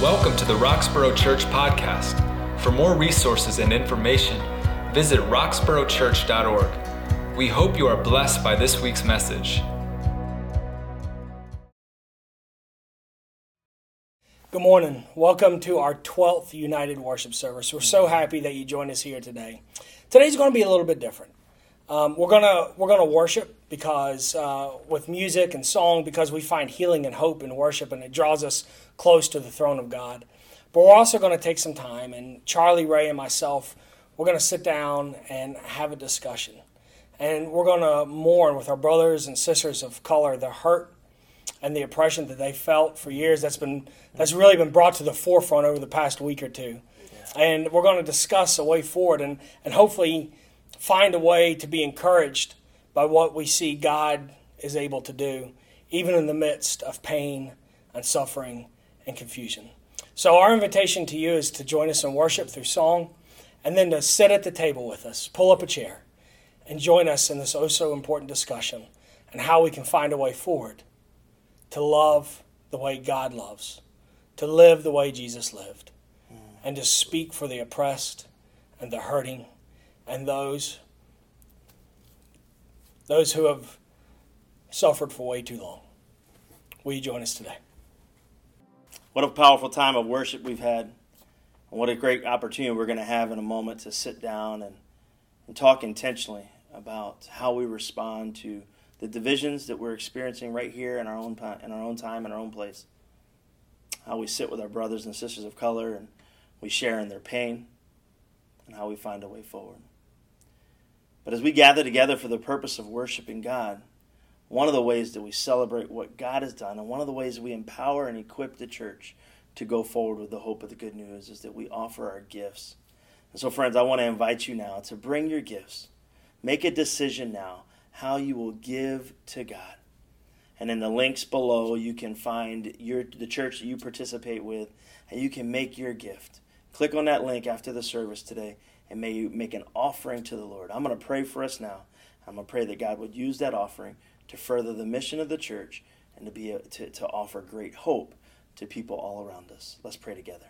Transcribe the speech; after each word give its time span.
Welcome 0.00 0.34
to 0.38 0.46
the 0.46 0.54
Roxborough 0.54 1.14
Church 1.14 1.44
Podcast. 1.44 2.16
For 2.60 2.72
more 2.72 2.96
resources 2.96 3.58
and 3.58 3.70
information, 3.70 4.40
visit 4.94 5.20
roxboroughchurch.org. 5.20 7.36
We 7.36 7.48
hope 7.48 7.76
you 7.76 7.86
are 7.86 8.02
blessed 8.02 8.42
by 8.42 8.56
this 8.56 8.80
week's 8.80 9.04
message. 9.04 9.60
Good 14.50 14.62
morning. 14.62 15.04
Welcome 15.14 15.60
to 15.60 15.76
our 15.76 15.96
12th 15.96 16.54
United 16.54 16.98
Worship 16.98 17.34
Service. 17.34 17.74
We're 17.74 17.80
so 17.80 18.06
happy 18.06 18.40
that 18.40 18.54
you 18.54 18.64
joined 18.64 18.90
us 18.90 19.02
here 19.02 19.20
today. 19.20 19.60
Today's 20.08 20.34
going 20.34 20.50
to 20.50 20.54
be 20.54 20.62
a 20.62 20.70
little 20.70 20.86
bit 20.86 20.98
different. 20.98 21.32
Um, 21.90 22.14
we're 22.16 22.28
gonna 22.28 22.68
we're 22.76 22.86
gonna 22.86 23.04
worship 23.04 23.68
because 23.68 24.36
uh, 24.36 24.70
with 24.88 25.08
music 25.08 25.54
and 25.54 25.66
song 25.66 26.04
because 26.04 26.30
we 26.30 26.40
find 26.40 26.70
healing 26.70 27.04
and 27.04 27.16
hope 27.16 27.42
in 27.42 27.56
worship 27.56 27.90
and 27.90 28.04
it 28.04 28.12
draws 28.12 28.44
us 28.44 28.64
close 28.96 29.28
to 29.30 29.40
the 29.40 29.50
throne 29.50 29.80
of 29.80 29.90
God. 29.90 30.24
But 30.72 30.84
we're 30.84 30.94
also 30.94 31.18
going 31.18 31.36
to 31.36 31.42
take 31.42 31.58
some 31.58 31.74
time 31.74 32.12
and 32.12 32.46
Charlie 32.46 32.86
Ray 32.86 33.08
and 33.08 33.16
myself 33.16 33.74
we're 34.16 34.24
going 34.24 34.38
to 34.38 34.44
sit 34.44 34.62
down 34.62 35.16
and 35.28 35.56
have 35.56 35.90
a 35.90 35.96
discussion 35.96 36.54
and 37.18 37.50
we're 37.50 37.64
going 37.64 37.80
to 37.80 38.06
mourn 38.06 38.54
with 38.54 38.68
our 38.68 38.76
brothers 38.76 39.26
and 39.26 39.36
sisters 39.36 39.82
of 39.82 40.00
color 40.04 40.36
the 40.36 40.50
hurt 40.50 40.94
and 41.60 41.76
the 41.76 41.82
oppression 41.82 42.28
that 42.28 42.38
they 42.38 42.52
felt 42.52 43.00
for 43.00 43.10
years. 43.10 43.42
That's 43.42 43.56
been 43.56 43.88
that's 44.14 44.32
really 44.32 44.56
been 44.56 44.70
brought 44.70 44.94
to 44.94 45.02
the 45.02 45.12
forefront 45.12 45.66
over 45.66 45.80
the 45.80 45.88
past 45.88 46.20
week 46.20 46.40
or 46.40 46.48
two, 46.48 46.82
and 47.34 47.72
we're 47.72 47.82
going 47.82 47.98
to 47.98 48.04
discuss 48.04 48.60
a 48.60 48.64
way 48.64 48.80
forward 48.80 49.20
and 49.20 49.40
and 49.64 49.74
hopefully 49.74 50.30
find 50.80 51.14
a 51.14 51.18
way 51.18 51.54
to 51.54 51.66
be 51.66 51.84
encouraged 51.84 52.54
by 52.94 53.04
what 53.04 53.34
we 53.34 53.44
see 53.44 53.74
God 53.74 54.32
is 54.58 54.74
able 54.74 55.02
to 55.02 55.12
do, 55.12 55.52
even 55.90 56.14
in 56.14 56.26
the 56.26 56.34
midst 56.34 56.82
of 56.82 57.02
pain 57.02 57.52
and 57.92 58.04
suffering 58.04 58.66
and 59.06 59.14
confusion. 59.14 59.68
So, 60.14 60.38
our 60.38 60.52
invitation 60.52 61.04
to 61.06 61.18
you 61.18 61.32
is 61.32 61.50
to 61.52 61.64
join 61.64 61.90
us 61.90 62.02
in 62.02 62.14
worship 62.14 62.48
through 62.48 62.64
song 62.64 63.10
and 63.62 63.76
then 63.76 63.90
to 63.90 64.00
sit 64.00 64.30
at 64.30 64.42
the 64.42 64.50
table 64.50 64.88
with 64.88 65.04
us, 65.04 65.28
pull 65.28 65.52
up 65.52 65.62
a 65.62 65.66
chair, 65.66 66.02
and 66.66 66.80
join 66.80 67.08
us 67.08 67.28
in 67.28 67.38
this 67.38 67.54
oh 67.54 67.68
so 67.68 67.92
important 67.92 68.28
discussion 68.28 68.86
and 69.32 69.42
how 69.42 69.62
we 69.62 69.70
can 69.70 69.84
find 69.84 70.14
a 70.14 70.16
way 70.16 70.32
forward 70.32 70.82
to 71.70 71.82
love 71.82 72.42
the 72.70 72.78
way 72.78 72.98
God 72.98 73.34
loves, 73.34 73.82
to 74.36 74.46
live 74.46 74.82
the 74.82 74.90
way 74.90 75.12
Jesus 75.12 75.52
lived, 75.52 75.90
and 76.64 76.74
to 76.76 76.84
speak 76.84 77.34
for 77.34 77.46
the 77.46 77.58
oppressed 77.58 78.26
and 78.80 78.90
the 78.90 79.00
hurting 79.00 79.44
and 80.10 80.26
those 80.26 80.80
those 83.06 83.32
who 83.32 83.46
have 83.46 83.78
suffered 84.70 85.12
for 85.12 85.26
way 85.26 85.42
too 85.42 85.58
long. 85.58 85.80
Will 86.84 86.92
you 86.92 87.00
join 87.00 87.22
us 87.22 87.34
today? 87.34 87.58
What 89.12 89.24
a 89.24 89.28
powerful 89.28 89.68
time 89.68 89.96
of 89.96 90.06
worship 90.06 90.42
we've 90.42 90.60
had. 90.60 90.92
And 91.70 91.80
what 91.80 91.88
a 91.88 91.96
great 91.96 92.24
opportunity 92.24 92.76
we're 92.76 92.86
going 92.86 92.98
to 92.98 93.04
have 93.04 93.32
in 93.32 93.38
a 93.38 93.42
moment 93.42 93.80
to 93.80 93.92
sit 93.92 94.20
down 94.20 94.62
and, 94.62 94.76
and 95.46 95.56
talk 95.56 95.82
intentionally 95.82 96.48
about 96.72 97.28
how 97.30 97.52
we 97.52 97.64
respond 97.64 98.36
to 98.36 98.62
the 99.00 99.08
divisions 99.08 99.66
that 99.66 99.78
we're 99.78 99.94
experiencing 99.94 100.52
right 100.52 100.70
here 100.70 100.98
in 100.98 101.06
our 101.06 101.16
own 101.16 101.36
in 101.64 101.72
our 101.72 101.82
own 101.82 101.96
time 101.96 102.26
in 102.26 102.32
our 102.32 102.38
own 102.38 102.50
place. 102.50 102.86
How 104.06 104.16
we 104.16 104.26
sit 104.26 104.50
with 104.50 104.60
our 104.60 104.68
brothers 104.68 105.04
and 105.04 105.14
sisters 105.14 105.44
of 105.44 105.56
color 105.56 105.94
and 105.94 106.08
we 106.60 106.68
share 106.68 106.98
in 106.98 107.08
their 107.08 107.20
pain 107.20 107.66
and 108.66 108.76
how 108.76 108.88
we 108.88 108.96
find 108.96 109.24
a 109.24 109.28
way 109.28 109.42
forward. 109.42 109.78
But 111.24 111.34
as 111.34 111.42
we 111.42 111.52
gather 111.52 111.84
together 111.84 112.16
for 112.16 112.28
the 112.28 112.38
purpose 112.38 112.78
of 112.78 112.86
worshiping 112.86 113.40
God, 113.40 113.82
one 114.48 114.66
of 114.66 114.74
the 114.74 114.82
ways 114.82 115.12
that 115.12 115.22
we 115.22 115.30
celebrate 115.30 115.90
what 115.90 116.16
God 116.16 116.42
has 116.42 116.52
done 116.52 116.78
and 116.78 116.88
one 116.88 117.00
of 117.00 117.06
the 117.06 117.12
ways 117.12 117.38
we 117.38 117.52
empower 117.52 118.08
and 118.08 118.18
equip 118.18 118.56
the 118.56 118.66
church 118.66 119.14
to 119.54 119.64
go 119.64 119.82
forward 119.82 120.18
with 120.18 120.30
the 120.30 120.40
hope 120.40 120.62
of 120.62 120.70
the 120.70 120.74
good 120.74 120.94
news 120.94 121.28
is 121.28 121.40
that 121.40 121.54
we 121.54 121.68
offer 121.68 122.10
our 122.10 122.20
gifts. 122.20 122.76
And 123.32 123.40
so, 123.40 123.50
friends, 123.50 123.76
I 123.76 123.82
want 123.82 124.00
to 124.00 124.06
invite 124.06 124.48
you 124.48 124.54
now 124.54 124.80
to 124.80 124.96
bring 124.96 125.28
your 125.28 125.40
gifts. 125.40 125.88
Make 126.42 126.64
a 126.64 126.70
decision 126.70 127.32
now 127.32 127.64
how 127.92 128.16
you 128.16 128.34
will 128.34 128.52
give 128.52 129.12
to 129.26 129.44
God. 129.44 129.76
And 130.58 130.70
in 130.70 130.80
the 130.80 130.88
links 130.88 131.24
below, 131.24 131.74
you 131.74 131.94
can 131.94 132.14
find 132.14 132.74
your 132.78 133.04
the 133.04 133.26
church 133.26 133.60
that 133.60 133.66
you 133.66 133.76
participate 133.76 134.44
with, 134.44 134.68
and 135.10 135.20
you 135.20 135.30
can 135.30 135.50
make 135.50 135.78
your 135.78 135.94
gift. 135.94 136.40
Click 136.72 136.94
on 136.94 137.06
that 137.06 137.24
link 137.24 137.46
after 137.46 137.72
the 137.72 137.82
service 137.82 138.22
today, 138.22 138.56
and 138.90 139.00
may 139.00 139.12
you 139.12 139.30
make 139.30 139.54
an 139.54 139.64
offering 139.74 140.22
to 140.24 140.36
the 140.36 140.44
Lord. 140.44 140.70
I'm 140.70 140.82
going 140.82 140.98
to 140.98 141.04
pray 141.04 141.22
for 141.22 141.44
us 141.44 141.60
now. 141.60 141.82
I'm 142.26 142.34
going 142.34 142.46
to 142.46 142.50
pray 142.50 142.64
that 142.66 142.78
God 142.78 142.98
would 142.98 143.14
use 143.14 143.38
that 143.38 143.54
offering 143.54 143.96
to 144.28 144.36
further 144.36 144.72
the 144.72 144.84
mission 144.84 145.20
of 145.20 145.28
the 145.28 145.38
church 145.38 145.82
and 146.16 146.26
to 146.26 146.32
be 146.32 146.50
a, 146.50 146.58
to, 146.58 146.90
to 146.90 147.06
offer 147.06 147.40
great 147.40 147.74
hope 147.74 148.14
to 148.56 148.66
people 148.66 148.96
all 148.96 149.24
around 149.24 149.50
us. 149.50 149.78
Let's 149.82 149.96
pray 149.96 150.14
together. 150.14 150.46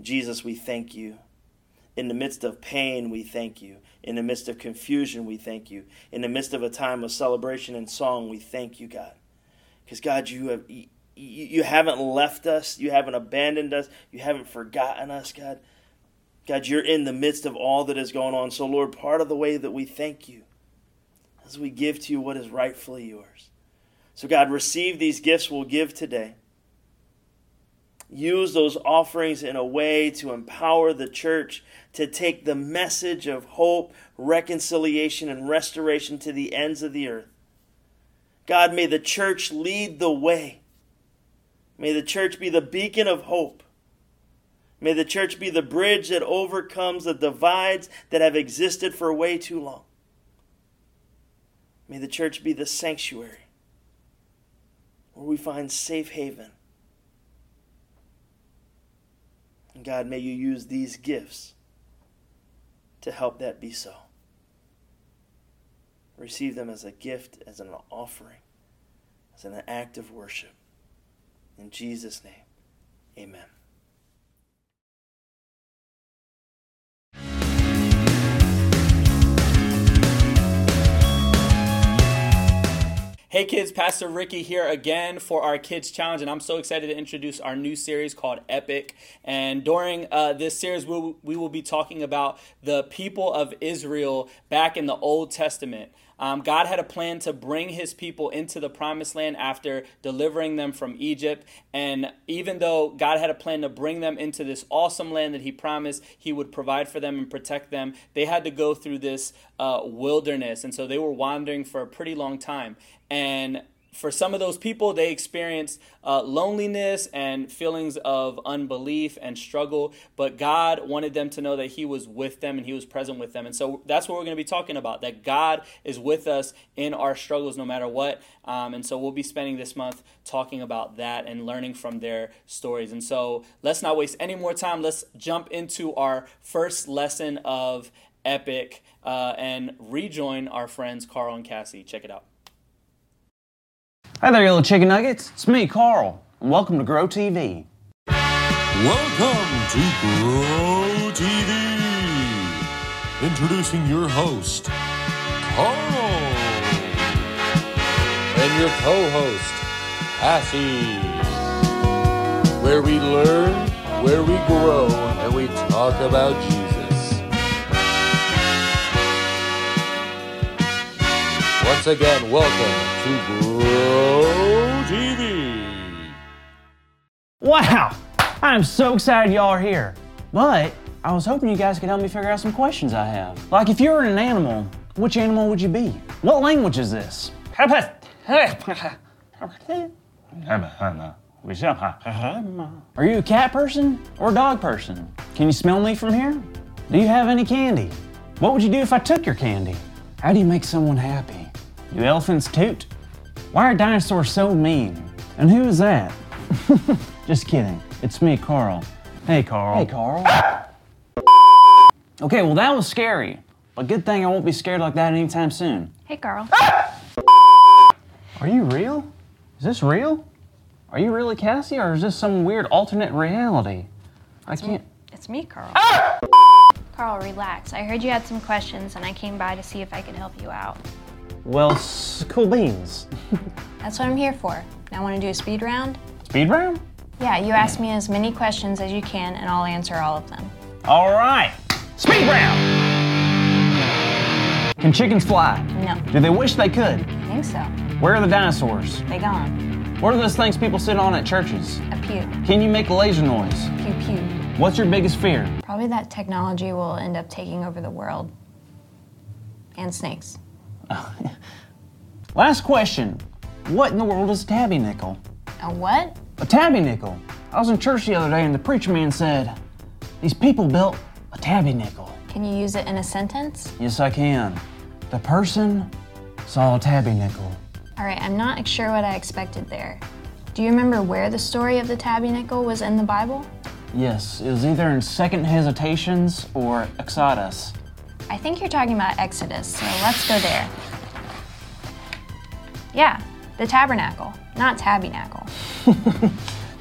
Jesus, 0.00 0.44
we 0.44 0.54
thank 0.54 0.94
you. 0.94 1.18
In 1.96 2.08
the 2.08 2.14
midst 2.14 2.44
of 2.44 2.60
pain, 2.60 3.10
we 3.10 3.22
thank 3.22 3.60
you. 3.60 3.78
In 4.02 4.14
the 4.14 4.22
midst 4.22 4.48
of 4.48 4.58
confusion, 4.58 5.26
we 5.26 5.36
thank 5.36 5.70
you. 5.70 5.84
In 6.12 6.22
the 6.22 6.28
midst 6.28 6.54
of 6.54 6.62
a 6.62 6.70
time 6.70 7.02
of 7.04 7.10
celebration 7.10 7.74
and 7.74 7.90
song, 7.90 8.28
we 8.28 8.38
thank 8.38 8.80
you, 8.80 8.86
God. 8.86 9.12
Because, 9.84 10.00
God, 10.00 10.28
you 10.28 10.48
have. 10.48 10.64
You 11.16 11.64
haven't 11.64 12.00
left 12.00 12.46
us. 12.46 12.78
You 12.78 12.92
haven't 12.92 13.14
abandoned 13.14 13.74
us. 13.74 13.88
You 14.10 14.20
haven't 14.20 14.48
forgotten 14.48 15.10
us, 15.10 15.32
God. 15.32 15.58
God, 16.50 16.66
you're 16.66 16.84
in 16.84 17.04
the 17.04 17.12
midst 17.12 17.46
of 17.46 17.54
all 17.54 17.84
that 17.84 17.96
is 17.96 18.10
going 18.10 18.34
on. 18.34 18.50
So, 18.50 18.66
Lord, 18.66 18.90
part 18.90 19.20
of 19.20 19.28
the 19.28 19.36
way 19.36 19.56
that 19.56 19.70
we 19.70 19.84
thank 19.84 20.28
you 20.28 20.42
as 21.46 21.56
we 21.56 21.70
give 21.70 22.00
to 22.00 22.12
you 22.12 22.20
what 22.20 22.36
is 22.36 22.48
rightfully 22.48 23.04
yours. 23.04 23.50
So, 24.16 24.26
God, 24.26 24.50
receive 24.50 24.98
these 24.98 25.20
gifts 25.20 25.48
we'll 25.48 25.62
give 25.62 25.94
today 25.94 26.34
use 28.12 28.52
those 28.52 28.76
offerings 28.78 29.44
in 29.44 29.54
a 29.54 29.64
way 29.64 30.10
to 30.10 30.32
empower 30.32 30.92
the 30.92 31.08
church 31.08 31.62
to 31.92 32.08
take 32.08 32.44
the 32.44 32.56
message 32.56 33.28
of 33.28 33.44
hope, 33.44 33.94
reconciliation, 34.18 35.28
and 35.28 35.48
restoration 35.48 36.18
to 36.18 36.32
the 36.32 36.52
ends 36.52 36.82
of 36.82 36.92
the 36.92 37.06
earth. 37.06 37.28
God, 38.48 38.74
may 38.74 38.86
the 38.86 38.98
church 38.98 39.52
lead 39.52 40.00
the 40.00 40.10
way. 40.10 40.62
May 41.78 41.92
the 41.92 42.02
church 42.02 42.40
be 42.40 42.48
the 42.48 42.60
beacon 42.60 43.06
of 43.06 43.22
hope. 43.22 43.62
May 44.80 44.92
the 44.92 45.04
church 45.04 45.38
be 45.38 45.50
the 45.50 45.62
bridge 45.62 46.08
that 46.08 46.22
overcomes 46.22 47.04
the 47.04 47.14
divides 47.14 47.88
that 48.10 48.20
have 48.20 48.34
existed 48.34 48.94
for 48.94 49.12
way 49.12 49.36
too 49.36 49.60
long. 49.60 49.82
May 51.88 51.98
the 51.98 52.08
church 52.08 52.42
be 52.42 52.52
the 52.52 52.66
sanctuary 52.66 53.46
where 55.12 55.26
we 55.26 55.36
find 55.36 55.70
safe 55.70 56.12
haven 56.12 56.52
And 59.80 59.84
God, 59.86 60.06
may 60.06 60.18
you 60.18 60.34
use 60.34 60.66
these 60.66 60.98
gifts 60.98 61.54
to 63.00 63.10
help 63.10 63.38
that 63.38 63.62
be 63.62 63.70
so. 63.70 63.94
Receive 66.18 66.54
them 66.54 66.68
as 66.68 66.84
a 66.84 66.92
gift, 66.92 67.42
as 67.46 67.60
an 67.60 67.70
offering, 67.88 68.42
as 69.34 69.46
an 69.46 69.62
act 69.66 69.96
of 69.96 70.10
worship. 70.10 70.52
In 71.56 71.70
Jesus' 71.70 72.22
name, 72.22 72.44
amen. 73.18 73.46
Hey 83.30 83.44
kids, 83.44 83.70
Pastor 83.70 84.08
Ricky 84.08 84.42
here 84.42 84.66
again 84.66 85.20
for 85.20 85.44
our 85.44 85.56
Kids 85.56 85.92
Challenge, 85.92 86.20
and 86.20 86.28
I'm 86.28 86.40
so 86.40 86.56
excited 86.56 86.88
to 86.88 86.98
introduce 86.98 87.38
our 87.38 87.54
new 87.54 87.76
series 87.76 88.12
called 88.12 88.40
Epic. 88.48 88.96
And 89.22 89.62
during 89.62 90.08
uh, 90.10 90.32
this 90.32 90.58
series, 90.58 90.84
we'll, 90.84 91.16
we 91.22 91.36
will 91.36 91.48
be 91.48 91.62
talking 91.62 92.02
about 92.02 92.40
the 92.60 92.82
people 92.82 93.32
of 93.32 93.54
Israel 93.60 94.28
back 94.48 94.76
in 94.76 94.86
the 94.86 94.96
Old 94.96 95.30
Testament. 95.30 95.92
Um, 96.20 96.42
God 96.42 96.66
had 96.66 96.78
a 96.78 96.84
plan 96.84 97.18
to 97.20 97.32
bring 97.32 97.70
his 97.70 97.94
people 97.94 98.28
into 98.28 98.60
the 98.60 98.70
promised 98.70 99.14
land 99.16 99.36
after 99.38 99.84
delivering 100.02 100.56
them 100.56 100.70
from 100.70 100.94
Egypt. 100.98 101.46
And 101.72 102.12
even 102.28 102.58
though 102.58 102.90
God 102.90 103.18
had 103.18 103.30
a 103.30 103.34
plan 103.34 103.62
to 103.62 103.68
bring 103.68 104.00
them 104.00 104.18
into 104.18 104.44
this 104.44 104.66
awesome 104.68 105.10
land 105.10 105.34
that 105.34 105.40
he 105.40 105.50
promised 105.50 106.04
he 106.16 106.32
would 106.32 106.52
provide 106.52 106.88
for 106.88 107.00
them 107.00 107.18
and 107.18 107.30
protect 107.30 107.70
them, 107.70 107.94
they 108.14 108.26
had 108.26 108.44
to 108.44 108.50
go 108.50 108.74
through 108.74 108.98
this 108.98 109.32
uh, 109.58 109.80
wilderness. 109.82 110.62
And 110.62 110.74
so 110.74 110.86
they 110.86 110.98
were 110.98 111.12
wandering 111.12 111.64
for 111.64 111.80
a 111.80 111.86
pretty 111.86 112.14
long 112.14 112.38
time. 112.38 112.76
And 113.10 113.62
for 113.92 114.10
some 114.10 114.34
of 114.34 114.40
those 114.40 114.56
people, 114.56 114.92
they 114.92 115.10
experienced 115.10 115.80
uh, 116.04 116.22
loneliness 116.22 117.08
and 117.12 117.50
feelings 117.50 117.96
of 117.98 118.40
unbelief 118.44 119.18
and 119.20 119.36
struggle, 119.36 119.92
but 120.16 120.38
God 120.38 120.88
wanted 120.88 121.14
them 121.14 121.28
to 121.30 121.42
know 121.42 121.56
that 121.56 121.66
He 121.66 121.84
was 121.84 122.06
with 122.06 122.40
them 122.40 122.56
and 122.56 122.66
He 122.66 122.72
was 122.72 122.84
present 122.84 123.18
with 123.18 123.32
them. 123.32 123.46
And 123.46 123.54
so 123.54 123.82
that's 123.86 124.08
what 124.08 124.16
we're 124.16 124.24
going 124.24 124.36
to 124.36 124.42
be 124.42 124.44
talking 124.44 124.76
about 124.76 125.00
that 125.02 125.24
God 125.24 125.62
is 125.84 125.98
with 125.98 126.26
us 126.26 126.54
in 126.76 126.94
our 126.94 127.16
struggles 127.16 127.56
no 127.56 127.64
matter 127.64 127.88
what. 127.88 128.22
Um, 128.44 128.74
and 128.74 128.86
so 128.86 128.98
we'll 128.98 129.12
be 129.12 129.22
spending 129.22 129.56
this 129.56 129.74
month 129.74 130.02
talking 130.24 130.62
about 130.62 130.96
that 130.96 131.26
and 131.26 131.44
learning 131.44 131.74
from 131.74 132.00
their 132.00 132.30
stories. 132.46 132.92
And 132.92 133.02
so 133.02 133.44
let's 133.62 133.82
not 133.82 133.96
waste 133.96 134.16
any 134.20 134.36
more 134.36 134.54
time. 134.54 134.82
Let's 134.82 135.04
jump 135.16 135.48
into 135.48 135.94
our 135.94 136.26
first 136.40 136.88
lesson 136.88 137.38
of 137.44 137.90
Epic 138.24 138.82
uh, 139.02 139.34
and 139.38 139.74
rejoin 139.78 140.46
our 140.48 140.68
friends 140.68 141.06
Carl 141.06 141.34
and 141.34 141.44
Cassie. 141.44 141.82
Check 141.82 142.04
it 142.04 142.10
out. 142.10 142.24
Hi 144.22 144.30
there, 144.30 144.42
you 144.42 144.48
little 144.48 144.62
chicken 144.62 144.88
nuggets. 144.88 145.30
It's 145.30 145.48
me, 145.48 145.66
Carl, 145.66 146.22
and 146.42 146.50
welcome 146.50 146.76
to 146.76 146.84
Grow 146.84 147.08
TV. 147.08 147.64
Welcome 148.06 149.48
to 149.70 149.80
Grow 150.02 151.10
TV. 151.14 151.50
Introducing 153.22 153.86
your 153.86 154.06
host, 154.10 154.64
Carl. 155.54 155.74
And 158.36 158.60
your 158.60 158.68
co 158.82 159.08
host, 159.08 159.54
Cassie. 160.18 161.00
Where 162.62 162.82
we 162.82 163.00
learn, 163.00 163.54
where 164.04 164.20
we 164.22 164.36
grow, 164.46 164.88
and 165.20 165.34
we 165.34 165.46
talk 165.70 165.98
about 165.98 166.38
Jesus. 166.42 167.22
Once 171.64 171.86
again, 171.86 172.30
welcome 172.30 172.89
Grow 173.02 174.84
TV. 174.86 176.12
Wow! 177.40 177.96
I'm 178.42 178.62
so 178.62 178.92
excited 178.92 179.32
y'all 179.32 179.48
are 179.48 179.60
here. 179.60 179.94
But 180.34 180.74
I 181.02 181.12
was 181.12 181.24
hoping 181.24 181.48
you 181.48 181.56
guys 181.56 181.78
could 181.78 181.88
help 181.88 182.02
me 182.02 182.08
figure 182.08 182.28
out 182.28 182.40
some 182.40 182.52
questions 182.52 182.92
I 182.92 183.06
have. 183.06 183.50
Like, 183.50 183.70
if 183.70 183.80
you 183.80 183.90
were 183.90 184.02
an 184.02 184.18
animal, 184.18 184.66
which 184.96 185.16
animal 185.16 185.48
would 185.48 185.62
you 185.62 185.70
be? 185.70 185.88
What 186.20 186.42
language 186.42 186.78
is 186.78 186.90
this? 186.90 187.30
Are 192.96 193.06
you 193.06 193.16
a 193.18 193.22
cat 193.22 193.50
person 193.50 193.98
or 194.18 194.30
a 194.30 194.34
dog 194.34 194.60
person? 194.60 195.10
Can 195.34 195.46
you 195.46 195.52
smell 195.52 195.80
me 195.80 195.94
from 195.94 196.12
here? 196.12 196.38
Do 196.90 196.98
you 196.98 197.06
have 197.06 197.28
any 197.28 197.46
candy? 197.46 197.88
What 198.40 198.52
would 198.52 198.62
you 198.62 198.68
do 198.68 198.78
if 198.78 198.92
I 198.92 198.98
took 198.98 199.24
your 199.24 199.34
candy? 199.34 199.76
How 200.20 200.34
do 200.34 200.38
you 200.38 200.44
make 200.44 200.64
someone 200.64 200.98
happy? 200.98 201.49
Do 201.94 202.04
elephants 202.04 202.46
toot? 202.50 202.86
Why 203.52 203.64
are 203.64 203.74
dinosaurs 203.74 204.30
so 204.30 204.54
mean? 204.54 205.02
And 205.38 205.50
who 205.50 205.62
is 205.64 205.78
that? 205.78 206.12
Just 207.26 207.48
kidding. 207.48 207.80
It's 208.02 208.22
me, 208.22 208.36
Carl. 208.36 208.84
Hey, 209.26 209.42
Carl. 209.42 209.76
Hey, 209.76 209.86
Carl. 209.86 210.24
okay, 212.22 212.42
well, 212.42 212.54
that 212.54 212.74
was 212.74 212.86
scary. 212.86 213.40
But 213.74 213.88
good 213.88 214.06
thing 214.06 214.24
I 214.24 214.28
won't 214.28 214.44
be 214.44 214.52
scared 214.52 214.80
like 214.80 214.94
that 214.94 215.12
anytime 215.14 215.50
soon. 215.50 215.92
Hey, 216.04 216.16
Carl. 216.16 216.48
Are 218.40 218.48
you 218.48 218.62
real? 218.64 219.10
Is 219.58 219.64
this 219.64 219.82
real? 219.82 220.24
Are 220.90 220.98
you 220.98 221.12
really 221.12 221.36
Cassie, 221.36 221.78
or 221.78 221.92
is 221.94 222.02
this 222.02 222.16
some 222.16 222.44
weird 222.44 222.66
alternate 222.66 223.12
reality? 223.12 223.86
I 224.46 224.56
can't. 224.56 224.82
It's 225.12 225.28
me, 225.28 225.44
Carl. 225.44 225.72
Carl, 226.96 227.18
relax. 227.20 227.72
I 227.72 227.82
heard 227.82 228.02
you 228.02 228.10
had 228.10 228.26
some 228.26 228.40
questions, 228.40 228.96
and 228.96 229.04
I 229.04 229.12
came 229.12 229.38
by 229.38 229.54
to 229.54 229.62
see 229.62 229.82
if 229.82 229.92
I 229.92 230.02
could 230.02 230.14
help 230.14 230.40
you 230.40 230.50
out. 230.50 230.78
Well, 231.44 231.72
s- 231.72 232.24
cool 232.28 232.46
beans. 232.46 233.06
That's 233.78 233.98
what 233.98 234.08
I'm 234.08 234.16
here 234.16 234.32
for. 234.32 234.62
Now, 234.92 235.02
want 235.02 235.14
to 235.16 235.20
do 235.20 235.28
a 235.28 235.34
speed 235.34 235.62
round? 235.62 235.98
Speed 236.24 236.48
round? 236.50 236.80
Yeah, 237.20 237.38
you 237.38 237.52
ask 237.52 237.80
me 237.80 237.90
as 237.90 238.08
many 238.08 238.32
questions 238.32 238.80
as 238.80 238.92
you 238.92 239.02
can, 239.02 239.34
and 239.34 239.48
I'll 239.48 239.64
answer 239.64 239.96
all 239.96 240.16
of 240.16 240.28
them. 240.28 240.50
All 240.84 241.10
right. 241.12 241.52
Speed 241.96 242.26
round. 242.28 242.58
Can 244.80 244.92
chickens 244.92 245.24
fly? 245.24 245.60
No, 245.84 246.00
Do 246.12 246.20
they 246.20 246.30
wish 246.30 246.54
they 246.54 246.68
could? 246.68 247.00
I 247.06 247.28
think 247.28 247.44
so. 247.44 247.58
Where 248.00 248.14
are 248.14 248.20
the 248.20 248.26
dinosaurs? 248.26 249.02
They 249.02 249.18
gone. 249.18 249.96
What 250.00 250.14
are 250.14 250.16
those 250.16 250.34
things 250.36 250.56
people 250.56 250.78
sit 250.78 250.96
on 250.96 251.14
at 251.14 251.26
churches? 251.26 251.78
A 251.92 251.96
pew. 252.02 252.22
Can 252.46 252.62
you 252.62 252.68
make 252.70 252.88
a 252.88 252.94
laser 252.94 253.22
noise? 253.22 253.68
Pew 253.76 253.92
pew. 254.06 254.16
What's 254.56 254.78
your 254.78 254.86
biggest 254.86 255.16
fear? 255.16 255.46
Probably 255.62 255.86
that 255.88 256.10
technology 256.10 256.72
will 256.72 256.96
end 256.96 257.16
up 257.18 257.28
taking 257.28 257.64
over 257.64 257.82
the 257.82 257.90
world. 257.90 258.30
And 259.76 259.94
snakes. 259.94 260.38
Last 262.34 262.64
question. 262.64 263.18
What 263.68 263.92
in 263.92 263.98
the 263.98 264.04
world 264.04 264.30
is 264.30 264.42
a 264.42 264.46
tabby 264.46 264.78
nickel? 264.78 265.18
A 265.62 265.72
what? 265.72 266.16
A 266.38 266.46
tabby 266.46 266.80
nickel. 266.80 267.18
I 267.52 267.58
was 267.58 267.68
in 267.68 267.78
church 267.78 268.06
the 268.06 268.14
other 268.14 268.30
day 268.30 268.44
and 268.44 268.54
the 268.54 268.58
preacher 268.58 268.92
man 268.92 269.10
said, 269.10 269.58
These 270.20 270.34
people 270.34 270.66
built 270.66 270.96
a 271.32 271.38
tabby 271.38 271.72
nickel. 271.72 272.12
Can 272.28 272.44
you 272.44 272.56
use 272.56 272.76
it 272.76 272.86
in 272.86 272.96
a 272.96 273.02
sentence? 273.02 273.72
Yes, 273.80 274.00
I 274.00 274.10
can. 274.10 274.58
The 275.10 275.18
person 275.18 275.90
saw 276.46 276.76
a 276.76 276.78
tabby 276.78 277.12
nickel. 277.12 277.50
All 277.98 278.04
right, 278.04 278.20
I'm 278.20 278.36
not 278.36 278.66
sure 278.66 278.90
what 278.90 279.04
I 279.04 279.16
expected 279.16 279.68
there. 279.68 280.00
Do 280.54 280.62
you 280.62 280.70
remember 280.70 281.02
where 281.02 281.30
the 281.30 281.38
story 281.38 281.78
of 281.78 281.88
the 281.88 281.96
tabby 281.96 282.30
nickel 282.30 282.64
was 282.64 282.82
in 282.82 282.96
the 282.96 283.02
Bible? 283.02 283.46
Yes, 283.94 284.40
it 284.40 284.50
was 284.50 284.64
either 284.64 284.88
in 284.90 285.02
Second 285.02 285.44
Hesitations 285.44 286.46
or 286.54 286.88
Exodus. 286.98 287.72
I 288.30 288.36
think 288.36 288.60
you're 288.60 288.68
talking 288.68 288.94
about 288.94 289.18
Exodus, 289.18 289.74
so 289.74 289.84
let's 290.02 290.28
go 290.28 290.38
there. 290.38 290.70
Yeah, 292.94 293.20
the 293.58 293.66
tabernacle, 293.66 294.32
not 294.56 294.78
tabernacle. 294.78 295.44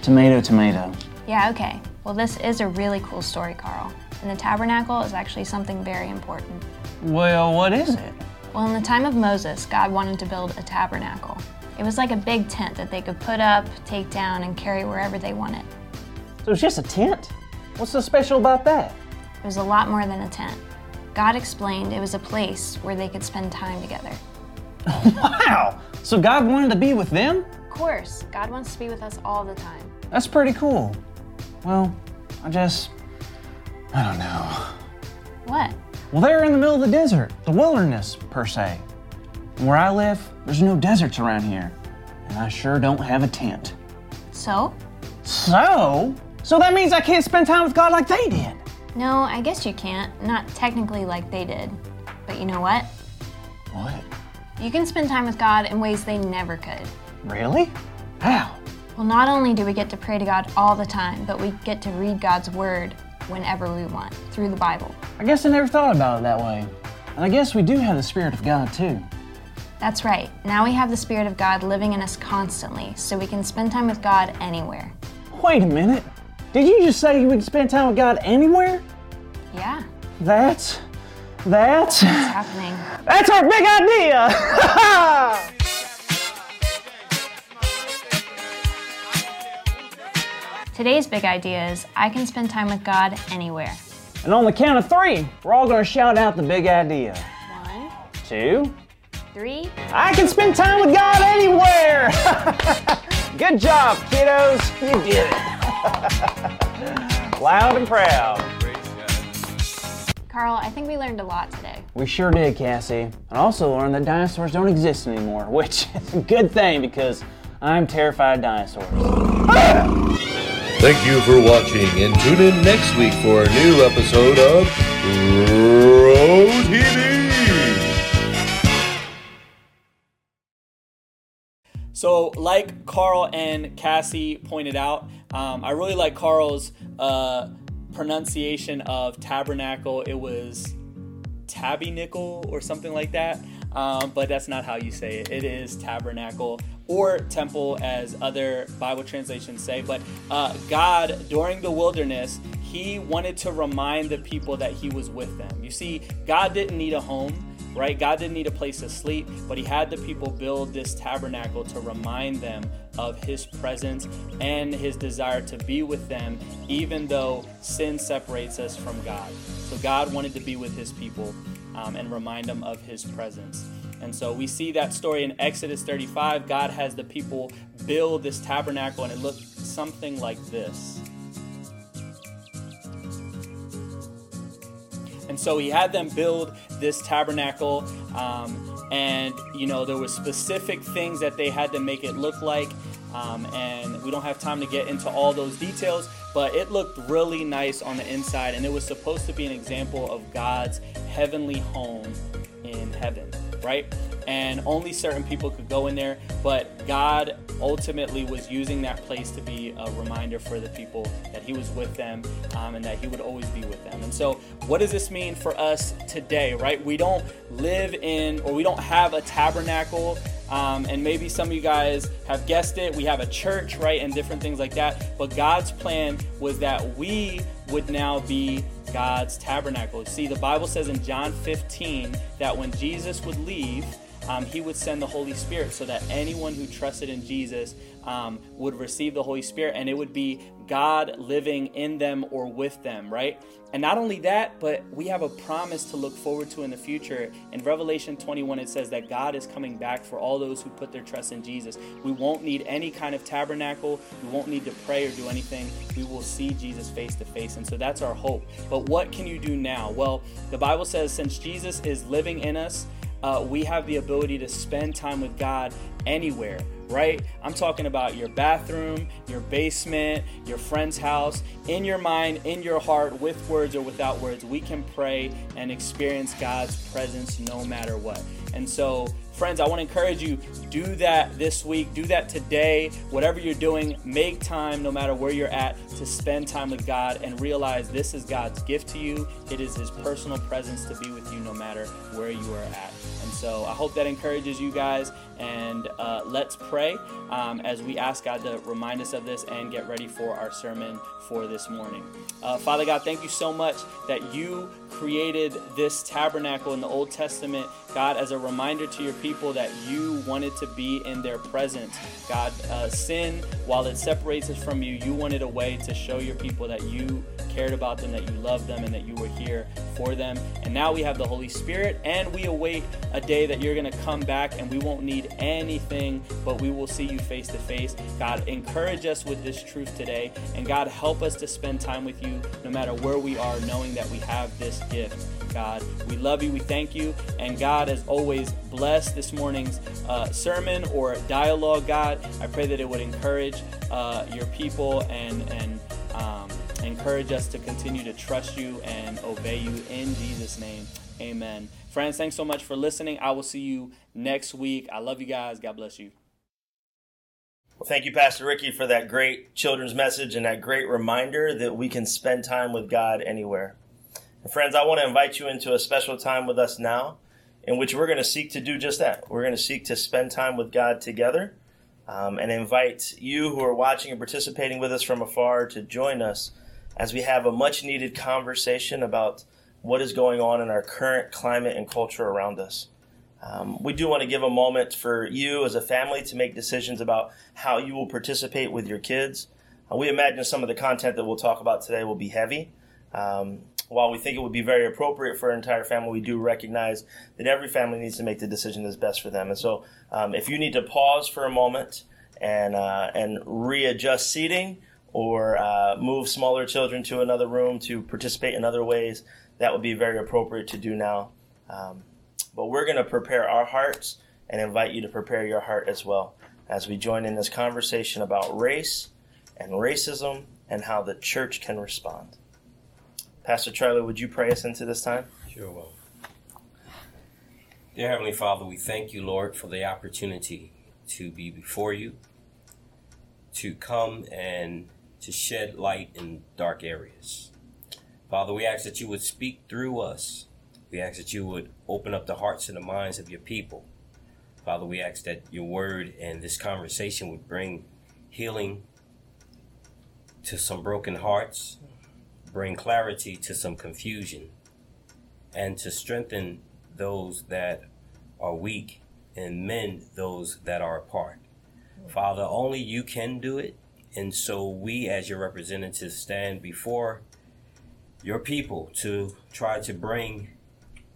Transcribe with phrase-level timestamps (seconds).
[0.03, 0.93] Tomato, tomato.
[1.27, 1.81] Yeah, okay.
[2.03, 3.91] Well, this is a really cool story, Carl.
[4.21, 6.63] And the tabernacle is actually something very important.
[7.01, 8.13] Well, what is it?
[8.53, 11.35] Well, in the time of Moses, God wanted to build a tabernacle.
[11.79, 14.85] It was like a big tent that they could put up, take down, and carry
[14.85, 15.65] wherever they wanted.
[16.45, 17.31] So it's just a tent?
[17.77, 18.93] What's so special about that?
[19.39, 20.55] It was a lot more than a tent.
[21.13, 24.11] God explained it was a place where they could spend time together.
[25.15, 25.81] Wow!
[26.03, 27.45] So God wanted to be with them?
[27.63, 29.83] Of course, God wants to be with us all the time.
[30.09, 30.95] That's pretty cool.
[31.63, 31.94] Well,
[32.44, 32.89] I just.
[33.94, 34.67] I don't know.
[35.45, 35.73] What?
[36.11, 38.79] Well, they're in the middle of the desert, the wilderness, per se.
[39.57, 41.71] Where I live, there's no deserts around here.
[42.29, 43.73] And I sure don't have a tent.
[44.31, 44.73] So?
[45.23, 46.15] So?
[46.44, 48.53] So that means I can't spend time with God like they did.
[48.95, 50.12] No, I guess you can't.
[50.24, 51.69] Not technically like they did.
[52.25, 52.86] But you know what?
[53.71, 54.03] What?
[54.62, 56.81] You can spend time with God in ways they never could.
[57.24, 57.71] Really?
[58.19, 58.56] How?
[58.97, 61.52] Well, not only do we get to pray to God all the time, but we
[61.63, 62.94] get to read God's Word
[63.30, 64.94] whenever we want through the Bible.
[65.19, 66.68] I guess I never thought about it that way.
[67.16, 69.02] And I guess we do have the Spirit of God too.
[69.80, 70.30] That's right.
[70.44, 73.71] Now we have the Spirit of God living in us constantly, so we can spend
[73.71, 74.92] time with God anywhere.
[75.42, 76.04] Wait a minute.
[76.51, 78.81] Did you just say we can spend time with God anywhere?
[79.53, 79.83] Yeah,
[80.21, 80.79] That's.
[81.45, 82.01] That's.
[82.03, 82.75] it's happening.
[83.06, 84.29] That's our big idea!
[90.73, 93.75] Today's big idea is I can spend time with God anywhere.
[94.23, 97.15] and on the count of three, we're all gonna shout out the big idea.
[97.63, 97.91] One,
[98.25, 98.73] two,
[99.33, 99.69] three.
[99.91, 102.09] I can spend time with God anywhere!
[103.37, 104.81] Good job, kiddos.
[104.81, 105.58] You did it.
[107.42, 108.38] Loud and proud.
[110.28, 111.81] Carl, I think we learned a lot today.
[111.94, 113.04] We sure did, Cassie.
[113.04, 117.24] And also learned that dinosaurs don't exist anymore, which is a good thing because
[117.62, 118.86] I'm terrified of dinosaurs.
[120.81, 124.68] Thank you for watching and tune in next week for a new episode of
[125.48, 127.19] Grow TV.
[131.99, 137.49] So, like Carl and Cassie pointed out, um, I really like Carl's uh,
[137.94, 140.03] pronunciation of tabernacle.
[140.03, 140.75] It was
[141.47, 143.44] tabby nickel or something like that.
[143.73, 145.29] um, but that's not how you say it.
[145.29, 149.81] It is tabernacle or temple, as other Bible translations say.
[149.81, 149.99] But
[150.31, 155.37] uh, God, during the wilderness, He wanted to remind the people that He was with
[155.37, 155.61] them.
[155.61, 157.33] You see, God didn't need a home
[157.73, 157.97] right?
[157.97, 161.64] God didn't need a place to sleep, but He had the people build this tabernacle
[161.66, 164.07] to remind them of His presence
[164.42, 169.31] and His desire to be with them, even though sin separates us from God.
[169.69, 171.33] So God wanted to be with His people
[171.76, 173.68] um, and remind them of His presence.
[174.02, 176.47] And so we see that story in Exodus 35.
[176.47, 177.52] God has the people
[177.85, 181.02] build this tabernacle, and it looked something like this.
[185.30, 190.81] And so he had them build this tabernacle, um, and you know there were specific
[190.81, 192.69] things that they had to make it look like.
[193.14, 196.98] Um, and we don't have time to get into all those details, but it looked
[197.09, 200.80] really nice on the inside, and it was supposed to be an example of God's
[201.09, 202.12] heavenly home
[202.64, 203.31] in heaven,
[203.64, 203.86] right?
[204.30, 209.31] And only certain people could go in there, but God ultimately was using that place
[209.31, 212.21] to be a reminder for the people that He was with them
[212.56, 214.04] um, and that He would always be with them.
[214.04, 214.33] And so,
[214.68, 216.83] what does this mean for us today, right?
[216.86, 220.19] We don't live in or we don't have a tabernacle.
[220.52, 222.95] Um, and maybe some of you guys have guessed it.
[222.95, 224.02] We have a church, right?
[224.02, 225.18] And different things like that.
[225.18, 230.06] But God's plan was that we would now be God's tabernacle.
[230.06, 233.86] See, the Bible says in John 15 that when Jesus would leave,
[234.30, 238.40] um, he would send the Holy Spirit so that anyone who trusted in Jesus um,
[238.52, 242.81] would receive the Holy Spirit and it would be God living in them or with
[242.83, 243.42] them, right?
[243.74, 246.78] And not only that, but we have a promise to look forward to in the
[246.78, 247.31] future.
[247.52, 250.92] In Revelation 21, it says that God is coming back for all those who put
[250.92, 251.78] their trust in Jesus.
[252.04, 255.71] We won't need any kind of tabernacle, we won't need to pray or do anything.
[255.98, 257.57] We will see Jesus face to face.
[257.57, 258.45] And so that's our hope.
[258.69, 259.90] But what can you do now?
[259.90, 260.21] Well,
[260.52, 262.86] the Bible says since Jesus is living in us,
[263.23, 265.73] uh, we have the ability to spend time with God
[266.06, 267.21] anywhere, right?
[267.44, 272.80] I'm talking about your bathroom, your basement, your friend's house, in your mind, in your
[272.80, 274.45] heart, with words or without words.
[274.45, 278.21] We can pray and experience God's presence no matter what.
[278.54, 279.07] And so,
[279.39, 280.37] friends, I want to encourage you
[280.69, 282.89] do that this week, do that today.
[283.09, 287.21] Whatever you're doing, make time no matter where you're at to spend time with God
[287.23, 289.25] and realize this is God's gift to you.
[289.49, 292.91] It is his personal presence to be with you no matter where you are at.
[293.23, 295.13] And so I hope that encourages you guys.
[295.37, 296.97] And uh, let's pray
[297.29, 300.51] um, as we ask God to remind us of this and get ready for our
[300.51, 302.03] sermon for this morning.
[302.43, 303.77] Uh, Father God, thank you so much
[304.07, 309.13] that you created this tabernacle in the Old Testament, God, as a reminder to your
[309.13, 311.95] people that you wanted to be in their presence.
[312.28, 316.18] God, uh, sin, while it separates us from you, you wanted a way to show
[316.18, 319.28] your people that you cared about them, that you loved them, and that you were
[319.28, 320.38] here for them.
[320.64, 322.83] And now we have the Holy Spirit, and we await
[323.14, 326.69] a day that you're going to come back and we won't need anything, but we
[326.71, 327.95] will see you face to face.
[328.18, 330.31] God, encourage us with this truth today.
[330.56, 333.94] And God, help us to spend time with you no matter where we are, knowing
[333.94, 335.38] that we have this gift.
[335.53, 337.13] God, we love you, we thank you.
[337.37, 342.19] And God, as always, bless this morning's uh, sermon or dialogue, God.
[342.41, 345.79] I pray that it would encourage uh, your people and, and,
[346.13, 346.49] um,
[346.83, 350.87] encourage us to continue to trust you and obey you in Jesus' name.
[351.19, 351.69] Amen.
[351.89, 353.19] Friends, thanks so much for listening.
[353.19, 354.87] I will see you next week.
[354.91, 355.59] I love you guys.
[355.59, 356.11] God bless you.
[357.77, 361.77] Well, thank you, Pastor Ricky, for that great children's message and that great reminder that
[361.77, 363.75] we can spend time with God anywhere.
[364.47, 367.17] Friends, I want to invite you into a special time with us now
[367.63, 369.29] in which we're going to seek to do just that.
[369.29, 371.55] We're going to seek to spend time with God together
[372.07, 376.21] um, and invite you who are watching and participating with us from afar to join
[376.21, 376.51] us
[376.95, 379.43] as we have a much needed conversation about
[379.81, 382.87] what is going on in our current climate and culture around us.
[383.43, 386.55] Um, we do want to give a moment for you as a family to make
[386.55, 389.47] decisions about how you will participate with your kids.
[389.91, 392.71] Uh, we imagine some of the content that we'll talk about today will be heavy.
[393.13, 396.37] Um, while we think it would be very appropriate for an entire family, we do
[396.37, 397.03] recognize
[397.37, 399.49] that every family needs to make the decision that's best for them.
[399.49, 402.03] And so, um, if you need to pause for a moment
[402.39, 404.77] and uh, and readjust seating
[405.11, 409.23] or uh, move smaller children to another room to participate in other ways,
[409.57, 411.29] that would be very appropriate to do now.
[411.69, 412.03] Um,
[412.55, 414.17] but we're going to prepare our hearts
[414.49, 416.35] and invite you to prepare your heart as well
[416.67, 419.09] as we join in this conversation about race
[419.57, 422.37] and racism and how the church can respond.
[423.43, 425.25] Pastor Charlie, would you pray us into this time?
[425.49, 425.93] Sure will.
[427.95, 430.71] Dear Heavenly Father, we thank you, Lord, for the opportunity
[431.09, 432.13] to be before you,
[433.55, 434.87] to come and
[435.21, 437.51] to shed light in dark areas.
[438.29, 440.45] Father, we ask that you would speak through us
[440.91, 443.85] We ask that you would open up the hearts and the minds of your people.
[444.65, 447.85] Father, we ask that your word and this conversation would bring
[448.29, 448.83] healing
[450.43, 451.77] to some broken hearts,
[452.51, 454.49] bring clarity to some confusion,
[455.53, 456.61] and to strengthen
[456.95, 457.81] those that
[458.39, 459.01] are weak
[459.35, 461.39] and mend those that are apart.
[462.07, 463.75] Father, only you can do it.
[464.15, 467.21] And so we, as your representatives, stand before
[468.23, 470.49] your people to try to bring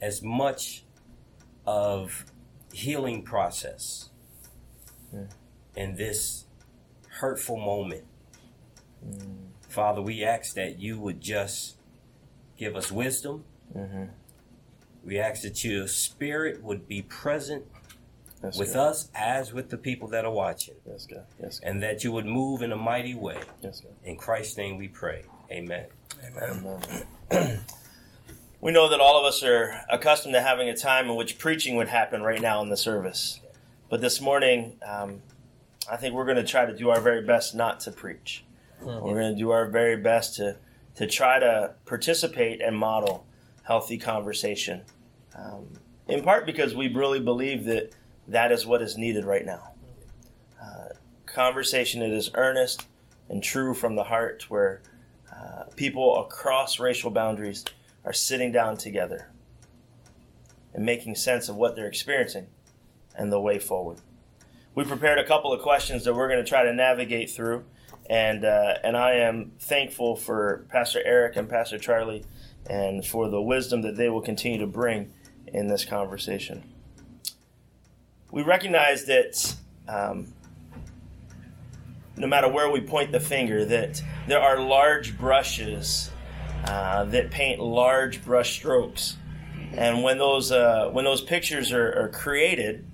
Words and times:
as 0.02 0.22
much 0.22 0.84
of 1.66 2.26
healing 2.72 3.24
process 3.24 4.10
hmm. 5.12 5.24
in 5.76 5.96
this 5.96 6.46
hurtful 7.08 7.58
moment. 7.58 8.04
Hmm. 9.04 9.43
Father, 9.74 10.02
we 10.04 10.24
ask 10.24 10.54
that 10.54 10.78
you 10.80 11.00
would 11.00 11.20
just 11.20 11.78
give 12.58 12.76
us 12.76 12.92
wisdom. 12.92 13.44
We 15.04 15.20
ask 15.20 15.42
that 15.42 15.64
your 15.64 15.88
spirit 15.88 16.62
would 16.64 16.88
be 16.88 17.02
present 17.02 17.66
Yes, 18.44 18.58
with 18.60 18.74
God. 18.74 18.88
us 18.90 19.10
as 19.16 19.54
with 19.54 19.70
the 19.70 19.78
people 19.78 20.10
that 20.10 20.26
are 20.26 20.32
watching, 20.32 20.76
Yes, 20.86 21.06
God. 21.08 21.26
Yes, 21.42 21.60
God. 21.60 21.70
and 21.70 21.82
that 21.84 22.04
you 22.04 22.12
would 22.12 22.26
move 22.26 22.62
in 22.62 22.72
a 22.74 22.76
mighty 22.76 23.16
way. 23.16 23.40
Yes, 23.62 23.80
God. 23.80 23.94
In 24.04 24.18
Christ's 24.18 24.58
name 24.58 24.78
we 24.78 24.90
pray. 24.90 25.24
Amen. 25.52 25.86
We 28.62 28.72
know 28.72 28.88
that 28.90 29.02
all 29.02 29.20
of 29.20 29.26
us 29.26 29.44
are 29.44 29.82
accustomed 29.90 30.34
to 30.36 30.42
having 30.42 30.70
a 30.70 30.76
time 30.78 31.10
in 31.10 31.18
which 31.18 31.38
preaching 31.38 31.76
would 31.76 31.90
happen 31.90 32.22
right 32.22 32.40
now 32.42 32.62
in 32.62 32.70
the 32.70 32.78
service. 32.78 33.42
But 33.90 34.00
this 34.00 34.22
morning, 34.22 34.78
um, 34.88 35.22
I 35.92 35.98
think 35.98 36.14
we're 36.16 36.24
going 36.24 36.38
to 36.38 36.46
try 36.46 36.66
to 36.66 36.74
do 36.74 36.90
our 36.90 37.02
very 37.02 37.26
best 37.26 37.54
not 37.56 37.82
to 37.82 37.92
preach. 37.92 38.46
We're 38.86 39.20
going 39.20 39.34
to 39.34 39.40
do 39.40 39.52
our 39.52 39.70
very 39.70 39.98
best 39.98 40.36
to, 40.36 40.58
to 40.96 41.08
try 41.08 41.40
to 41.40 41.76
participate 41.86 42.62
and 42.62 42.78
model 42.78 43.26
healthy 43.64 43.98
conversation. 43.98 44.82
Um, 45.36 45.68
in 46.08 46.24
part 46.24 46.46
because 46.46 46.76
we 46.76 46.94
really 46.94 47.20
believe 47.20 47.66
that 47.66 47.94
that 48.28 48.52
is 48.52 48.66
what 48.66 48.82
is 48.82 48.98
needed 48.98 49.26
right 49.26 49.46
now. 49.46 49.72
Uh, 50.62 50.90
conversation 51.26 52.02
that 52.02 52.12
is 52.12 52.30
earnest 52.36 52.88
and 53.30 53.42
true 53.42 53.74
from 53.74 53.96
the 53.96 54.04
heart, 54.04 54.50
where 54.50 54.82
uh, 55.32 55.64
people 55.76 56.22
across 56.22 56.80
racial 56.80 57.10
boundaries 57.10 57.66
are 58.06 58.14
sitting 58.14 58.52
down 58.52 58.78
together 58.78 59.30
and 60.74 60.86
making 60.86 61.16
sense 61.16 61.50
of 61.50 61.56
what 61.56 61.76
they're 61.76 61.88
experiencing 61.88 62.48
and 63.16 63.32
the 63.32 63.40
way 63.40 63.60
forward. 63.60 64.00
We 64.76 64.84
prepared 64.84 65.20
a 65.20 65.24
couple 65.24 65.54
of 65.54 65.62
questions 65.62 66.04
that 66.04 66.14
we're 66.14 66.28
going 66.28 66.44
to 66.44 66.50
try 66.50 66.64
to 66.64 66.74
navigate 66.74 67.30
through, 67.30 67.64
and 68.10 68.46
uh, 68.46 68.76
and 68.84 68.98
I 68.98 69.14
am 69.14 69.52
thankful 69.60 70.16
for 70.16 70.66
Pastor 70.70 71.02
Eric 71.06 71.36
and 71.36 71.50
Pastor 71.50 71.78
Charlie, 71.78 72.26
and 72.70 73.06
for 73.06 73.30
the 73.30 73.42
wisdom 73.42 73.82
that 73.84 73.96
they 73.96 74.10
will 74.10 74.22
continue 74.22 74.60
to 74.60 74.68
bring 74.68 75.12
in 75.48 75.68
this 75.68 75.86
conversation. 75.86 76.64
We 78.32 78.42
recognize 78.42 79.06
that 79.06 79.56
um, 79.88 80.34
no 82.18 82.28
matter 82.28 82.48
where 82.48 82.70
we 82.70 82.82
point 82.82 83.12
the 83.12 83.20
finger, 83.20 83.66
that 83.66 84.02
there 84.28 84.42
are 84.42 84.60
large 84.60 85.18
brushes 85.18 86.12
uh, 86.66 87.06
that 87.06 87.32
paint 87.32 87.60
large 87.60 88.24
brush 88.24 88.54
strokes, 88.54 89.18
and 89.74 90.04
when 90.04 90.18
those 90.18 90.52
uh, 90.52 90.90
when 90.92 91.06
those 91.06 91.22
pictures 91.22 91.72
are, 91.72 91.94
are 91.94 92.10
created, 92.10 92.86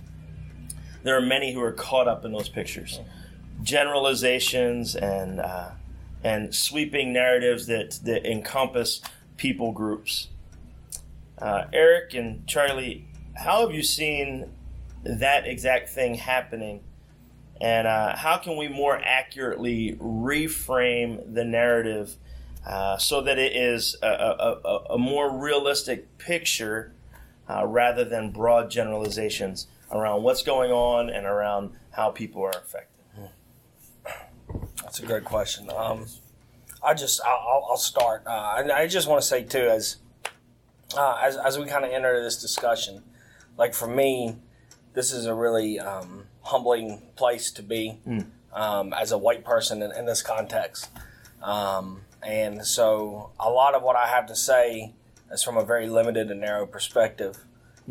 there 1.03 1.17
are 1.17 1.21
many 1.21 1.53
who 1.53 1.61
are 1.61 1.71
caught 1.71 2.07
up 2.07 2.25
in 2.25 2.31
those 2.31 2.49
pictures, 2.49 2.99
generalizations 3.61 4.95
and 4.95 5.39
uh, 5.39 5.69
and 6.23 6.53
sweeping 6.53 7.13
narratives 7.13 7.67
that 7.67 7.99
that 8.03 8.29
encompass 8.29 9.01
people 9.37 9.71
groups. 9.71 10.27
Uh, 11.37 11.65
Eric 11.71 12.13
and 12.13 12.45
Charlie, 12.47 13.07
how 13.35 13.65
have 13.65 13.73
you 13.73 13.83
seen 13.83 14.51
that 15.03 15.47
exact 15.47 15.89
thing 15.89 16.15
happening? 16.15 16.81
And 17.61 17.87
uh, 17.87 18.15
how 18.15 18.37
can 18.37 18.57
we 18.57 18.67
more 18.67 18.97
accurately 18.97 19.97
reframe 20.01 21.33
the 21.33 21.43
narrative 21.43 22.15
uh, 22.65 22.97
so 22.97 23.21
that 23.21 23.37
it 23.37 23.55
is 23.55 23.97
a, 24.01 24.07
a, 24.07 24.59
a, 24.65 24.77
a 24.91 24.97
more 24.97 25.37
realistic 25.37 26.17
picture 26.17 26.93
uh, 27.49 27.65
rather 27.65 28.05
than 28.05 28.31
broad 28.31 28.69
generalizations 28.69 29.67
around 29.91 30.23
what's 30.23 30.43
going 30.43 30.71
on 30.71 31.09
and 31.09 31.25
around 31.25 31.71
how 31.91 32.09
people 32.09 32.43
are 32.43 32.51
affected? 32.51 32.88
That's 34.83 34.99
a 34.99 35.05
great 35.05 35.23
question. 35.25 35.69
Um, 35.75 36.05
I 36.83 36.93
just 36.93 37.21
I'll, 37.25 37.67
I'll- 37.69 37.77
start. 37.77 38.23
Uh, 38.25 38.55
and 38.57 38.71
I 38.71 38.87
just 38.87 39.07
want 39.07 39.21
to 39.21 39.27
say 39.27 39.43
too, 39.43 39.69
as 39.69 39.97
uh, 40.97 41.17
as 41.21 41.37
as 41.37 41.57
we 41.57 41.65
kind 41.65 41.85
of 41.85 41.91
enter 41.91 42.21
this 42.23 42.41
discussion, 42.41 43.03
like 43.57 43.73
for 43.73 43.87
me, 43.87 44.37
this 44.93 45.11
is 45.13 45.25
a 45.25 45.33
really 45.33 45.79
um, 45.79 46.25
humbling 46.41 47.01
place 47.15 47.51
to 47.51 47.63
be 47.63 47.99
um, 48.53 48.93
as 48.93 49.11
a 49.11 49.17
white 49.17 49.43
person 49.45 49.81
in, 49.81 49.91
in 49.91 50.05
this 50.05 50.21
context. 50.21 50.89
Um, 51.41 52.01
and 52.23 52.65
so, 52.65 53.31
a 53.39 53.49
lot 53.49 53.75
of 53.75 53.81
what 53.83 53.95
I 53.95 54.07
have 54.07 54.25
to 54.27 54.35
say 54.35 54.93
is 55.31 55.41
from 55.43 55.55
a 55.57 55.63
very 55.63 55.87
limited 55.87 56.31
and 56.31 56.41
narrow 56.41 56.65
perspective. 56.65 57.37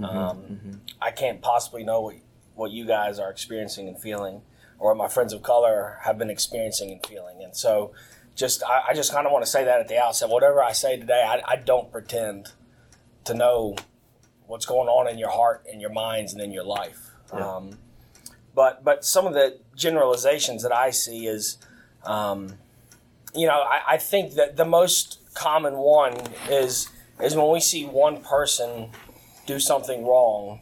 Um, 0.03 0.81
I 1.01 1.11
can't 1.12 1.40
possibly 1.40 1.83
know 1.85 2.01
what 2.01 2.16
what 2.55 2.71
you 2.73 2.85
guys 2.85 3.18
are 3.18 3.31
experiencing 3.31 3.88
and 3.88 3.99
feeling, 3.99 4.42
or 4.79 4.95
my 4.95 5.09
friends 5.09 5.33
of 5.33 5.43
color 5.43 5.99
have 6.03 6.19
been 6.19 6.31
experiencing 6.31 6.91
and 6.91 7.05
feeling. 7.05 7.43
And 7.43 7.55
so, 7.57 7.93
just 8.35 8.62
I, 8.62 8.91
I 8.91 8.95
just 8.95 9.12
kind 9.12 9.27
of 9.27 9.33
want 9.33 9.45
to 9.45 9.51
say 9.51 9.64
that 9.64 9.81
at 9.81 9.88
the 9.88 9.99
outset. 9.99 10.29
Whatever 10.29 10.62
I 10.62 10.73
say 10.73 10.99
today, 10.99 11.25
I, 11.27 11.53
I 11.53 11.57
don't 11.57 11.91
pretend 11.91 12.53
to 13.25 13.35
know 13.35 13.77
what's 14.47 14.64
going 14.64 14.88
on 14.88 15.09
in 15.09 15.19
your 15.19 15.31
heart, 15.31 15.67
in 15.71 15.81
your 15.81 15.91
minds, 15.91 16.33
and 16.33 16.41
in 16.41 16.53
your 16.53 16.64
life. 16.64 17.11
Um, 17.33 17.79
but 18.55 18.85
but 18.85 19.05
some 19.05 19.27
of 19.27 19.35
the 19.35 19.59
generalizations 19.77 20.62
that 20.62 20.73
I 20.73 20.91
see 20.91 21.27
is, 21.27 21.59
um, 22.05 22.55
you 23.35 23.47
know, 23.47 23.61
I, 23.61 23.95
I 23.95 23.97
think 23.99 24.35
that 24.35 24.57
the 24.57 24.64
most 24.64 25.19
common 25.35 25.77
one 25.77 26.17
is 26.49 26.88
is 27.21 27.35
when 27.35 27.51
we 27.51 27.61
see 27.61 27.85
one 27.85 28.23
person 28.23 28.91
do 29.47 29.59
something 29.59 30.07
wrong, 30.07 30.61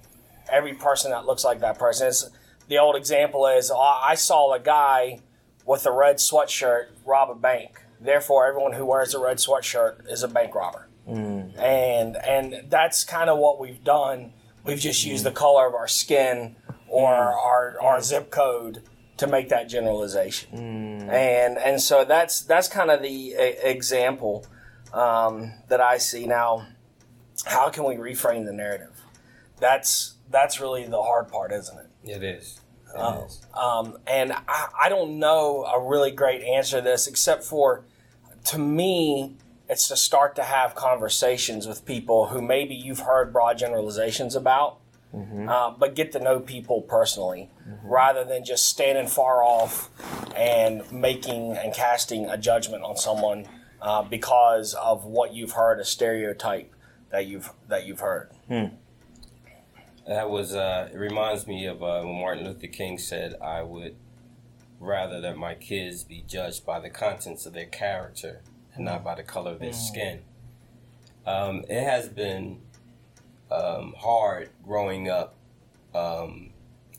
every 0.51 0.73
person 0.73 1.11
that 1.11 1.27
looks 1.27 1.45
like 1.45 1.61
that 1.61 1.79
person 1.79 2.09
is. 2.09 2.31
The 2.69 2.79
old 2.79 2.97
example 2.97 3.47
is 3.47 3.71
"Oh, 3.71 3.79
I 3.81 4.15
saw 4.15 4.53
a 4.53 4.61
guy 4.61 5.21
with 5.65 5.87
a 5.87 5.93
red 5.93 6.17
sweatshirt 6.17 6.87
rob 7.05 7.31
a 7.31 7.35
bank. 7.35 7.83
Therefore, 8.01 8.47
everyone 8.47 8.73
who 8.75 8.85
wears 8.87 9.15
a 9.15 9.19
red 9.19 9.39
sweatshirt 9.39 10.11
is 10.11 10.23
a 10.23 10.29
bank 10.29 10.55
robber 10.55 10.89
and 11.59 12.17
and 12.17 12.65
that's 12.69 13.05
kind 13.05 13.31
of 13.31 13.39
what 13.39 13.61
we've 13.61 13.83
done. 13.85 14.33
We've 14.65 14.79
just 14.81 15.05
used 15.05 15.25
the 15.25 15.31
color 15.31 15.67
of 15.69 15.75
our 15.75 15.89
skin 15.89 16.57
or 16.89 17.15
our 17.15 17.77
our 17.81 18.01
zip 18.03 18.31
code 18.31 18.83
to 19.19 19.27
make 19.27 19.49
that 19.49 19.69
generalization, 19.69 20.49
and 21.09 21.57
and 21.59 21.81
so 21.81 22.05
that's 22.05 22.41
that's 22.41 22.69
kind 22.69 22.91
of 22.91 23.03
the 23.03 23.09
e- 23.09 23.35
example 23.63 24.45
um, 24.93 25.53
that 25.69 25.81
I 25.81 25.99
see 25.99 26.27
now. 26.27 26.67
How 27.45 27.71
can 27.71 27.85
we 27.85 27.95
reframe 27.95 28.45
the 28.45 28.53
narrative? 28.53 29.01
That's 29.61 30.15
that's 30.29 30.61
really 30.61 30.87
the 30.87 31.03
hard 31.03 31.29
part, 31.29 31.53
isn't 31.53 31.79
it? 31.79 31.86
It 32.07 32.23
is. 32.23 32.61
It 32.95 32.99
Oh. 32.99 33.25
is. 33.27 33.41
Um, 33.53 33.99
and 34.07 34.33
I, 34.33 34.69
I 34.85 34.89
don't 34.89 35.19
know 35.19 35.65
a 35.65 35.81
really 35.81 36.11
great 36.11 36.43
answer 36.43 36.79
to 36.79 36.83
this, 36.83 37.07
except 37.07 37.43
for 37.45 37.85
to 38.47 38.59
me, 38.59 39.35
it's 39.69 39.89
to 39.89 39.97
start 39.97 40.37
to 40.37 40.45
have 40.45 40.75
conversations 40.77 41.67
with 41.67 41.85
people 41.85 42.29
who 42.29 42.41
maybe 42.41 42.75
you've 42.77 43.01
heard 43.01 43.33
broad 43.33 43.59
generalizations 43.59 44.37
about, 44.37 44.79
uh, 45.49 45.71
but 45.71 45.95
get 45.97 46.13
to 46.13 46.21
know 46.21 46.39
people 46.39 46.83
personally 46.83 47.51
rather 47.83 48.23
than 48.25 48.45
just 48.45 48.67
standing 48.67 49.07
far 49.09 49.43
off 49.43 49.89
and 50.37 50.83
making 50.93 51.57
and 51.57 51.75
casting 51.75 52.27
a 52.31 52.37
judgment 52.37 52.85
on 52.85 52.97
someone 52.97 53.47
uh, 53.83 54.03
because 54.03 54.75
of 54.75 55.05
what 55.05 55.35
you've 55.35 55.53
heard, 55.53 55.81
a 55.81 55.85
stereotype 55.85 56.73
that 57.11 57.27
you've 57.27 57.51
that 57.69 57.87
you've 57.87 58.01
heard. 58.01 58.31
That 60.07 60.31
was. 60.31 60.55
Uh, 60.55 60.89
it 60.93 60.97
reminds 60.97 61.47
me 61.47 61.67
of 61.67 61.83
uh, 61.83 62.03
when 62.03 62.21
Martin 62.21 62.45
Luther 62.45 62.69
King 62.69 62.97
said, 62.99 63.35
"I 63.43 63.63
would 63.63 63.97
rather 64.79 65.21
that 65.21 65.37
my 65.37 65.55
kids 65.55 66.05
be 66.05 66.23
judged 66.29 66.65
by 66.65 66.79
the 66.81 66.91
contents 66.91 67.45
of 67.47 67.55
their 67.55 67.67
character 67.67 68.41
and 68.75 68.85
not 68.85 69.03
by 69.03 69.15
the 69.17 69.23
color 69.25 69.53
of 69.53 69.59
their 69.59 69.73
skin." 69.73 70.21
Um, 71.27 71.65
it 71.69 71.83
has 71.83 72.09
been 72.09 72.61
um, 73.51 73.95
hard 73.99 74.51
growing 74.65 75.09
up 75.11 75.35
um, 75.93 76.51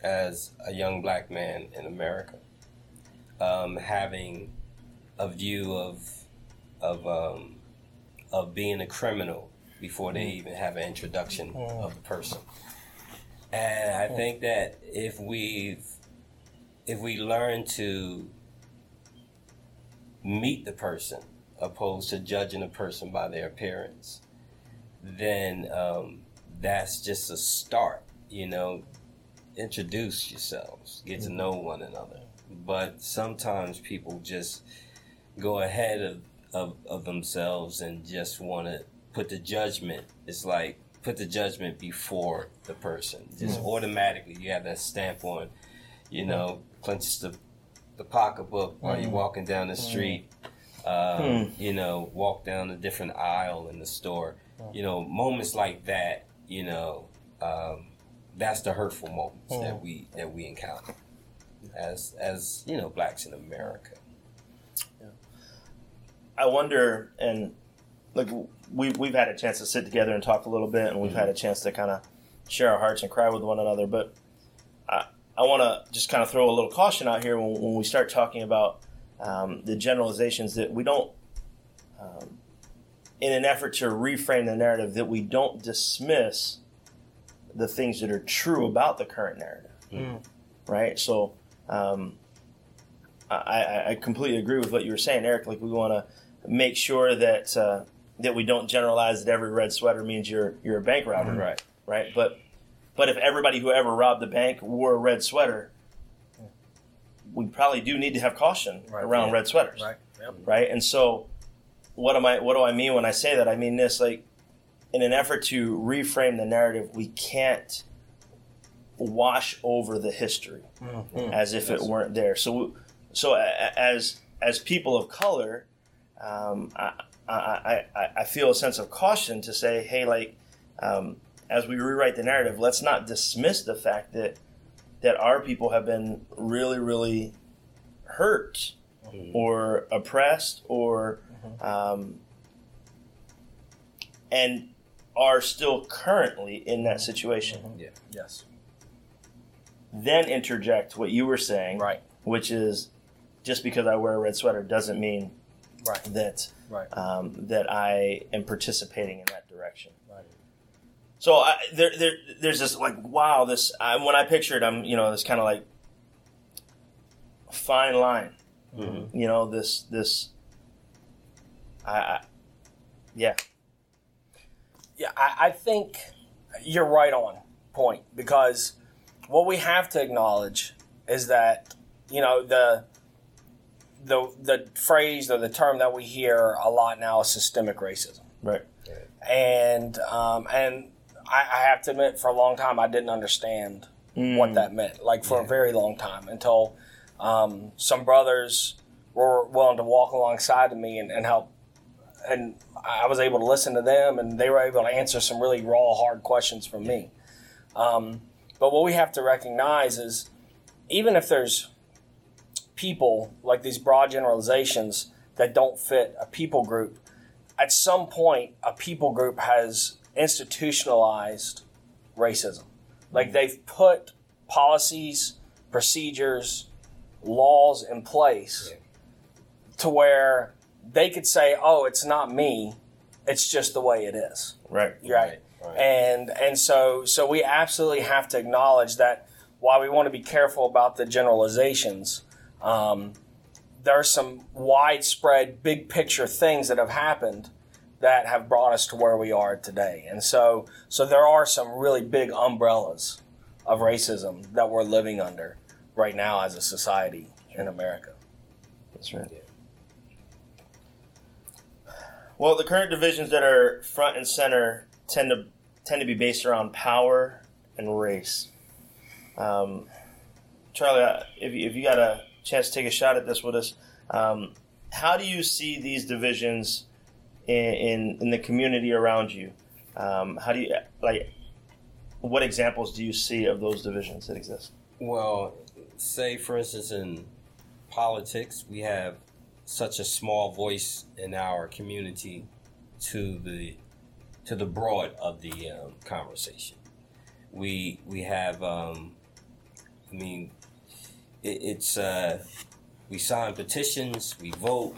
as 0.04 0.52
a 0.66 0.74
young 0.74 1.02
black 1.02 1.32
man 1.32 1.68
in 1.80 1.86
America, 1.86 2.36
um, 3.40 3.78
having 3.78 4.52
a 5.18 5.30
view 5.30 5.74
of 5.78 6.26
of 6.82 7.08
um, 7.08 7.56
of 8.34 8.54
being 8.54 8.82
a 8.82 8.86
criminal 8.88 9.50
before 9.80 10.12
they 10.12 10.26
even 10.26 10.54
have 10.56 10.76
an 10.76 10.84
introduction 10.84 11.54
Mm. 11.54 11.84
of 11.84 11.94
the 11.96 12.02
person. 12.02 12.40
And 13.58 13.96
I 13.96 14.16
think 14.16 14.42
that 14.42 14.78
if 14.84 15.20
we 15.20 15.80
if 16.86 17.00
we 17.00 17.18
learn 17.18 17.66
to 17.66 18.30
meet 20.24 20.66
the 20.66 20.72
person 20.72 21.22
opposed 21.60 22.10
to 22.12 22.20
judging 22.20 22.62
a 22.62 22.68
person 22.68 23.12
by 23.12 23.28
their 23.28 23.48
appearance, 23.48 24.22
then 25.02 25.70
um, 25.72 26.20
that's 26.62 27.02
just 27.02 27.32
a 27.32 27.38
start. 27.38 28.04
You 28.30 28.48
know, 28.48 28.84
introduce 29.56 30.30
yourselves, 30.30 31.02
get 31.06 31.22
to 31.22 31.30
know 31.30 31.52
one 31.52 31.82
another. 31.82 32.20
But 32.66 33.02
sometimes 33.02 33.80
people 33.80 34.22
just 34.24 34.62
go 35.40 35.60
ahead 35.60 36.02
of, 36.02 36.22
of, 36.54 36.76
of 36.86 37.06
themselves 37.06 37.82
and 37.82 38.06
just 38.06 38.40
want 38.40 38.68
to 38.68 38.84
put 39.14 39.30
the 39.30 39.40
judgment. 39.40 40.06
It's 40.28 40.46
like 40.46 40.80
put 41.08 41.16
the 41.16 41.26
judgment 41.26 41.80
before 41.80 42.50
the 42.66 42.74
person. 42.74 43.30
Just 43.40 43.62
automatically, 43.62 44.36
you 44.38 44.52
have 44.52 44.66
that 44.66 44.78
stamp 44.78 45.24
on. 45.24 45.48
You 46.10 46.26
know, 46.26 46.62
clenches 46.82 47.20
the 47.20 47.34
the 47.96 48.04
pocketbook 48.04 48.76
while 48.82 49.00
you're 49.00 49.10
walking 49.10 49.46
down 49.46 49.70
the 49.70 49.76
street. 49.76 50.28
Um, 50.86 51.54
You 51.58 51.74
know, 51.74 52.12
walk 52.14 52.44
down 52.44 52.70
a 52.72 52.76
different 52.76 53.16
aisle 53.16 53.70
in 53.70 53.80
the 53.80 53.86
store. 53.86 54.36
You 54.74 54.84
know, 54.84 55.02
moments 55.02 55.56
like 55.56 55.86
that. 55.86 56.26
You 56.48 56.64
know, 56.64 57.08
um, 57.42 57.88
that's 58.36 58.62
the 58.62 58.74
hurtful 58.74 59.10
moments 59.10 59.58
that 59.66 59.82
we 59.82 60.08
that 60.18 60.34
we 60.34 60.46
encounter 60.46 60.94
as 61.74 62.16
as 62.20 62.66
you 62.68 62.76
know 62.76 62.90
blacks 62.90 63.26
in 63.26 63.34
America. 63.34 63.96
I 66.38 66.46
wonder, 66.46 67.12
and 67.18 67.54
like 68.14 68.30
we 68.74 68.92
we've 68.92 69.14
had 69.14 69.28
a 69.28 69.38
chance 69.38 69.60
to 69.60 69.66
sit 69.66 69.86
together 69.86 70.12
and 70.12 70.22
talk 70.22 70.46
a 70.46 70.50
little 70.50 70.68
bit, 70.68 70.88
and 70.88 71.00
we've 71.00 71.14
had 71.14 71.30
a 71.30 71.34
chance 71.34 71.62
to 71.62 71.72
kind 71.72 71.92
of 71.92 72.02
share 72.50 72.72
our 72.72 72.80
hearts 72.80 73.02
and 73.02 73.12
cry 73.12 73.30
with 73.30 73.42
one 73.42 73.60
another. 73.60 73.88
But 73.88 74.14
I 74.90 75.06
I 75.38 75.44
want 75.44 75.62
to 75.62 75.92
just 75.92 76.10
kind 76.10 76.24
of 76.24 76.30
throw 76.30 76.50
a 76.50 76.54
little 76.54 76.72
caution 76.72 77.08
out 77.08 77.24
here 77.24 77.40
when, 77.40 77.62
when 77.62 77.76
we 77.76 77.84
start 77.84 78.10
talking 78.10 78.44
about 78.44 78.80
um, 79.20 79.62
the 79.64 79.76
generalizations 79.76 80.56
that 80.56 80.72
we 80.72 80.84
don't, 80.84 81.12
um, 82.00 82.38
in 83.22 83.34
an 83.34 83.46
effort 83.46 83.74
to 83.76 83.86
reframe 83.86 84.46
the 84.46 84.56
narrative, 84.56 84.94
that 84.96 85.08
we 85.08 85.22
don't 85.22 85.62
dismiss 85.62 86.60
the 87.56 87.68
things 87.68 88.02
that 88.02 88.12
are 88.12 88.20
true 88.20 88.68
about 88.68 88.98
the 88.98 89.06
current 89.06 89.40
narrative, 89.40 89.72
right? 90.68 90.98
So. 91.00 91.34
Um, 91.70 92.18
I, 93.30 93.36
I, 93.36 93.90
I 93.90 93.96
completely 93.96 94.38
agree 94.38 94.58
with 94.60 94.72
what 94.72 94.86
you 94.86 94.92
were 94.92 94.98
saying, 94.98 95.26
Eric. 95.26 95.48
Like 95.48 95.60
we 95.60 95.70
want 95.70 95.92
to 95.92 96.06
make 96.50 96.78
sure 96.78 97.14
that 97.14 97.58
uh, 97.58 97.84
that 98.20 98.34
we 98.36 98.44
don't 98.44 98.68
generalize 98.68 99.24
that 99.26 99.32
every 99.32 99.52
red 99.52 99.72
sweater 99.72 100.04
means 100.04 100.30
you're 100.30 100.56
you're 100.64 100.78
a 100.78 100.82
bank 100.82 101.06
robber, 101.06 101.34
Right. 101.34 101.62
Right. 101.86 102.08
But 102.16 102.40
but 102.96 103.10
if 103.10 103.18
everybody 103.18 103.60
who 103.60 103.72
ever 103.72 103.94
robbed 103.96 104.22
the 104.22 104.28
bank 104.28 104.62
wore 104.62 104.94
a 104.94 104.98
red 104.98 105.24
sweater, 105.24 105.72
we 107.34 107.46
probably 107.46 107.82
do 107.82 107.98
need 107.98 108.14
to 108.16 108.20
have 108.20 108.36
caution 108.36 108.82
around 108.92 109.28
Yeah. 109.28 109.34
red 109.34 109.48
sweaters, 109.48 109.82
Right. 109.82 109.98
Yep. 110.20 110.34
right? 110.46 110.70
And 110.70 110.84
so, 110.84 111.28
what 111.96 112.16
am 112.16 112.26
I? 112.26 112.40
What 112.40 112.56
do 112.56 112.64
I 112.64 112.72
mean 112.72 112.94
when 112.96 113.06
I 113.06 113.12
say 113.12 113.36
that? 113.36 113.48
I 113.48 113.56
mean 113.56 113.76
this 113.76 114.00
like 114.00 114.24
in 114.94 115.02
an 115.02 115.14
effort 115.14 115.44
to 115.46 115.78
reframe 115.78 116.38
the 116.38 116.46
narrative, 116.46 116.96
we 116.96 117.08
can't 117.10 117.84
wash 118.98 119.60
over 119.62 120.00
the 120.00 120.12
history 120.12 120.64
as 121.32 121.54
if 121.54 121.70
it 121.70 121.82
weren't 121.82 122.16
there. 122.16 122.36
So, 122.36 122.74
so 123.14 123.36
as 123.36 124.20
as 124.42 124.58
people 124.60 124.96
of 124.98 125.10
color, 125.10 125.66
um, 126.20 126.72
I, 126.76 126.94
I, 127.30 127.86
I, 127.96 128.08
I 128.18 128.24
feel 128.24 128.50
a 128.50 128.56
sense 128.56 128.80
of 128.80 128.90
caution 128.90 129.42
to 129.42 129.54
say, 129.54 129.84
hey, 129.84 130.06
like 130.06 130.36
um, 130.82 131.18
as 131.50 131.68
we 131.68 131.76
rewrite 131.76 132.16
the 132.16 132.24
narrative, 132.24 132.60
let's 132.60 132.82
not 132.82 133.06
dismiss 133.08 133.64
the 133.64 133.76
fact 133.76 134.14
that 134.14 134.38
that 135.02 135.16
our 135.18 135.40
people 135.42 135.70
have 135.70 135.86
been 135.86 136.26
really, 136.38 136.80
really 136.80 137.34
hurt 138.06 138.74
or 139.34 139.88
oppressed 139.92 140.64
or 140.68 141.20
um, 141.62 142.16
and 144.32 144.70
are 145.16 145.40
still 145.42 145.86
currently 145.86 146.56
in 146.68 146.84
that 146.84 147.00
situation. 147.02 147.74
Yeah. 147.78 147.90
Yes. 148.12 148.46
Then 149.94 150.26
interject 150.30 150.98
what 150.98 151.10
you 151.12 151.26
were 151.26 151.38
saying, 151.38 151.80
Right. 151.80 152.02
which 152.24 152.52
is 152.52 152.90
just 153.44 153.64
because 153.64 153.88
I 153.88 153.96
wear 153.96 154.14
a 154.16 154.20
red 154.20 154.36
sweater 154.36 154.62
doesn't 154.64 155.00
mean 155.00 155.32
Right. 155.88 156.04
that 156.06 156.50
Right. 156.70 156.88
um, 156.98 157.48
that 157.48 157.72
I 157.72 158.24
am 158.34 158.44
participating 158.44 159.20
in 159.20 159.26
that 159.28 159.48
direction. 159.48 159.94
Right. 160.10 160.26
So 161.20 161.36
I, 161.36 161.56
there, 161.74 161.92
there, 161.98 162.14
there's 162.42 162.60
this 162.60 162.76
like 162.76 162.96
wow, 163.02 163.46
this 163.46 163.72
I, 163.80 163.96
when 164.04 164.16
I 164.16 164.24
picture 164.26 164.58
it, 164.58 164.64
I'm 164.64 164.84
you 164.84 164.96
know 164.96 165.12
this 165.12 165.24
kind 165.24 165.40
of 165.40 165.46
like 165.46 165.66
fine 167.52 167.96
line, 167.96 168.36
you 169.14 169.28
know 169.28 169.50
this 169.50 169.84
this. 169.84 170.30
I, 171.86 172.00
I 172.00 172.22
yeah, 173.16 173.36
Yeah, 174.98 175.12
I, 175.18 175.48
I 175.48 175.52
think 175.52 175.98
you're 176.64 176.86
right 176.86 177.14
on 177.14 177.38
point 177.74 178.04
because 178.16 178.74
what 179.28 179.46
we 179.46 179.58
have 179.58 179.90
to 179.90 180.02
acknowledge 180.02 180.74
is 181.08 181.28
that 181.28 181.74
you 182.12 182.22
know 182.22 182.44
the 182.44 182.86
the 184.04 184.32
the 184.42 184.70
phrase 184.76 185.30
or 185.30 185.38
the 185.38 185.50
term 185.50 185.80
that 185.80 185.94
we 185.94 186.04
hear 186.04 186.56
a 186.64 186.70
lot 186.70 187.00
now 187.00 187.22
is 187.22 187.30
systemic 187.30 187.78
racism, 187.78 188.22
right, 188.42 188.64
and 189.28 189.98
um, 190.00 190.48
and 190.52 190.90
I, 191.28 191.46
I 191.54 191.62
have 191.64 191.82
to 191.84 191.92
admit, 191.92 192.20
for 192.20 192.30
a 192.30 192.34
long 192.34 192.56
time, 192.56 192.80
I 192.80 192.88
didn't 192.88 193.10
understand 193.10 193.88
what 194.14 194.54
that 194.56 194.74
meant. 194.74 195.04
Like 195.04 195.24
for 195.24 195.42
a 195.42 195.46
very 195.46 195.74
long 195.74 195.96
time, 195.98 196.28
until 196.28 196.76
um, 197.20 197.72
some 197.78 198.04
brothers 198.04 198.76
were 199.14 199.46
willing 199.46 199.78
to 199.78 199.84
walk 199.84 200.12
alongside 200.12 200.72
of 200.72 200.78
me 200.78 201.00
and, 201.00 201.12
and 201.12 201.26
help 201.26 201.52
and 202.28 202.56
I 202.86 203.08
was 203.08 203.20
able 203.20 203.40
to 203.40 203.46
listen 203.46 203.74
to 203.76 203.82
them, 203.82 204.20
and 204.20 204.40
they 204.40 204.50
were 204.50 204.60
able 204.60 204.82
to 204.82 204.88
answer 204.88 205.20
some 205.20 205.42
really 205.42 205.62
raw, 205.62 205.94
hard 205.94 206.24
questions 206.24 206.66
from 206.68 206.86
me. 206.86 207.12
Um, 207.76 208.22
but 208.60 208.74
what 208.74 208.84
we 208.84 208.94
have 208.94 209.12
to 209.14 209.22
recognize 209.22 209.98
is, 209.98 210.30
even 210.90 211.16
if 211.16 211.28
there's 211.30 211.70
people 212.78 213.34
like 213.44 213.64
these 213.64 213.78
broad 213.78 214.12
generalizations 214.12 215.12
that 215.36 215.54
don't 215.54 215.78
fit 215.78 216.16
a 216.22 216.26
people 216.26 216.64
group, 216.64 216.98
at 217.60 217.72
some 217.74 218.08
point, 218.08 218.54
a 218.64 218.72
people 218.72 219.12
group 219.12 219.40
has 219.40 219.98
institutionalized 220.16 221.64
racism. 222.18 222.64
Like 223.12 223.34
they've 223.34 223.64
put 223.66 224.14
policies, 224.48 225.34
procedures, 225.72 226.68
laws 227.24 227.84
in 227.84 228.04
place 228.04 228.72
to 229.78 229.90
where 229.90 230.54
they 230.90 231.10
could 231.10 231.28
say, 231.28 231.56
"Oh, 231.62 231.86
it's 231.86 232.06
not 232.06 232.34
me; 232.34 232.76
it's 233.28 233.48
just 233.50 233.74
the 233.74 233.82
way 233.82 234.06
it 234.06 234.16
is." 234.16 234.56
right, 234.70 234.96
Right. 235.04 235.40
right. 235.64 235.78
And 235.78 236.30
and 236.30 236.58
so 236.58 237.06
so 237.06 237.26
we 237.28 237.44
absolutely 237.44 238.02
have 238.02 238.28
to 238.30 238.38
acknowledge 238.38 238.98
that 238.98 239.28
while 239.60 239.82
we 239.82 239.90
want 239.90 240.06
to 240.06 240.12
be 240.12 240.22
careful 240.22 240.66
about 240.68 240.96
the 240.98 241.06
generalizations, 241.06 242.22
um, 242.62 243.14
there 243.84 243.96
are 243.96 244.04
some 244.04 244.42
widespread, 244.54 245.64
big 245.64 245.90
picture 245.90 246.28
things 246.28 246.68
that 246.68 246.78
have 246.78 246.90
happened 246.90 247.50
that 248.00 248.28
have 248.28 248.48
brought 248.48 248.74
us 248.74 248.86
to 248.88 248.96
where 248.96 249.18
we 249.18 249.32
are 249.32 249.56
today. 249.56 250.06
And 250.10 250.24
so 250.24 250.66
so 250.90 251.06
there 251.06 251.26
are 251.26 251.46
some 251.46 251.72
really 251.72 252.02
big 252.02 252.32
umbrellas 252.32 253.22
of 253.66 253.80
racism 253.80 254.54
that 254.54 254.70
we're 254.70 254.84
living 254.84 255.20
under 255.20 255.58
right 255.96 256.16
now 256.16 256.42
as 256.42 256.56
a 256.56 256.62
society 256.62 257.28
in 257.58 257.68
America. 257.68 258.12
That's 258.94 259.14
right. 259.14 259.44
Well, 262.38 262.56
the 262.56 262.64
current 262.64 262.92
divisions 262.92 263.32
that 263.32 263.42
are 263.42 263.82
front 263.82 264.16
and 264.16 264.28
center 264.28 264.88
tend 265.08 265.32
to 265.32 265.46
tend 265.86 266.02
to 266.02 266.06
be 266.06 266.14
based 266.14 266.46
around 266.46 266.74
power 266.74 267.42
and 267.78 268.00
race. 268.00 268.50
Um, 269.38 269.88
Charlie, 270.74 271.02
uh, 271.02 271.24
if 271.38 271.54
you, 271.54 271.68
if 271.68 271.76
you 271.76 271.84
got 271.84 271.98
a 271.98 272.27
chance 272.48 272.70
to 272.70 272.74
take 272.74 272.86
a 272.86 272.92
shot 272.92 273.18
at 273.18 273.26
this 273.26 273.44
with 273.44 273.56
us, 273.56 273.76
um, 274.12 274.54
how 274.92 275.18
do 275.18 275.26
you 275.26 275.44
see 275.44 275.80
these 275.82 276.06
divisions 276.06 276.86
in, 277.48 277.74
in, 277.74 278.18
in 278.22 278.30
the 278.32 278.40
community 278.40 278.92
around 278.92 279.34
you? 279.34 279.52
Um, 279.96 280.38
how 280.38 280.54
do 280.54 280.60
you 280.60 280.74
like? 281.02 281.34
What 282.22 282.44
examples 282.44 282.96
do 282.96 283.04
you 283.04 283.14
see 283.14 283.46
of 283.46 283.60
those 283.60 283.84
divisions 283.84 284.28
that 284.28 284.38
exist? 284.38 284.72
Well, 285.00 285.56
say 285.98 286.38
for 286.38 286.58
instance 286.58 286.92
in 286.92 287.26
politics, 287.90 288.66
we 288.70 288.80
have 288.80 289.16
such 289.66 290.00
a 290.00 290.04
small 290.04 290.52
voice 290.52 291.06
in 291.18 291.34
our 291.34 291.68
community 291.68 292.46
to 293.00 293.40
the 293.40 293.76
to 294.46 294.56
the 294.56 294.66
broad 294.66 295.14
of 295.22 295.42
the 295.42 295.72
um, 295.72 295.94
conversation. 296.06 296.78
We 297.52 298.00
we 298.06 298.24
have, 298.24 298.64
um, 298.64 299.14
I 300.12 300.16
mean, 300.16 300.52
it, 301.48 301.62
it's 301.62 301.98
uh, 301.98 302.44
we 303.10 303.18
sign 303.18 303.54
petitions, 303.54 304.36
we 304.42 304.52
vote, 304.52 304.96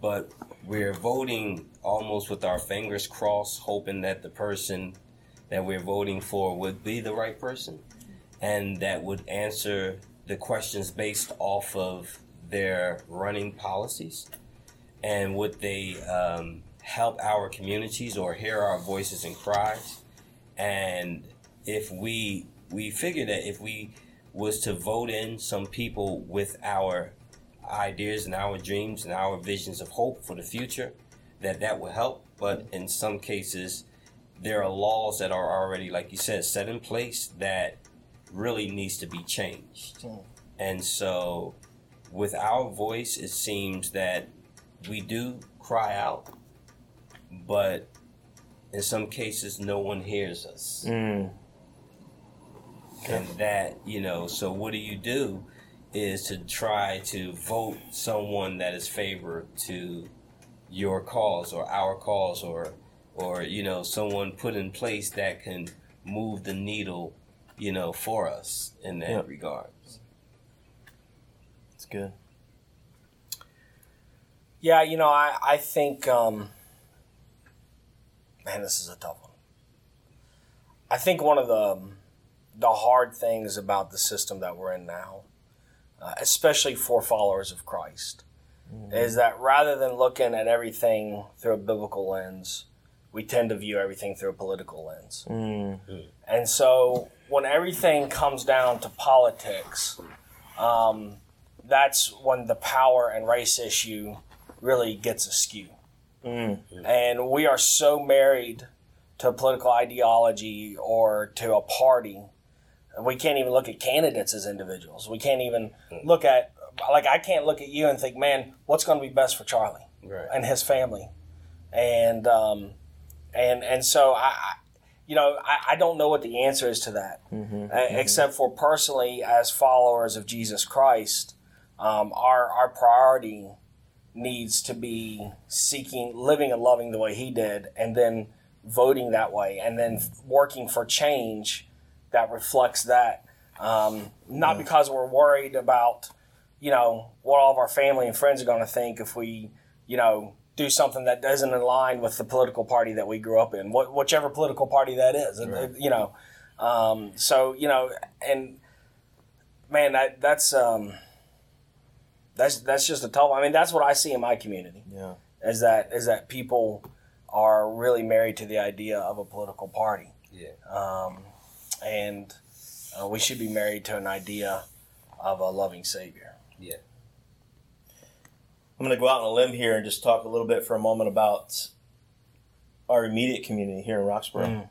but 0.00 0.32
we're 0.64 0.94
voting 0.94 1.66
almost 1.82 2.30
with 2.30 2.44
our 2.44 2.58
fingers 2.58 3.06
crossed, 3.06 3.60
hoping 3.60 4.00
that 4.02 4.22
the 4.22 4.28
person 4.28 4.94
that 5.50 5.64
we're 5.64 5.80
voting 5.80 6.20
for 6.20 6.58
would 6.58 6.82
be 6.84 7.00
the 7.00 7.14
right 7.14 7.38
person 7.38 7.78
and 8.40 8.78
that 8.80 9.02
would 9.02 9.26
answer 9.28 9.98
the 10.26 10.36
questions 10.36 10.90
based 10.90 11.32
off 11.38 11.74
of 11.74 12.18
their 12.50 13.00
running 13.08 13.52
policies 13.52 14.28
and 15.02 15.34
would 15.34 15.60
they 15.60 16.00
um, 16.02 16.62
help 16.82 17.18
our 17.22 17.48
communities 17.48 18.16
or 18.16 18.34
hear 18.34 18.60
our 18.60 18.78
voices 18.78 19.24
and 19.24 19.34
cries. 19.36 20.02
And 20.56 21.24
if 21.64 21.90
we 21.90 22.46
we 22.70 22.90
figure 22.90 23.24
that 23.24 23.48
if 23.48 23.60
we 23.60 23.90
was 24.32 24.60
to 24.60 24.72
vote 24.72 25.10
in 25.10 25.38
some 25.38 25.66
people 25.66 26.20
with 26.20 26.56
our 26.62 27.12
ideas 27.70 28.26
and 28.26 28.34
our 28.34 28.58
dreams 28.58 29.04
and 29.04 29.12
our 29.12 29.36
visions 29.38 29.80
of 29.80 29.88
hope 29.88 30.24
for 30.24 30.34
the 30.34 30.42
future 30.42 30.92
that 31.40 31.60
that 31.60 31.78
will 31.78 31.90
help. 31.90 32.24
But 32.38 32.66
in 32.72 32.88
some 32.88 33.18
cases 33.18 33.84
there 34.40 34.62
are 34.62 34.70
laws 34.70 35.18
that 35.18 35.32
are 35.32 35.50
already 35.50 35.90
like 35.90 36.12
you 36.12 36.18
said 36.18 36.44
set 36.44 36.68
in 36.68 36.80
place 36.80 37.28
that 37.38 37.76
really 38.32 38.70
needs 38.70 38.96
to 38.98 39.06
be 39.06 39.22
changed. 39.24 40.04
And 40.58 40.84
so 40.84 41.54
with 42.12 42.34
our 42.34 42.70
voice 42.70 43.16
it 43.16 43.30
seems 43.30 43.90
that 43.90 44.28
we 44.88 45.00
do 45.00 45.40
cry 45.58 45.96
out 45.96 46.28
but 47.46 47.88
in 48.72 48.82
some 48.82 49.08
cases 49.08 49.58
no 49.58 49.78
one 49.78 50.02
hears 50.02 50.46
us. 50.46 50.84
Mm. 50.86 51.30
And 53.06 53.26
that 53.38 53.76
you 53.86 54.00
know 54.00 54.26
so 54.26 54.52
what 54.52 54.72
do 54.72 54.78
you 54.78 54.96
do 54.96 55.44
is 55.94 56.24
to 56.24 56.38
try 56.38 56.98
to 57.00 57.32
vote 57.32 57.78
someone 57.90 58.58
that 58.58 58.74
is 58.74 58.88
favor 58.88 59.46
to 59.56 60.08
your 60.70 61.00
cause 61.02 61.52
or 61.52 61.70
our 61.70 61.96
cause 61.96 62.42
or 62.42 62.74
or 63.14 63.42
you 63.42 63.62
know 63.62 63.82
someone 63.82 64.32
put 64.32 64.54
in 64.54 64.70
place 64.70 65.10
that 65.10 65.42
can 65.42 65.68
move 66.04 66.44
the 66.44 66.54
needle 66.54 67.14
you 67.56 67.72
know 67.72 67.92
for 67.92 68.28
us 68.28 68.72
in 68.82 68.98
that 68.98 69.10
Yeah. 69.10 69.22
regard 69.26 69.68
It's 71.74 71.86
good. 71.86 72.12
Yeah, 74.60 74.82
you 74.82 74.96
know, 74.96 75.08
I, 75.08 75.36
I 75.40 75.56
think, 75.56 76.08
um, 76.08 76.50
man, 78.44 78.62
this 78.62 78.80
is 78.80 78.88
a 78.88 78.96
tough 78.96 79.18
one. 79.22 79.30
I 80.90 80.96
think 80.98 81.22
one 81.22 81.38
of 81.38 81.46
the, 81.46 81.54
um, 81.54 81.97
the 82.58 82.72
hard 82.72 83.14
things 83.14 83.56
about 83.56 83.90
the 83.90 83.98
system 83.98 84.40
that 84.40 84.56
we're 84.56 84.72
in 84.74 84.84
now, 84.84 85.20
uh, 86.02 86.12
especially 86.20 86.74
for 86.74 87.00
followers 87.00 87.52
of 87.52 87.64
Christ, 87.64 88.24
is 88.92 89.14
that 89.14 89.38
rather 89.40 89.76
than 89.76 89.92
looking 89.94 90.34
at 90.34 90.46
everything 90.46 91.24
through 91.38 91.54
a 91.54 91.56
biblical 91.56 92.10
lens, 92.10 92.66
we 93.12 93.22
tend 93.24 93.48
to 93.50 93.56
view 93.56 93.78
everything 93.78 94.14
through 94.14 94.30
a 94.30 94.34
political 94.34 94.84
lens. 94.84 95.24
And 96.26 96.48
so 96.48 97.08
when 97.28 97.46
everything 97.46 98.08
comes 98.10 98.44
down 98.44 98.80
to 98.80 98.88
politics, 98.90 99.98
um, 100.58 101.16
that's 101.64 102.12
when 102.22 102.46
the 102.46 102.56
power 102.56 103.08
and 103.08 103.26
race 103.26 103.58
issue 103.58 104.16
really 104.60 104.94
gets 104.96 105.26
askew. 105.26 105.68
And 106.84 107.30
we 107.30 107.46
are 107.46 107.58
so 107.58 107.98
married 108.00 108.66
to 109.18 109.28
a 109.28 109.32
political 109.32 109.70
ideology 109.70 110.76
or 110.76 111.32
to 111.36 111.54
a 111.54 111.62
party, 111.62 112.20
we 113.02 113.16
can't 113.16 113.38
even 113.38 113.52
look 113.52 113.68
at 113.68 113.80
candidates 113.80 114.34
as 114.34 114.46
individuals. 114.46 115.08
We 115.08 115.18
can't 115.18 115.42
even 115.42 115.70
look 116.04 116.24
at, 116.24 116.52
like, 116.90 117.06
I 117.06 117.18
can't 117.18 117.44
look 117.46 117.60
at 117.60 117.68
you 117.68 117.88
and 117.88 117.98
think, 117.98 118.16
man, 118.16 118.54
what's 118.66 118.84
going 118.84 118.98
to 119.00 119.06
be 119.06 119.12
best 119.12 119.36
for 119.36 119.44
Charlie 119.44 119.86
Right. 120.04 120.26
and 120.32 120.44
his 120.44 120.62
family? 120.62 121.08
And, 121.72 122.26
um, 122.26 122.72
and, 123.34 123.62
and 123.62 123.84
so 123.84 124.14
I, 124.14 124.32
you 125.06 125.14
know, 125.14 125.38
I, 125.44 125.72
I 125.72 125.76
don't 125.76 125.98
know 125.98 126.08
what 126.08 126.22
the 126.22 126.42
answer 126.44 126.68
is 126.68 126.80
to 126.80 126.90
that, 126.92 127.22
uh, 127.32 127.68
except 127.90 128.34
for 128.34 128.50
personally, 128.50 129.22
as 129.22 129.50
followers 129.50 130.16
of 130.16 130.26
Jesus 130.26 130.64
Christ, 130.64 131.34
um, 131.78 132.12
our 132.14 132.50
our 132.50 132.68
priority 132.68 133.48
needs 134.14 134.60
to 134.62 134.74
be 134.74 135.30
seeking, 135.46 136.12
living 136.14 136.50
and 136.50 136.60
loving 136.60 136.90
the 136.90 136.98
way 136.98 137.14
He 137.14 137.30
did, 137.30 137.68
and 137.76 137.94
then 137.96 138.26
voting 138.64 139.12
that 139.12 139.32
way, 139.32 139.60
and 139.62 139.78
then 139.78 140.00
working 140.26 140.68
for 140.68 140.84
change 140.84 141.67
that 142.10 142.30
reflects 142.30 142.84
that. 142.84 143.24
Um, 143.60 144.10
not 144.28 144.56
because 144.56 144.88
we're 144.88 145.08
worried 145.08 145.56
about, 145.56 146.10
you 146.60 146.70
know, 146.70 147.10
what 147.22 147.40
all 147.40 147.50
of 147.50 147.58
our 147.58 147.68
family 147.68 148.06
and 148.06 148.16
friends 148.16 148.40
are 148.40 148.44
going 148.44 148.60
to 148.60 148.66
think 148.66 149.00
if 149.00 149.16
we, 149.16 149.50
you 149.86 149.96
know, 149.96 150.34
do 150.54 150.70
something 150.70 151.04
that 151.04 151.22
doesn't 151.22 151.52
align 151.52 152.00
with 152.00 152.18
the 152.18 152.24
political 152.24 152.64
party 152.64 152.92
that 152.94 153.06
we 153.06 153.18
grew 153.18 153.40
up 153.40 153.54
in, 153.54 153.70
wh- 153.70 153.94
whichever 153.94 154.28
political 154.28 154.66
party 154.66 154.96
that 154.96 155.14
is, 155.14 155.40
uh, 155.40 155.68
you 155.78 155.90
know. 155.90 156.14
Um, 156.58 157.12
so 157.14 157.54
you 157.54 157.68
know, 157.68 157.90
and 158.20 158.58
man, 159.70 159.92
that 159.92 160.20
that's 160.20 160.52
um, 160.52 160.92
that's 162.34 162.60
that's 162.60 162.86
just 162.86 163.04
a 163.04 163.08
tough. 163.08 163.30
I 163.32 163.42
mean, 163.42 163.52
that's 163.52 163.72
what 163.72 163.84
I 163.84 163.92
see 163.92 164.12
in 164.12 164.20
my 164.20 164.36
community. 164.36 164.82
Yeah. 164.92 165.14
Is 165.44 165.60
that 165.60 165.90
is 165.92 166.06
that 166.06 166.28
people 166.28 166.84
are 167.28 167.72
really 167.72 168.02
married 168.02 168.36
to 168.38 168.46
the 168.46 168.58
idea 168.58 168.98
of 168.98 169.18
a 169.18 169.24
political 169.24 169.68
party, 169.68 170.10
yeah 170.32 170.48
um, 170.70 171.18
and 171.84 172.34
uh, 173.00 173.06
we 173.06 173.18
should 173.18 173.38
be 173.38 173.48
married 173.48 173.84
to 173.84 173.96
an 173.96 174.06
idea 174.06 174.64
of 175.20 175.40
a 175.40 175.50
loving 175.50 175.84
Savior. 175.84 176.34
yeah 176.58 176.76
I'm 178.78 178.86
going 178.86 178.96
to 178.96 179.00
go 179.00 179.08
out 179.08 179.22
on 179.22 179.26
a 179.26 179.32
limb 179.32 179.52
here 179.52 179.74
and 179.74 179.84
just 179.84 180.04
talk 180.04 180.24
a 180.24 180.28
little 180.28 180.46
bit 180.46 180.64
for 180.64 180.76
a 180.76 180.78
moment 180.78 181.08
about 181.08 181.68
our 182.88 183.04
immediate 183.04 183.44
community 183.44 183.82
here 183.82 183.98
in 183.98 184.06
Roxborough. 184.06 184.46
Mm. 184.46 184.68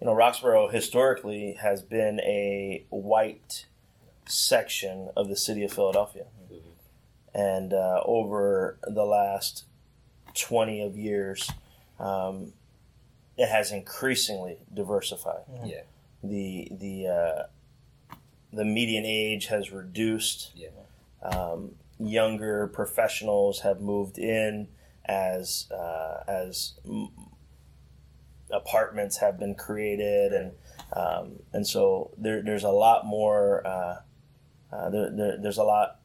You 0.00 0.06
know, 0.06 0.14
Roxborough 0.14 0.72
historically 0.72 1.52
has 1.60 1.82
been 1.82 2.20
a 2.20 2.86
white 2.88 3.66
section 4.26 5.10
of 5.14 5.28
the 5.28 5.36
city 5.36 5.62
of 5.62 5.72
Philadelphia. 5.72 6.24
And 7.34 7.74
uh, 7.74 8.00
over 8.04 8.78
the 8.82 9.04
last 9.04 9.64
20 10.34 10.80
of 10.80 10.96
years, 10.96 11.50
um, 12.00 12.54
it 13.36 13.48
has 13.48 13.70
increasingly 13.70 14.56
diversified. 14.72 15.42
yeah 15.64 15.82
The, 16.22 16.68
the, 16.70 17.06
uh, 17.06 18.16
the 18.52 18.64
median 18.64 19.04
age 19.06 19.46
has 19.46 19.70
reduced. 19.70 20.52
Yeah. 20.54 20.68
Um, 21.22 21.72
younger 21.98 22.68
professionals 22.68 23.60
have 23.60 23.80
moved 23.80 24.18
in 24.18 24.68
as 25.04 25.70
uh, 25.72 26.22
as 26.28 26.74
m- 26.86 27.08
apartments 28.50 29.18
have 29.18 29.38
been 29.38 29.54
created 29.54 30.32
and 30.32 30.52
um, 30.92 31.40
and 31.52 31.66
so 31.66 32.12
there, 32.16 32.42
there's 32.42 32.64
a 32.64 32.70
lot 32.70 33.04
more 33.04 33.66
uh, 33.66 33.96
uh, 34.72 34.90
there, 34.90 35.10
there, 35.10 35.38
there's 35.38 35.58
a 35.58 35.64
lot 35.64 36.00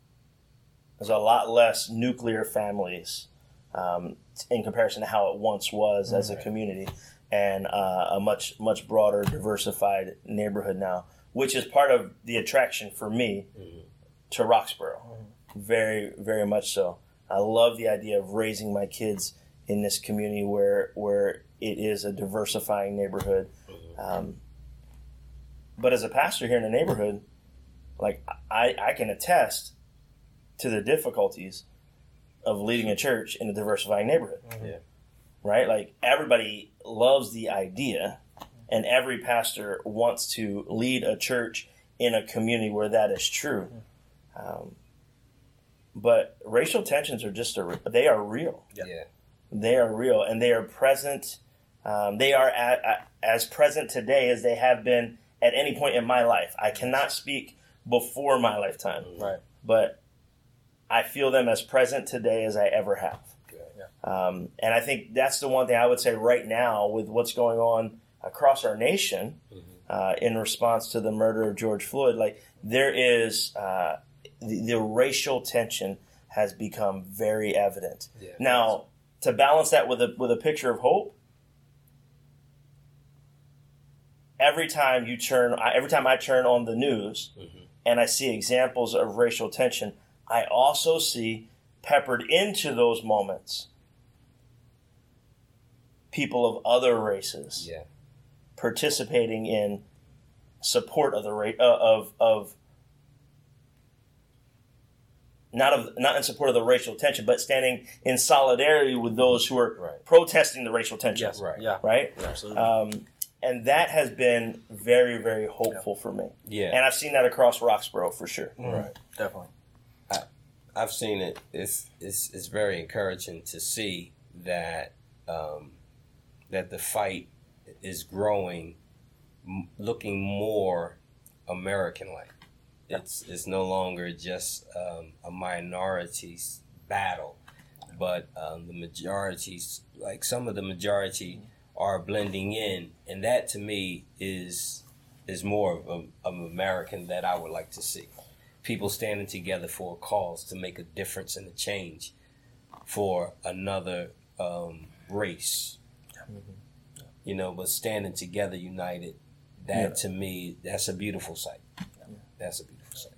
there's 1.00 1.10
a 1.10 1.18
lot 1.18 1.50
less 1.50 1.90
nuclear 1.90 2.44
families 2.44 3.28
um, 3.76 4.16
in 4.50 4.64
comparison 4.64 5.02
to 5.02 5.08
how 5.08 5.32
it 5.32 5.38
once 5.38 5.72
was 5.72 6.12
as 6.12 6.30
a 6.30 6.36
community 6.38 6.88
and 7.34 7.66
uh, 7.66 8.10
a 8.12 8.20
much 8.20 8.60
much 8.60 8.88
broader 8.88 9.24
diversified 9.24 10.16
neighborhood 10.24 10.78
now 10.78 11.06
which 11.34 11.56
is 11.56 11.66
part 11.66 11.90
of 11.90 12.12
the 12.24 12.38
attraction 12.38 12.92
for 12.92 13.10
me 13.10 13.48
to 14.30 14.44
Roxborough. 14.44 15.02
Very 15.56 16.12
very 16.18 16.46
much 16.46 16.74
so. 16.74 17.00
I 17.30 17.40
love 17.40 17.78
the 17.78 17.88
idea 17.88 18.20
of 18.20 18.30
raising 18.30 18.72
my 18.72 18.86
kids 18.86 19.34
in 19.68 19.82
this 19.82 19.98
community 20.00 20.44
where 20.44 20.92
where 20.94 21.44
it 21.60 21.80
is 21.80 22.06
a 22.06 22.12
diversifying 22.12 22.96
neighborhood. 22.96 23.50
Um, 23.98 24.38
but 25.78 25.92
as 25.92 26.04
a 26.04 26.10
pastor 26.10 26.48
here 26.48 26.58
in 26.58 26.64
the 26.64 26.70
neighborhood 26.70 27.22
like 28.00 28.24
i 28.52 28.76
i 28.80 28.94
can 28.94 29.10
attest 29.10 29.74
to 30.60 30.70
the 30.70 30.82
difficulties 30.82 31.66
of 32.46 32.60
leading 32.60 32.90
a 32.90 32.96
church 32.96 33.36
in 33.40 33.50
a 33.50 33.54
diversifying 33.54 34.08
neighborhood. 34.08 34.42
Yeah. 34.64 34.78
Right? 35.44 35.68
Like 35.68 35.94
everybody 36.02 36.72
loves 36.86 37.32
the 37.34 37.50
idea 37.50 38.20
and 38.70 38.86
every 38.86 39.20
pastor 39.20 39.82
wants 39.86 40.34
to 40.34 40.66
lead 40.70 41.04
a 41.04 41.16
church 41.18 41.70
in 42.00 42.14
a 42.16 42.26
community 42.26 42.70
where 42.72 42.90
that 42.90 43.12
is 43.12 43.28
true. 43.30 43.70
Um, 44.36 44.76
but 45.96 46.38
racial 46.44 46.82
tensions 46.84 47.24
are 47.24 47.32
just 47.32 47.58
a, 47.58 47.80
they 47.90 48.08
are 48.08 48.24
real. 48.24 48.64
Yeah. 48.74 49.04
They 49.52 49.76
are 49.76 49.94
real 49.94 50.24
and 50.24 50.42
they 50.42 50.52
are 50.52 50.64
present 50.64 51.38
um, 51.86 52.18
they 52.18 52.32
are 52.32 52.48
at, 52.50 52.84
at, 52.86 53.12
as 53.22 53.46
present 53.46 53.90
today 53.90 54.30
as 54.30 54.42
they 54.42 54.56
have 54.56 54.86
been 54.86 55.18
at 55.42 55.54
any 55.54 55.76
point 55.78 55.96
in 55.96 56.06
my 56.06 56.24
life. 56.24 56.56
I 56.58 56.72
cannot 56.72 57.12
speak 57.12 57.58
before 57.88 58.40
my 58.40 58.58
lifetime 58.58 59.04
Right. 59.20 59.40
but 59.62 60.02
i 60.90 61.04
feel 61.04 61.32
them 61.32 61.50
as 61.50 61.62
present 61.62 62.08
today 62.08 62.46
as 62.46 62.56
i 62.56 62.68
ever 62.68 62.96
have 62.96 63.20
um, 64.04 64.50
and 64.60 64.74
i 64.74 64.80
think 64.80 65.14
that's 65.14 65.40
the 65.40 65.48
one 65.48 65.68
thing 65.68 65.76
i 65.76 65.86
would 65.86 66.00
say 66.00 66.14
right 66.16 66.46
now 66.48 66.88
with 66.88 67.08
what's 67.08 67.34
going 67.34 67.60
on 67.60 68.00
across 68.24 68.64
our 68.64 68.78
nation 68.78 69.40
uh, 69.90 70.14
in 70.22 70.38
response 70.38 70.88
to 70.90 71.02
the 71.02 71.12
murder 71.12 71.44
of 71.44 71.56
george 71.56 71.86
floyd 71.86 72.16
like 72.16 72.42
there 72.64 72.94
is 72.94 73.56
uh, 73.56 73.98
the, 74.42 74.66
the 74.66 74.80
racial 74.80 75.42
tension 75.42 75.98
has 76.30 76.54
become 76.54 77.04
very 77.04 77.56
evident. 77.56 78.10
Yeah. 78.20 78.32
now 78.40 78.86
to 79.22 79.32
balance 79.32 79.70
that 79.70 79.88
with 79.88 80.02
a 80.02 80.16
with 80.18 80.32
a 80.32 80.36
picture 80.36 80.72
of 80.72 80.80
hope, 80.80 81.16
every 84.40 84.68
time 84.68 85.06
you 85.06 85.16
turn, 85.16 85.56
every 85.74 85.90
time 85.90 86.08
I 86.08 86.18
turn 86.18 86.46
on 86.46 86.66
the 86.66 86.76
news 86.76 87.32
and 87.86 88.00
I 88.00 88.06
see 88.06 88.34
examples 88.34 88.96
of 88.96 89.16
racial 89.16 89.50
tension, 89.50 89.94
I 90.28 90.46
also 90.46 91.00
see 91.00 91.50
peppered 91.82 92.24
into 92.30 92.74
those 92.74 93.04
moments 93.04 93.68
people 96.14 96.46
of 96.46 96.66
other 96.66 97.00
races 97.00 97.68
Yeah. 97.70 97.84
participating 98.56 99.46
in 99.46 99.84
support 100.62 101.14
of 101.14 101.24
the 101.24 101.34
race 101.34 101.56
uh, 101.60 101.78
of 101.78 102.14
of 102.20 102.56
not 105.52 105.74
of 105.74 105.90
not 105.98 106.16
in 106.16 106.24
support 106.24 106.50
of 106.50 106.56
the 106.56 106.64
racial 106.64 106.96
tension, 106.96 107.26
but 107.26 107.40
standing 107.40 107.88
in 108.04 108.18
solidarity 108.18 108.96
with 108.96 109.16
those 109.16 109.46
who 109.48 109.58
are 109.60 109.76
Right. 109.80 110.06
protesting 110.06 110.64
the 110.64 110.72
racial 110.72 110.98
tension. 110.98 111.28
Yes. 111.28 111.40
Right. 111.42 111.60
Yeah. 111.62 111.80
Right. 111.84 112.14
Absolutely. 112.24 112.62
Um, 112.62 113.06
and 113.44 113.66
that 113.66 113.90
has 113.90 114.10
been 114.10 114.64
very 114.70 115.18
very 115.18 115.48
hopeful 115.48 115.96
for 115.96 116.12
me. 116.14 116.30
Yeah. 116.48 116.68
And 116.76 116.86
I've 116.86 116.94
seen 116.96 117.14
that 117.14 117.26
across 117.26 117.60
Roxborough 117.62 118.12
for 118.16 118.26
sure. 118.28 118.54
Right. 118.58 118.98
Definitely. 119.18 119.50
I've 120.76 120.92
seen 120.92 121.22
it. 121.22 121.38
It's 121.52 121.86
it's 122.00 122.32
it's 122.34 122.48
very 122.48 122.80
encouraging 122.80 123.44
to 123.44 123.60
see 123.60 124.12
that 124.44 124.94
um, 125.28 125.73
that 126.54 126.70
the 126.70 126.78
fight 126.78 127.28
is 127.82 128.04
growing, 128.04 128.76
looking 129.78 130.22
more 130.22 130.98
American-like. 131.50 132.30
It's 132.90 133.24
it's 133.28 133.48
no 133.48 133.64
longer 133.64 134.12
just 134.12 134.66
um, 134.76 135.14
a 135.26 135.32
minority's 135.32 136.62
battle, 136.88 137.38
but 137.98 138.30
um, 138.38 138.68
the 138.68 138.80
majorities, 138.80 139.82
like 139.98 140.24
some 140.24 140.48
of 140.48 140.54
the 140.56 140.62
majority, 140.62 141.42
are 141.76 141.98
blending 141.98 142.54
in, 142.54 142.92
and 143.08 143.24
that 143.24 143.48
to 143.50 143.60
me 143.60 144.06
is 144.20 144.84
is 145.28 145.44
more 145.44 145.80
of, 145.80 145.88
a, 145.88 146.04
of 146.24 146.36
American 146.36 147.08
that 147.08 147.26
I 147.26 147.36
would 147.36 147.52
like 147.52 147.72
to 147.72 147.82
see 147.82 148.08
people 148.62 148.90
standing 148.90 149.28
together 149.28 149.68
for 149.68 149.94
a 149.94 149.96
cause 149.96 150.44
to 150.46 150.56
make 150.56 150.78
a 150.78 150.84
difference 150.84 151.36
and 151.36 151.48
a 151.48 151.52
change 151.52 152.14
for 152.86 153.34
another 153.44 154.12
um, 154.40 154.88
race. 155.10 155.78
You 157.24 157.36
know, 157.36 157.52
but 157.52 157.70
standing 157.70 158.14
together, 158.14 158.56
united, 158.56 159.16
that 159.68 159.96
to 159.98 160.10
me, 160.10 160.58
that's 160.64 160.88
a 160.88 160.94
beautiful 160.94 161.36
sight. 161.36 161.62
That's 162.38 162.60
a 162.60 162.66
beautiful 162.66 162.96
sight. 162.98 163.14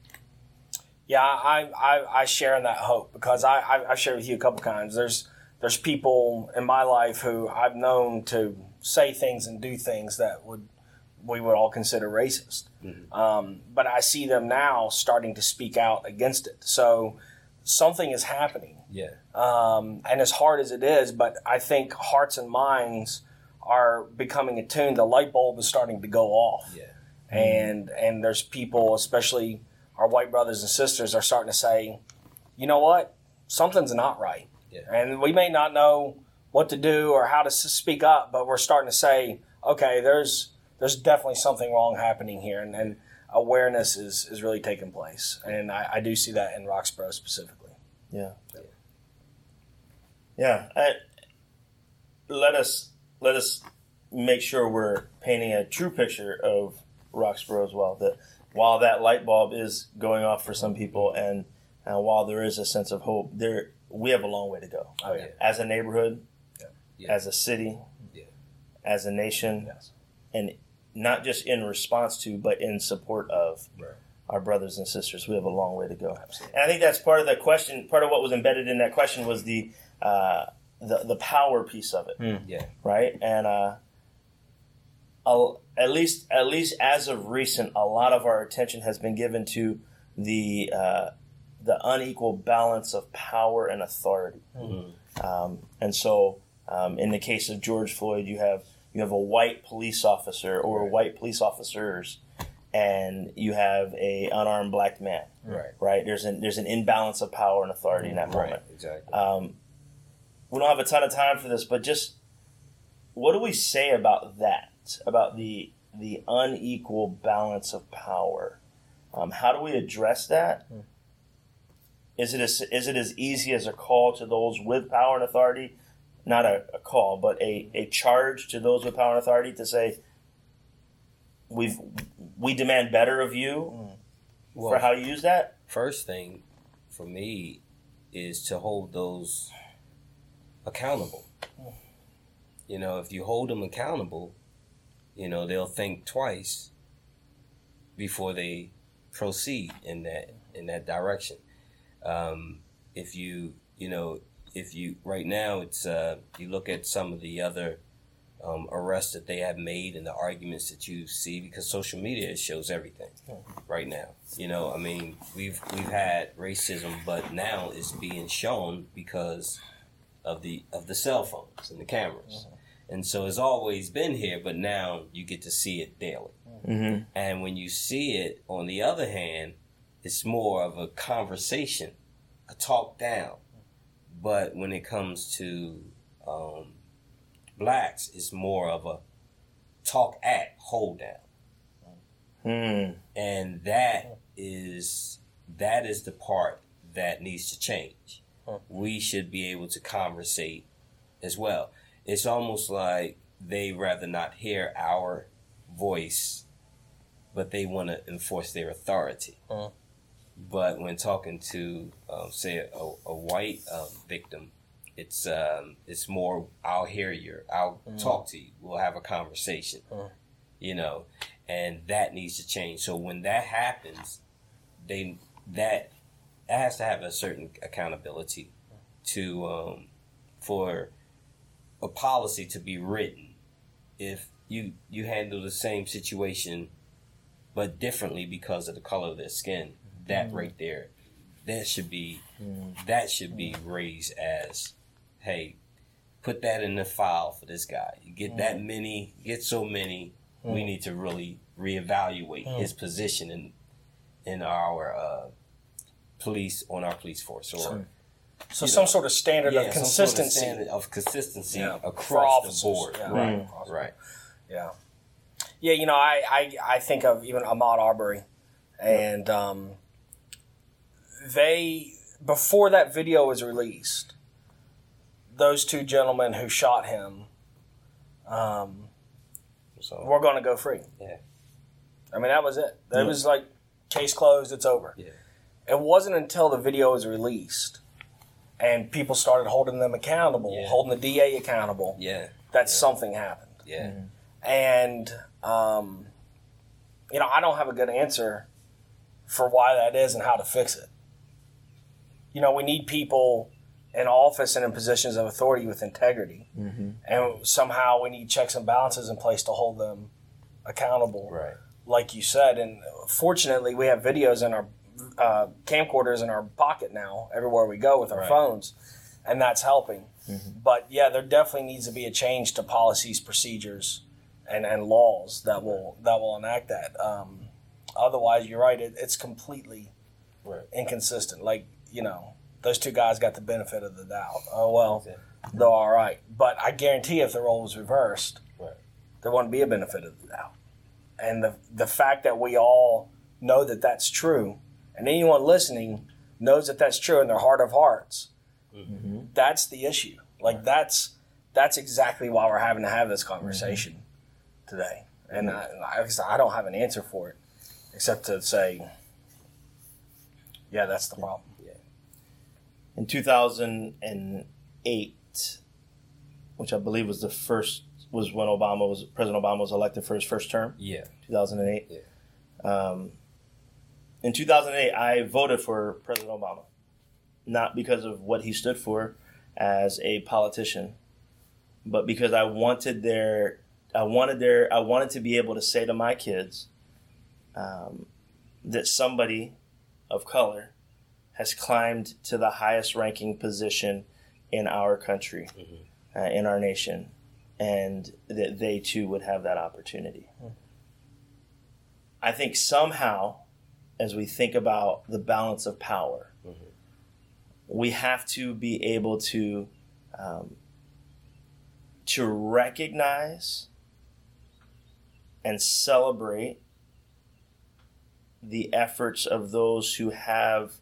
Yeah, 1.08 1.22
I, 1.22 1.70
I, 1.76 2.22
I 2.22 2.26
share 2.26 2.56
in 2.56 2.64
that 2.64 2.78
hope 2.78 3.14
because 3.14 3.44
I, 3.44 3.60
I, 3.60 3.92
I've 3.92 4.00
shared 4.00 4.18
with 4.18 4.28
you 4.28 4.36
a 4.36 4.40
couple 4.40 4.60
times. 4.60 4.96
There's 4.96 5.28
there's 5.62 5.78
people 5.78 6.52
in 6.56 6.66
my 6.66 6.84
life 6.84 7.22
who 7.22 7.48
I've 7.48 7.76
known 7.76 8.24
to 8.26 8.56
say 8.82 9.14
things 9.14 9.48
and 9.48 9.62
do 9.62 9.78
things 9.78 10.18
that 10.18 10.46
would 10.46 10.68
we 11.24 11.42
would 11.42 11.56
all 11.56 11.72
consider 11.72 12.08
racist. 12.10 12.66
Um, 13.12 13.62
but 13.74 13.88
I 13.88 14.00
see 14.00 14.28
them 14.28 14.48
now 14.48 14.90
starting 14.90 15.34
to 15.36 15.42
speak 15.42 15.76
out 15.76 16.04
against 16.08 16.46
it. 16.46 16.58
So 16.60 17.18
something 17.64 18.12
is 18.12 18.24
happening. 18.24 18.78
Yeah. 18.92 19.10
um, 19.34 20.02
and 20.10 20.22
as 20.22 20.32
hard 20.32 20.60
as 20.60 20.72
it 20.72 20.84
is, 20.84 21.12
but 21.12 21.38
I 21.46 21.58
think 21.58 21.94
hearts 21.94 22.38
and 22.38 22.50
minds 22.50 23.24
are 23.66 24.04
becoming 24.04 24.60
attuned. 24.60 24.98
The 24.98 25.06
light 25.06 25.32
bulb 25.34 25.58
is 25.60 25.68
starting 25.68 26.02
to 26.02 26.08
go 26.08 26.30
off, 26.32 26.74
Yeah. 26.76 26.84
and 27.30 27.90
and 27.90 28.24
there's 28.24 28.42
people, 28.42 28.94
especially 28.96 29.62
our 29.98 30.08
white 30.08 30.32
brothers 30.32 30.62
and 30.62 30.70
sisters, 30.70 31.16
are 31.16 31.22
starting 31.22 31.52
to 31.52 31.58
say, 31.58 32.00
you 32.58 32.68
know 32.68 32.80
what, 32.80 33.16
something's 33.48 33.94
not 33.94 34.20
right, 34.20 34.48
Yeah. 34.72 34.82
and 34.92 35.20
we 35.22 35.32
may 35.32 35.50
not 35.50 35.74
know 35.74 36.18
what 36.52 36.70
to 36.70 36.78
do 36.78 37.12
or 37.12 37.28
how 37.28 37.42
to 37.44 37.52
speak 37.52 38.04
up, 38.04 38.32
but 38.32 38.48
we're 38.48 38.58
starting 38.58 38.90
to 38.90 38.96
say, 38.96 39.40
okay, 39.64 40.00
there's 40.02 40.52
there's 40.80 40.96
definitely 40.96 41.36
something 41.36 41.72
wrong 41.74 41.96
happening 41.96 42.42
here, 42.42 42.62
and, 42.62 42.76
and 42.76 42.98
awareness 43.34 43.98
is 43.98 44.28
is 44.32 44.44
really 44.44 44.60
taking 44.60 44.92
place, 44.92 45.40
and 45.46 45.72
I, 45.72 45.90
I 45.96 46.00
do 46.02 46.16
see 46.16 46.32
that 46.34 46.56
in 46.56 46.66
Roxborough 46.66 47.14
specifically. 47.14 47.72
Yeah. 48.12 48.34
Yeah. 50.38 50.70
I, 50.76 50.92
let 52.28 52.56
us 52.56 52.90
let 53.22 53.36
us 53.36 53.64
make 54.12 54.42
sure 54.42 54.68
we're 54.70 55.06
painting 55.22 55.52
a 55.54 55.66
true 55.66 55.90
picture 55.90 56.38
of 56.44 56.78
Roxborough 57.14 57.66
as 57.68 57.74
well. 57.74 57.96
That 57.96 58.18
while 58.54 58.80
that 58.80 59.02
light 59.02 59.26
bulb 59.26 59.54
is 59.54 59.88
going 59.98 60.24
off 60.24 60.46
for 60.46 60.54
some 60.54 60.76
people, 60.76 61.14
and 61.14 61.46
uh, 61.86 62.00
while 62.00 62.26
there 62.26 62.44
is 62.44 62.58
a 62.58 62.66
sense 62.66 62.92
of 62.92 63.02
hope, 63.02 63.32
there 63.34 63.72
we 63.90 64.12
have 64.12 64.24
a 64.24 64.28
long 64.28 64.50
way 64.50 64.60
to 64.60 64.68
go. 64.68 64.88
Oh 65.04 65.14
yeah. 65.14 65.28
As 65.42 65.60
a 65.60 65.66
neighborhood, 65.66 66.26
Yeah. 66.98 67.12
as 67.14 67.28
a 67.28 67.32
city, 67.32 67.78
Yeah. 68.14 68.24
as 68.84 69.06
a 69.06 69.12
nation, 69.12 69.66
Yes. 69.68 69.92
and 70.34 70.52
not 70.94 71.24
just 71.24 71.46
in 71.46 71.64
response 71.64 72.18
to, 72.24 72.38
but 72.38 72.62
in 72.62 72.80
support 72.80 73.30
of 73.32 73.68
Right. 73.78 73.92
our 74.30 74.40
brothers 74.40 74.78
and 74.78 74.88
sisters. 74.88 75.28
We 75.28 75.36
have 75.36 75.44
a 75.44 75.50
long 75.50 75.76
way 75.76 75.88
to 75.88 75.96
go. 75.96 76.10
And 76.54 76.62
I 76.64 76.68
think 76.68 76.82
that's 76.82 77.00
part 77.00 77.20
of 77.20 77.26
the 77.28 77.36
question. 77.36 77.88
Part 77.90 78.04
of 78.04 78.10
what 78.10 78.22
was 78.22 78.32
embedded 78.32 78.68
in 78.68 78.78
that 78.80 78.94
question 78.94 79.26
was 79.28 79.44
the 79.44 79.72
uh, 80.02 80.48
the 80.88 81.04
the 81.06 81.16
power 81.18 81.64
piece 81.64 81.94
of 81.94 82.08
it, 82.10 82.42
Yeah. 82.48 82.66
right? 82.84 83.18
And 83.22 83.46
uh, 83.48 83.76
I'll, 85.26 85.62
at 85.78 85.90
least 85.92 86.28
at 86.32 86.48
least 86.48 86.76
as 86.80 87.08
of 87.08 87.28
recent, 87.28 87.74
a 87.76 87.86
lot 87.86 88.14
of 88.14 88.26
our 88.26 88.42
attention 88.42 88.82
has 88.82 88.98
been 89.00 89.16
given 89.16 89.46
to 89.46 89.80
the 90.18 90.72
uh, 90.76 91.10
the 91.64 91.80
unequal 91.84 92.34
balance 92.38 92.94
of 92.94 93.12
power 93.12 93.66
and 93.68 93.82
authority. 93.82 94.40
Um, 95.24 95.60
and 95.82 95.96
so, 95.96 96.40
um, 96.68 97.00
in 97.00 97.10
the 97.12 97.20
case 97.20 97.50
of 97.50 97.60
George 97.62 97.94
Floyd, 97.94 98.26
you 98.28 98.38
have 98.38 98.64
you 98.94 99.02
have 99.02 99.12
a 99.12 99.18
white 99.18 99.66
police 99.66 100.06
officer 100.06 100.60
or 100.60 100.86
white 100.86 101.18
police 101.18 101.42
officers, 101.42 102.20
and 102.74 103.32
you 103.36 103.54
have 103.54 103.94
a 103.96 104.30
unarmed 104.32 104.72
black 104.72 105.02
man. 105.02 105.24
Right. 105.44 105.72
Right. 105.80 106.06
There's 106.06 106.24
an 106.26 106.40
there's 106.40 106.60
an 106.60 106.68
imbalance 106.68 107.22
of 107.22 107.32
power 107.32 107.64
and 107.64 107.72
authority 107.72 108.10
in 108.10 108.16
that 108.18 108.28
Right. 108.34 108.50
moment. 108.52 108.64
Exactly. 108.74 109.12
Um, 109.14 109.56
we 110.56 110.60
don't 110.60 110.70
have 110.70 110.80
a 110.80 110.86
ton 110.86 111.04
of 111.04 111.14
time 111.14 111.38
for 111.38 111.50
this, 111.50 111.66
but 111.66 111.84
just 111.84 112.14
what 113.14 113.34
do 113.34 113.40
we 113.42 113.52
say 113.52 113.90
about 113.92 114.40
that? 114.40 115.00
About 115.06 115.36
the 115.36 115.74
the 115.94 116.24
unequal 116.30 117.10
balance 117.10 117.74
of 117.74 117.92
power? 117.92 118.60
Um, 119.14 119.32
how 119.32 119.52
do 119.52 119.62
we 119.62 119.74
address 119.74 120.28
that? 120.28 120.66
Is 122.18 122.34
it 122.34 122.40
as, 122.40 122.62
is 122.72 122.88
it 122.88 122.96
as 122.96 123.18
easy 123.18 123.52
as 123.52 123.68
a 123.68 123.74
call 123.74 124.14
to 124.16 124.26
those 124.26 124.58
with 124.62 124.90
power 124.90 125.16
and 125.16 125.26
authority? 125.26 125.76
Not 126.26 126.46
a, 126.46 126.64
a 126.74 126.80
call, 126.80 127.18
but 127.18 127.42
a, 127.42 127.70
a 127.74 127.88
charge 127.88 128.48
to 128.50 128.62
those 128.62 128.86
with 128.86 128.96
power 128.96 129.12
and 129.12 129.20
authority 129.20 129.52
to 129.54 129.66
say, 129.66 130.00
"We've 131.50 131.78
we 132.40 132.54
demand 132.54 132.94
better 132.94 133.20
of 133.20 133.36
you 133.36 133.90
for 134.54 134.80
how 134.80 134.94
you 134.94 135.06
use 135.06 135.22
that." 135.24 135.58
first 135.68 136.08
thing 136.08 136.44
for 136.90 137.06
me 137.06 137.60
is 138.14 138.42
to 138.44 138.60
hold 138.60 138.94
those 138.94 139.52
accountable. 140.66 141.26
You 142.68 142.80
know, 142.80 143.00
if 143.00 143.12
you 143.12 143.24
hold 143.26 143.50
them 143.50 143.62
accountable, 143.62 144.34
you 145.16 145.30
know, 145.30 145.46
they'll 145.46 145.66
think 145.66 146.06
twice 146.06 146.72
before 147.96 148.34
they 148.34 148.72
proceed 149.14 149.72
in 149.84 150.04
that 150.04 150.34
in 150.54 150.66
that 150.68 150.86
direction. 150.86 151.38
Um, 152.04 152.60
if 152.94 153.16
you 153.16 153.54
you 153.78 153.90
know 153.90 154.20
if 154.54 154.74
you 154.74 154.96
right 155.04 155.26
now 155.26 155.62
it's 155.62 155.86
uh, 155.86 156.18
you 156.38 156.50
look 156.50 156.70
at 156.70 156.86
some 156.86 157.14
of 157.14 157.22
the 157.22 157.42
other 157.42 157.80
um, 158.44 158.68
arrests 158.72 159.14
that 159.14 159.28
they 159.28 159.38
have 159.38 159.58
made 159.58 159.96
and 159.96 160.06
the 160.06 160.14
arguments 160.14 160.70
that 160.70 160.88
you 160.88 161.08
see 161.08 161.40
because 161.40 161.68
social 161.68 162.00
media 162.00 162.36
shows 162.38 162.70
everything 162.70 163.10
right 163.68 163.88
now. 163.88 164.10
You 164.38 164.48
know, 164.48 164.74
I 164.74 164.78
mean, 164.78 165.18
we've 165.36 165.60
we've 165.74 165.88
had 165.88 166.36
racism, 166.38 166.94
but 167.06 167.34
now 167.34 167.72
it's 167.74 167.92
being 167.92 168.28
shown 168.28 168.88
because 168.94 169.60
of 170.26 170.42
the 170.42 170.66
of 170.74 170.88
the 170.88 170.96
cell 170.96 171.24
phones 171.24 171.72
and 171.72 171.80
the 171.80 171.86
cameras. 171.86 172.48
And 172.90 173.06
so 173.06 173.26
it's 173.26 173.40
always 173.40 173.90
been 173.90 174.16
here, 174.16 174.40
but 174.44 174.56
now 174.56 175.04
you 175.12 175.24
get 175.24 175.42
to 175.44 175.52
see 175.52 175.82
it 175.82 175.98
daily. 175.98 176.32
Mm-hmm. 176.68 177.04
And 177.16 177.42
when 177.42 177.58
you 177.58 177.68
see 177.68 178.18
it, 178.18 178.44
on 178.48 178.68
the 178.68 178.84
other 178.84 179.10
hand, 179.10 179.54
it's 180.04 180.24
more 180.24 180.62
of 180.64 180.78
a 180.78 180.88
conversation, 180.88 181.94
a 182.48 182.54
talk 182.54 183.00
down. 183.00 183.38
But 184.22 184.56
when 184.56 184.72
it 184.72 184.82
comes 184.82 185.36
to 185.38 185.82
um, 186.28 186.74
blacks, 187.58 188.12
it's 188.14 188.32
more 188.32 188.70
of 188.70 188.86
a 188.86 189.00
talk 189.84 190.20
at, 190.24 190.54
hold 190.58 191.00
down 191.00 191.26
Hmm. 192.46 192.92
and 193.16 193.64
that 193.64 194.20
is 194.38 195.18
that 195.58 195.88
is 195.88 196.04
the 196.04 196.12
part 196.12 196.62
that 196.94 197.20
needs 197.20 197.50
to 197.52 197.60
change. 197.60 198.22
We 198.70 199.00
should 199.00 199.32
be 199.32 199.50
able 199.52 199.68
to 199.70 199.80
conversate 199.80 200.66
as 201.24 201.38
well. 201.38 201.72
It's 202.06 202.26
almost 202.26 202.70
like 202.70 203.18
they 203.42 203.72
rather 203.74 204.08
not 204.08 204.36
hear 204.36 204.72
our 204.78 205.28
voice, 205.78 206.46
but 207.34 207.52
they 207.52 207.66
want 207.66 207.90
to 207.90 208.08
enforce 208.08 208.54
their 208.54 208.70
authority. 208.70 209.38
But 210.38 210.80
when 210.80 210.98
talking 210.98 211.40
to, 211.52 211.92
um, 212.10 212.32
say, 212.32 212.58
a, 212.58 212.92
a 213.06 213.16
white 213.16 213.62
um, 213.72 213.88
victim 214.08 214.52
It's 214.98 215.28
um, 215.28 215.76
it's 215.88 216.08
more. 216.08 216.48
I'll 216.64 216.86
hear 216.86 217.12
you. 217.12 217.40
I'll 217.54 217.82
talk 217.98 218.28
to 218.30 218.38
you. 218.38 218.52
We'll 218.62 218.78
have 218.78 218.96
a 218.96 219.02
conversation. 219.02 219.82
You 220.60 220.76
know, 220.76 221.06
and 221.50 221.82
that 221.88 222.14
needs 222.14 222.38
to 222.38 222.48
change. 222.48 222.80
So 222.82 222.96
when 222.96 223.24
that 223.24 223.44
happens, 223.44 224.22
they 224.88 225.18
that 225.48 225.92
that 226.48 226.60
has 226.60 226.78
to 226.78 226.84
have 226.84 227.02
a 227.02 227.12
certain 227.12 227.50
accountability 227.62 228.52
to 229.06 229.46
um, 229.46 229.86
for 230.40 230.90
a 231.82 231.88
policy 231.88 232.46
to 232.46 232.60
be 232.60 232.78
written. 232.78 233.36
If 233.98 234.28
you 234.48 234.74
you 234.90 235.06
handle 235.06 235.42
the 235.42 235.52
same 235.52 235.88
situation, 235.88 236.70
but 237.54 237.80
differently 237.80 238.26
because 238.26 238.68
of 238.68 238.76
the 238.76 238.82
color 238.82 239.10
of 239.10 239.18
their 239.18 239.30
skin, 239.30 239.74
that 240.08 240.28
mm-hmm. 240.28 240.38
right 240.38 240.58
there, 240.58 240.88
that 241.46 241.68
should 241.68 241.90
be 241.90 242.22
mm-hmm. 242.42 242.72
that 242.86 243.10
should 243.10 243.36
be 243.36 243.56
raised 243.64 244.14
as, 244.18 244.74
hey, 245.20 245.56
put 246.22 246.42
that 246.42 246.64
in 246.64 246.76
the 246.76 246.86
file 246.86 247.32
for 247.32 247.46
this 247.46 247.66
guy. 247.66 247.98
You 248.04 248.14
get 248.14 248.38
that 248.38 248.58
mm-hmm. 248.58 248.68
many, 248.68 249.14
get 249.24 249.44
so 249.44 249.66
many. 249.66 250.14
We 250.44 250.64
need 250.64 250.84
to 250.84 250.94
really 250.94 251.40
reevaluate 251.60 252.60
his 252.60 252.72
position 252.72 253.32
in 253.32 253.54
in 254.26 254.44
our 254.44 254.96
uh, 254.96 255.28
police 256.26 256.64
on 256.70 256.84
our 256.84 256.96
police 256.96 257.22
force 257.22 257.54
or 257.54 257.60
So 258.52 258.66
you 258.66 258.70
some 258.72 258.84
know, 258.84 258.88
sort 258.96 259.06
of 259.06 259.12
standard 259.12 259.54
yeah, 259.54 259.62
of 259.62 259.74
some 259.74 259.86
sort 259.86 260.10
of 260.10 260.16
consistency. 260.16 260.40
standard 260.40 260.68
of 260.68 260.90
consistency 260.92 261.60
Yeah, 261.60 261.80
across 261.84 262.44
the 262.62 262.68
board. 262.68 262.96
yeah. 263.00 263.12
Right, 263.12 263.48
Mm. 263.48 263.70
right. 263.70 263.94
Yeah. 264.50 264.70
Yeah, 265.62 265.74
you 265.82 265.86
know, 265.86 265.96
I, 265.96 266.22
I, 266.40 266.42
I 266.76 266.80
think 266.80 267.04
of 267.06 267.24
even 267.24 267.42
Ahmaud 267.44 267.80
Arbery, 267.80 268.22
and 268.80 269.30
um, 269.30 269.60
they, 271.26 271.94
before 272.24 272.70
that 272.70 272.94
video 272.94 273.26
was 273.28 273.42
released, 273.44 274.14
those 275.36 275.66
two 275.66 275.84
gentlemen 275.84 276.34
who 276.34 276.48
shot 276.50 276.86
him 276.86 277.24
um, 278.28 278.90
So 279.80 280.04
were 280.06 280.20
going 280.20 280.36
to 280.36 280.42
go 280.42 280.56
free. 280.58 280.82
Yeah. 281.00 281.18
I 282.14 282.20
mean, 282.20 282.30
that 282.30 282.44
was 282.44 282.58
it. 282.58 282.78
It 282.92 283.06
was 283.06 283.26
like, 283.26 283.44
case 283.90 284.14
closed, 284.14 284.52
it's 284.52 284.66
over. 284.66 284.94
Yeah. 284.98 285.10
It 285.68 285.80
wasn't 285.80 286.16
until 286.16 286.50
the 286.50 286.58
video 286.58 286.92
was 286.94 287.06
released 287.08 287.80
and 288.60 288.92
people 288.92 289.16
started 289.16 289.50
holding 289.50 289.80
them 289.80 289.94
accountable, 289.94 290.56
Yeah. 290.60 290.68
holding 290.68 290.92
the 290.92 290.98
DA 290.98 291.36
accountable, 291.38 291.96
yeah, 292.00 292.28
that 292.52 292.70
something 292.70 293.14
happened. 293.14 293.52
yeah, 293.66 293.92
And, 294.44 295.12
um, 295.44 296.08
you 297.12 297.20
know, 297.20 297.28
I 297.28 297.42
don't 297.42 297.58
have 297.58 297.68
a 297.68 297.74
good 297.74 297.90
answer 297.90 298.48
for 299.26 299.50
why 299.50 299.74
that 299.76 299.96
is 299.96 300.14
and 300.14 300.24
how 300.24 300.36
to 300.36 300.44
fix 300.44 300.76
it. 300.76 300.88
You 302.32 302.42
know, 302.42 302.54
we 302.54 302.64
need 302.64 302.86
people 302.86 303.50
in 303.94 304.08
office 304.08 304.56
and 304.56 304.64
in 304.64 304.72
positions 304.72 305.16
of 305.16 305.26
authority 305.26 305.66
with 305.66 305.82
integrity. 305.82 306.50
And 307.08 307.48
somehow 307.48 308.02
we 308.02 308.10
need 308.10 308.30
checks 308.30 308.54
and 308.56 308.66
balances 308.66 309.10
in 309.10 309.18
place 309.18 309.42
to 309.44 309.52
hold 309.52 309.78
them 309.80 310.12
accountable, 310.66 311.30
right. 311.32 311.54
like 311.86 312.14
you 312.14 312.22
said. 312.22 312.58
And 312.60 312.82
fortunately, 313.08 313.74
we 313.74 313.88
have 313.88 314.02
videos 314.04 314.46
in 314.46 314.54
our 314.54 314.68
uh, 315.18 315.48
camcorders 315.66 316.22
in 316.24 316.30
our 316.30 316.44
pocket 316.44 316.94
now, 316.94 317.30
everywhere 317.34 317.66
we 317.66 317.78
go 317.78 318.00
with 318.00 318.12
our 318.12 318.20
Right. 318.20 318.30
phones, 318.30 318.74
and 319.26 319.42
that's 319.42 319.62
helping. 319.64 320.06
But 320.64 320.88
yeah, 320.90 321.10
there 321.10 321.22
definitely 321.22 321.68
needs 321.68 321.86
to 321.86 321.92
be 321.94 322.06
a 322.06 322.12
change 322.12 322.54
to 322.56 322.64
policies, 322.64 323.20
procedures, 323.20 324.02
and, 324.50 324.66
and 324.66 324.84
laws 324.86 325.44
that 325.44 325.64
will 325.64 325.98
that 326.02 326.20
will 326.20 326.36
enact 326.36 326.68
that. 326.70 327.00
Um, 327.00 327.42
otherwise, 327.96 328.48
you're 328.48 328.60
right; 328.60 328.80
it, 328.82 328.94
it's 328.98 329.16
completely 329.18 329.92
Right. 330.44 330.64
inconsistent. 330.74 331.44
Like 331.44 331.66
you 331.92 332.02
know, 332.02 332.34
those 332.62 332.80
two 332.80 332.92
guys 332.92 333.20
got 333.20 333.36
the 333.36 333.42
benefit 333.42 333.84
of 333.84 333.96
the 333.98 334.04
doubt. 334.06 334.42
Oh 334.52 334.72
well, 334.72 335.06
they're 335.54 335.68
all 335.68 335.92
right. 335.92 336.20
But 336.36 336.58
I 336.62 336.72
guarantee, 336.72 337.22
if 337.22 337.32
the 337.34 337.42
role 337.42 337.62
was 337.62 337.78
reversed, 337.78 338.40
Right. 338.60 338.74
there 339.22 339.32
wouldn't 339.32 339.52
be 339.52 339.62
a 339.62 339.68
benefit 339.68 340.04
of 340.04 340.20
the 340.22 340.28
doubt. 340.30 340.54
And 341.20 341.44
the 341.44 341.56
the 341.72 341.88
fact 341.88 342.24
that 342.24 342.40
we 342.40 342.58
all 342.58 343.10
know 343.42 343.64
that 343.64 343.82
that's 343.82 344.10
true, 344.10 344.60
and 344.98 345.08
anyone 345.08 345.44
listening 345.44 346.08
knows 346.40 346.68
that 346.68 346.78
that's 346.78 347.00
true 347.00 347.22
in 347.22 347.28
their 347.28 347.40
heart 347.40 347.62
of 347.62 347.72
hearts, 347.72 348.30
that's 349.34 349.68
the 349.68 349.86
issue. 349.86 350.18
Like 350.42 350.64
that's 350.64 351.12
that's 351.54 351.78
exactly 351.78 352.30
why 352.30 352.48
we're 352.48 352.60
having 352.60 352.84
to 352.84 352.90
have 352.90 353.10
this 353.10 353.24
conversation 353.24 354.04
today. 354.68 355.04
And 355.30 355.50
I, 355.50 355.68
I, 355.82 356.06
I 356.28 356.38
don't 356.38 356.54
have 356.54 356.66
an 356.66 356.76
answer 356.76 357.02
for 357.02 357.30
it, 357.30 357.38
except 357.94 358.26
to 358.26 358.42
say, 358.42 358.86
yeah, 360.72 360.86
that's 360.86 361.08
the 361.08 361.16
problem. 361.16 361.42
Yeah. 361.66 361.72
in 362.98 363.06
2008, 363.06 365.60
which 366.58 366.74
I 366.74 366.78
believe 366.78 367.08
was 367.08 367.22
the 367.22 367.30
first 367.30 367.84
was 368.12 368.34
when 368.34 368.48
Obama 368.48 368.88
was 368.88 369.04
President 369.04 369.44
Obama 369.44 369.60
was 369.60 369.72
elected 369.72 370.04
for 370.04 370.16
his 370.16 370.24
first 370.24 370.52
term. 370.52 370.74
Yeah. 370.78 371.06
2008. 371.28 371.88
Yeah. 371.90 372.00
Um, 372.70 373.12
in 374.26 374.34
2008, 374.34 374.92
I 374.92 375.22
voted 375.22 375.62
for 375.62 375.94
President 376.04 376.32
Obama, 376.32 376.64
not 377.46 377.76
because 377.76 378.04
of 378.04 378.22
what 378.22 378.44
he 378.44 378.54
stood 378.54 378.76
for 378.76 379.16
as 379.56 380.00
a 380.04 380.22
politician, 380.22 380.96
but 381.86 382.08
because 382.08 382.34
I 382.34 382.42
wanted 382.42 383.04
their, 383.04 383.60
I 383.94 384.02
wanted 384.02 384.40
their, 384.40 384.68
I 384.74 384.80
wanted 384.80 385.12
to 385.12 385.20
be 385.20 385.38
able 385.38 385.54
to 385.54 385.62
say 385.62 385.86
to 385.86 385.94
my 385.94 386.16
kids 386.16 386.70
um, 387.56 388.08
that 388.64 388.88
somebody 388.88 389.54
of 390.10 390.26
color 390.26 390.74
has 391.34 391.54
climbed 391.54 392.16
to 392.24 392.40
the 392.40 392.50
highest 392.50 392.96
ranking 392.96 393.38
position 393.38 394.06
in 394.52 394.66
our 394.66 394.98
country, 394.98 395.48
uh, 396.16 396.22
in 396.22 396.48
our 396.48 396.60
nation, 396.60 397.12
and 397.60 398.12
that 398.28 398.58
they 398.58 398.80
too 398.80 399.08
would 399.08 399.22
have 399.22 399.44
that 399.44 399.60
opportunity. 399.60 400.28
I 402.24 402.32
think 402.32 402.56
somehow, 402.56 403.36
as 404.00 404.16
we 404.16 404.26
think 404.26 404.56
about 404.56 405.04
the 405.10 405.20
balance 405.20 405.66
of 405.66 405.80
power, 405.80 406.32
we 407.68 407.92
have 407.92 408.26
to 408.26 408.54
be 408.54 408.84
able 408.84 409.18
to 409.18 409.68
um, 410.18 410.56
to 412.06 412.26
recognize 412.26 413.68
and 415.44 415.62
celebrate 415.62 416.58
the 418.42 418.72
efforts 418.74 419.26
of 419.26 419.52
those 419.52 419.96
who 419.96 420.12
have 420.12 420.74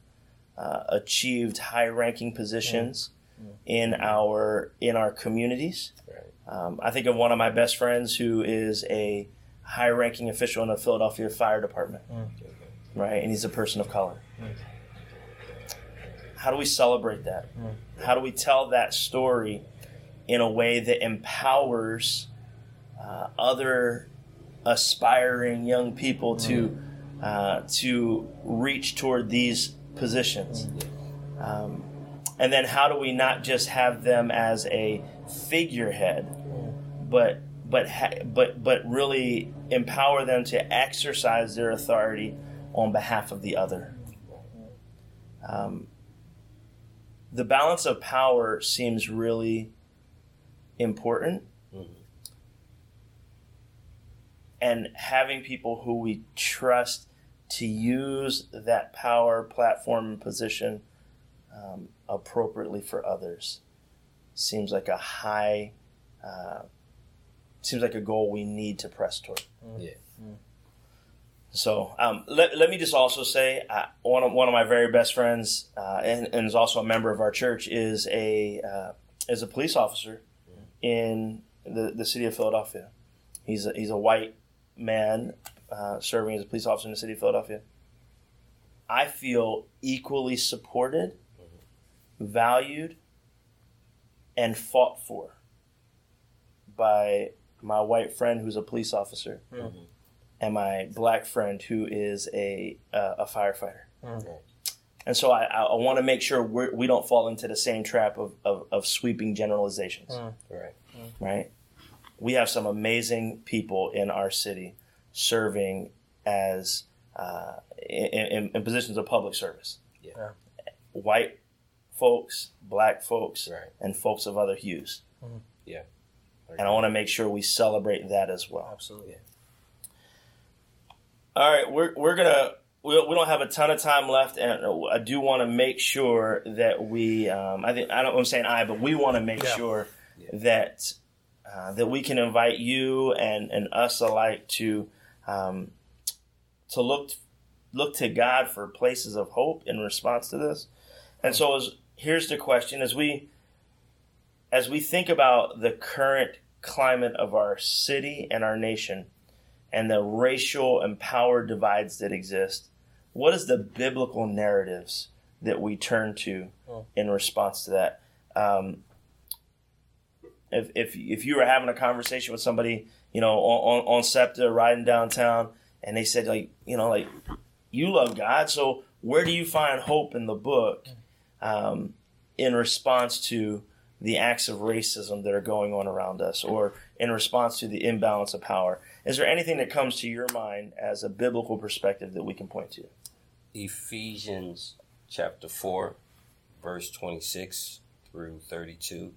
uh, 0.58 0.84
achieved 0.90 1.58
high-ranking 1.58 2.34
positions 2.34 3.12
in 3.66 3.94
our 3.96 4.72
in 4.80 4.96
our 4.96 5.12
communities. 5.12 5.94
Um, 6.48 6.80
I 6.84 6.92
think 6.92 7.08
of 7.08 7.16
one 7.16 7.32
of 7.32 7.38
my 7.38 7.50
best 7.50 7.78
friends 7.78 8.18
who 8.18 8.44
is 8.44 8.84
a 8.90 9.28
high-ranking 9.62 10.30
official 10.30 10.62
in 10.64 10.70
the 10.70 10.78
Philadelphia 10.78 11.30
Fire 11.30 11.62
Department, 11.62 12.04
right? 12.96 13.22
And 13.22 13.30
he's 13.30 13.44
a 13.46 13.50
person 13.50 13.82
of 13.82 13.90
color. 13.90 14.22
How 16.36 16.52
do 16.52 16.58
we 16.58 16.66
celebrate 16.66 17.24
that? 17.26 17.48
How 18.04 18.16
do 18.16 18.22
we 18.22 18.32
tell 18.32 18.70
that 18.70 18.94
story 18.94 19.62
in 20.28 20.42
a 20.42 20.50
way 20.50 20.80
that 20.80 21.04
empowers 21.04 22.28
uh, 23.02 23.28
other 23.40 24.10
aspiring 24.66 25.66
young 25.66 25.94
people 25.96 26.36
to 26.38 26.78
uh, 27.22 27.62
to 27.70 28.28
reach 28.44 28.96
toward 28.96 29.30
these 29.30 29.70
positions? 29.96 30.68
Um, 31.40 31.84
and 32.40 32.52
then 32.52 32.66
how 32.66 32.90
do 32.90 32.98
we 32.98 33.14
not 33.14 33.44
just 33.44 33.70
have 33.70 34.04
them 34.04 34.30
as 34.32 34.66
a 34.68 35.02
figurehead, 35.50 36.28
but 37.10 37.42
but 37.70 37.88
ha- 37.88 38.24
but 38.26 38.62
but 38.62 38.82
really 38.90 39.54
empower 39.70 40.26
them 40.26 40.44
to 40.46 40.74
exercise 40.74 41.56
their 41.56 41.72
authority 41.72 42.36
on 42.74 42.92
behalf 42.92 43.32
of 43.32 43.42
the 43.42 43.56
other? 43.56 43.96
Um, 45.48 45.88
the 47.32 47.44
balance 47.44 47.86
of 47.86 48.00
power 48.02 48.62
seems 48.62 49.10
really 49.10 49.72
important. 50.78 51.44
And 54.62 54.90
having 54.96 55.42
people 55.42 55.82
who 55.84 56.00
we 56.00 56.22
trust 56.36 57.08
to 57.50 57.66
use 57.66 58.48
that 58.54 58.94
power, 58.94 59.44
platform, 59.44 60.06
and 60.06 60.22
position 60.22 60.82
um, 61.54 61.90
appropriately 62.08 62.82
for 62.82 63.06
others 63.06 63.60
seems 64.36 64.72
like 64.72 64.88
a 64.88 64.98
high, 64.98 65.74
uh, 66.24 66.62
seems 67.62 67.84
like 67.84 67.94
a 67.94 68.02
goal 68.02 68.32
we 68.32 68.46
need 68.46 68.80
to 68.80 68.90
press 68.90 69.20
toward. 69.20 69.44
Yeah. 69.78 69.92
So 71.56 71.94
um, 72.00 72.24
let, 72.28 72.58
let 72.58 72.72
me 72.72 72.80
just 72.80 72.96
also 72.96 73.22
say 73.22 73.62
uh, 73.70 73.86
one 74.02 74.24
of 74.24 74.32
one 74.32 74.48
of 74.48 74.54
my 74.54 74.64
very 74.64 74.92
best 74.92 75.14
friends 75.14 75.70
uh, 75.78 76.02
and, 76.04 76.28
and 76.34 76.48
is 76.48 76.56
also 76.56 76.80
a 76.80 76.84
member 76.84 77.12
of 77.12 77.22
our 77.22 77.30
church 77.30 77.68
is 77.68 78.08
a 78.12 78.60
uh, 78.62 78.92
is 79.30 79.44
a 79.44 79.48
police 79.48 79.76
officer 79.76 80.24
in 80.82 81.44
the, 81.64 81.94
the 81.96 82.06
city 82.06 82.26
of 82.26 82.36
Philadelphia. 82.36 82.90
He's 83.46 83.68
a, 83.68 83.74
he's 83.74 83.92
a 83.92 83.98
white 83.98 84.36
man 84.76 85.36
uh, 85.72 86.00
serving 86.00 86.36
as 86.36 86.42
a 86.42 86.46
police 86.46 86.66
officer 86.66 86.88
in 86.88 86.92
the 86.92 86.98
city 86.98 87.14
of 87.14 87.20
Philadelphia. 87.20 87.62
I 88.90 89.06
feel 89.06 89.68
equally 89.82 90.38
supported, 90.38 91.14
valued, 92.20 92.96
and 94.36 94.58
fought 94.58 95.06
for 95.06 95.38
by 96.76 97.30
my 97.62 97.80
white 97.80 98.12
friend 98.18 98.42
who's 98.42 98.56
a 98.56 98.62
police 98.64 98.92
officer 98.92 99.42
and 100.44 100.54
my 100.54 100.90
black 100.94 101.26
friend 101.26 101.62
who 101.62 101.88
is 101.90 102.30
a 102.34 102.78
uh, 102.94 103.16
a 103.20 103.26
firefighter. 103.26 103.82
And 105.06 105.18
so 105.18 105.32
I, 105.32 105.44
I 105.44 105.76
want 105.76 105.98
to 105.98 106.04
make 106.04 106.22
sure 106.22 106.42
we're, 106.42 106.74
we 106.74 106.88
don't 106.88 107.06
fall 107.08 107.28
into 107.28 107.46
the 107.48 107.58
same 107.58 107.84
trap 107.84 108.18
of, 108.18 108.34
of, 108.46 108.68
of 108.72 108.88
sweeping 108.88 109.36
generalizations, 109.36 110.18
Right. 110.50 110.74
right? 111.20 111.52
We 112.20 112.34
have 112.34 112.48
some 112.48 112.66
amazing 112.66 113.42
people 113.44 113.92
in 113.92 114.10
our 114.10 114.32
city 114.32 114.76
serving 115.12 115.90
as 116.26 116.84
uh, 117.18 117.56
in, 117.90 118.06
in, 118.06 118.52
in 118.56 118.64
positions 118.64 118.98
of 118.98 119.06
public 119.06 119.36
service. 119.36 119.80
Yeah. 120.02 120.30
White 120.94 121.40
folks, 122.00 122.52
black 122.62 123.02
folks, 123.04 123.50
Right. 123.52 123.72
and 123.82 123.98
folks 123.98 124.26
of 124.26 124.38
other 124.38 124.56
hues. 124.56 125.02
Yeah. 125.66 125.82
And 126.50 126.62
I 126.62 126.70
want 126.72 126.86
to 126.86 126.90
make 126.92 127.10
sure 127.10 127.28
we 127.28 127.42
celebrate 127.42 128.08
that 128.08 128.30
as 128.30 128.50
well. 128.50 128.70
Absolutely. 128.72 129.18
All 131.36 131.52
right, 131.52 131.72
we're 131.72 131.94
we're 131.96 132.16
gonna 132.16 132.52
we, 132.84 132.94
we 133.08 133.16
don't 133.16 133.28
have 133.28 133.42
a 133.42 133.48
ton 133.48 133.72
of 133.72 133.80
time 133.80 134.08
left, 134.08 134.38
and 134.38 134.64
I 134.92 135.00
do 135.00 135.20
want 135.20 135.42
to 135.42 135.48
make 135.48 135.80
sure 135.80 136.44
that 136.46 136.84
we 136.84 137.30
um, 137.30 137.66
I 137.66 137.74
think 137.74 137.90
I 137.90 138.04
don't 138.04 138.16
I'm 138.18 138.26
saying 138.26 138.46
I, 138.46 138.66
but 138.66 138.80
we 138.80 138.94
want 138.96 139.16
to 139.16 139.22
make 139.22 139.44
Yeah. 139.44 139.56
sure 139.56 139.88
that 140.34 140.94
uh, 141.52 141.74
that 141.74 141.88
we 141.88 142.02
can 142.04 142.20
invite 142.20 142.60
you 142.60 143.14
and 143.14 143.50
and 143.52 143.68
us 143.72 144.00
alike 144.00 144.48
to 144.50 144.90
um, 145.26 145.72
to 146.70 146.82
look 146.82 147.12
look 147.74 147.96
to 147.96 148.10
God 148.10 148.50
for 148.50 148.68
places 148.68 149.16
of 149.16 149.30
hope 149.30 149.64
in 149.66 149.80
response 149.80 150.30
to 150.30 150.38
this. 150.38 150.68
And 151.24 151.36
so, 151.36 151.56
as, 151.56 151.72
here's 151.96 152.28
the 152.28 152.38
question: 152.38 152.82
as 152.84 152.94
we 152.94 153.30
as 154.52 154.70
we 154.70 154.80
think 154.80 155.10
about 155.10 155.62
the 155.62 155.72
current 155.72 156.38
climate 156.62 157.16
of 157.16 157.34
our 157.34 157.58
city 157.58 158.28
and 158.30 158.44
our 158.44 158.56
nation 158.56 159.08
and 159.74 159.90
the 159.90 160.02
racial 160.02 160.80
and 160.82 161.00
power 161.00 161.44
divides 161.44 161.98
that 161.98 162.12
exist, 162.12 162.70
what 163.12 163.34
is 163.34 163.48
the 163.48 163.58
biblical 163.58 164.28
narratives 164.28 165.08
that 165.42 165.60
we 165.60 165.76
turn 165.76 166.14
to 166.14 166.50
in 166.96 167.10
response 167.10 167.66
to 167.66 167.72
that? 167.72 168.02
Um, 168.36 168.84
if, 170.52 170.70
if, 170.76 170.96
if 170.96 171.26
you 171.26 171.38
were 171.38 171.46
having 171.46 171.70
a 171.70 171.74
conversation 171.74 172.32
with 172.32 172.42
somebody, 172.42 172.88
you 173.12 173.20
know, 173.20 173.40
on, 173.40 173.80
on, 173.80 173.86
on 173.88 174.04
SEPTA 174.04 174.52
riding 174.52 174.86
downtown, 174.86 175.50
and 175.84 175.98
they 175.98 176.06
said, 176.06 176.28
like, 176.28 176.52
you 176.66 176.78
know, 176.78 176.90
like, 176.90 177.08
you 177.72 177.92
love 177.92 178.16
God, 178.16 178.52
so 178.52 178.84
where 179.02 179.26
do 179.26 179.32
you 179.32 179.46
find 179.46 179.82
hope 179.82 180.14
in 180.14 180.28
the 180.28 180.36
book 180.36 180.88
um, 181.42 181.96
in 182.38 182.54
response 182.54 183.20
to 183.30 183.64
the 184.00 184.18
acts 184.18 184.48
of 184.48 184.60
racism 184.60 185.24
that 185.24 185.34
are 185.34 185.42
going 185.42 185.74
on 185.74 185.88
around 185.88 186.22
us 186.22 186.44
or 186.44 186.74
in 187.00 187.10
response 187.10 187.60
to 187.60 187.68
the 187.68 187.84
imbalance 187.84 188.36
of 188.36 188.42
power? 188.42 188.80
Is 189.06 189.18
there 189.18 189.28
anything 189.28 189.58
that 189.58 189.70
comes 189.70 189.98
to 189.98 190.08
your 190.08 190.28
mind 190.32 190.72
as 190.82 191.04
a 191.04 191.10
biblical 191.10 191.58
perspective 191.58 192.14
that 192.14 192.24
we 192.24 192.34
can 192.34 192.48
point 192.48 192.72
to? 192.72 192.86
Ephesians 193.54 194.76
chapter 195.10 195.50
4, 195.50 195.98
verse 196.62 196.90
26 196.90 197.82
through 198.10 198.40
32. 198.40 199.14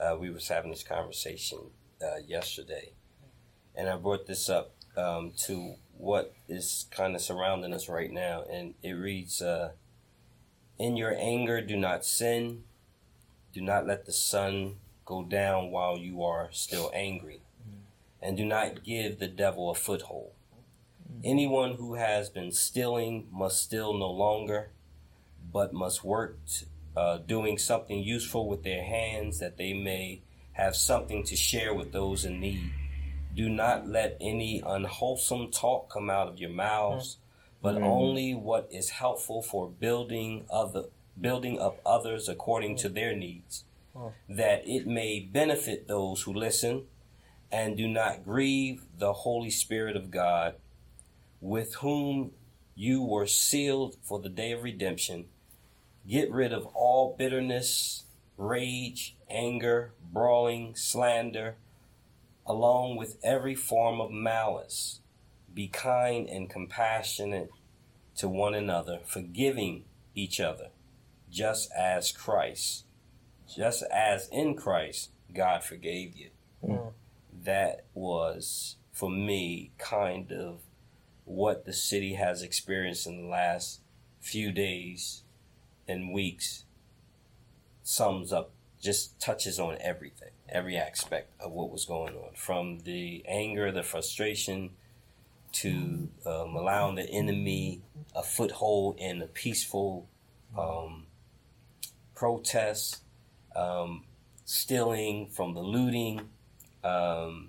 Uh, 0.00 0.16
we 0.18 0.30
was 0.30 0.48
having 0.48 0.72
this 0.72 0.82
conversation 0.82 1.58
uh, 2.02 2.18
yesterday, 2.26 2.90
and 3.76 3.88
I 3.88 3.96
brought 3.96 4.26
this 4.26 4.48
up 4.48 4.72
um, 4.96 5.32
to 5.46 5.76
what 5.96 6.34
is 6.48 6.86
kind 6.90 7.14
of 7.14 7.20
surrounding 7.20 7.72
us 7.72 7.88
right 7.88 8.10
now, 8.10 8.44
and 8.50 8.74
it 8.82 8.92
reads, 8.92 9.40
uh, 9.40 9.72
"In 10.78 10.96
your 10.96 11.14
anger, 11.16 11.60
do 11.60 11.76
not 11.76 12.04
sin. 12.04 12.64
Do 13.52 13.60
not 13.60 13.86
let 13.86 14.06
the 14.06 14.12
sun 14.12 14.76
go 15.04 15.24
down 15.24 15.70
while 15.70 15.98
you 15.98 16.22
are 16.22 16.50
still 16.52 16.90
angry, 16.94 17.40
and 18.22 18.36
do 18.36 18.44
not 18.44 18.84
give 18.84 19.18
the 19.18 19.28
devil 19.28 19.70
a 19.70 19.74
foothold." 19.74 20.32
Anyone 21.24 21.74
who 21.74 21.94
has 21.94 22.28
been 22.30 22.52
stealing 22.52 23.26
must 23.30 23.62
steal 23.62 23.92
no 23.94 24.10
longer, 24.10 24.70
but 25.52 25.72
must 25.72 26.04
work 26.04 26.38
t- 26.46 26.66
uh, 26.96 27.18
doing 27.18 27.58
something 27.58 28.02
useful 28.02 28.48
with 28.48 28.62
their 28.62 28.84
hands 28.84 29.38
that 29.38 29.56
they 29.56 29.72
may 29.72 30.20
have 30.52 30.76
something 30.76 31.22
to 31.24 31.36
share 31.36 31.72
with 31.72 31.92
those 31.92 32.24
in 32.24 32.40
need. 32.40 32.70
Do 33.34 33.48
not 33.48 33.86
let 33.88 34.16
any 34.20 34.60
unwholesome 34.64 35.50
talk 35.50 35.88
come 35.88 36.10
out 36.10 36.28
of 36.28 36.38
your 36.38 36.50
mouths, 36.50 37.18
but 37.62 37.76
only 37.84 38.34
what 38.34 38.68
is 38.70 38.90
helpful 38.90 39.42
for 39.42 39.68
building 39.68 40.44
other 40.50 40.84
building 41.20 41.58
up 41.60 41.80
others 41.84 42.28
according 42.28 42.76
to 42.76 42.88
their 42.88 43.14
needs, 43.16 43.64
that 44.28 44.62
it 44.68 44.86
may 44.86 45.18
benefit 45.20 45.88
those 45.88 46.22
who 46.22 46.32
listen, 46.32 46.86
and 47.50 47.76
do 47.76 47.88
not 47.88 48.24
grieve 48.24 48.82
the 48.98 49.12
Holy 49.12 49.50
Spirit 49.50 49.96
of 49.96 50.10
God 50.10 50.54
with 51.40 51.76
whom 51.76 52.32
you 52.74 53.02
were 53.02 53.26
sealed 53.26 53.96
for 54.02 54.20
the 54.20 54.28
day 54.28 54.52
of 54.52 54.62
redemption. 54.62 55.26
Get 56.06 56.30
rid 56.30 56.52
of 56.52 56.66
all 56.74 57.14
bitterness, 57.18 58.04
rage, 58.36 59.16
anger, 59.28 59.92
brawling, 60.12 60.74
slander, 60.76 61.56
along 62.46 62.96
with 62.96 63.18
every 63.22 63.54
form 63.54 64.00
of 64.00 64.10
malice. 64.10 65.00
Be 65.52 65.68
kind 65.68 66.28
and 66.28 66.48
compassionate 66.48 67.50
to 68.16 68.28
one 68.28 68.54
another, 68.54 69.00
forgiving 69.04 69.84
each 70.14 70.40
other, 70.40 70.68
just 71.30 71.70
as 71.76 72.12
Christ, 72.12 72.84
just 73.56 73.82
as 73.92 74.28
in 74.28 74.54
Christ, 74.54 75.10
God 75.32 75.62
forgave 75.62 76.16
you. 76.16 76.30
Mm. 76.64 76.92
That 77.44 77.84
was, 77.94 78.76
for 78.92 79.10
me, 79.10 79.70
kind 79.78 80.32
of 80.32 80.60
what 81.24 81.66
the 81.66 81.72
city 81.72 82.14
has 82.14 82.42
experienced 82.42 83.06
in 83.06 83.22
the 83.22 83.28
last 83.28 83.80
few 84.20 84.50
days 84.50 85.22
and 85.86 86.12
weeks 86.12 86.64
sums 87.82 88.32
up 88.32 88.50
just 88.80 89.18
touches 89.20 89.58
on 89.58 89.76
everything 89.80 90.30
every 90.48 90.76
aspect 90.76 91.30
of 91.40 91.50
what 91.50 91.70
was 91.70 91.84
going 91.84 92.14
on 92.14 92.30
from 92.34 92.78
the 92.80 93.24
anger 93.26 93.72
the 93.72 93.82
frustration 93.82 94.70
to 95.52 96.08
um, 96.26 96.54
allowing 96.54 96.94
the 96.94 97.08
enemy 97.10 97.80
a 98.14 98.22
foothold 98.22 98.96
in 98.98 99.22
a 99.22 99.26
peaceful 99.26 100.06
um, 100.56 101.06
protest 102.14 102.98
um, 103.56 104.04
stealing 104.44 105.26
from 105.28 105.54
the 105.54 105.60
looting 105.60 106.28
um, 106.84 107.48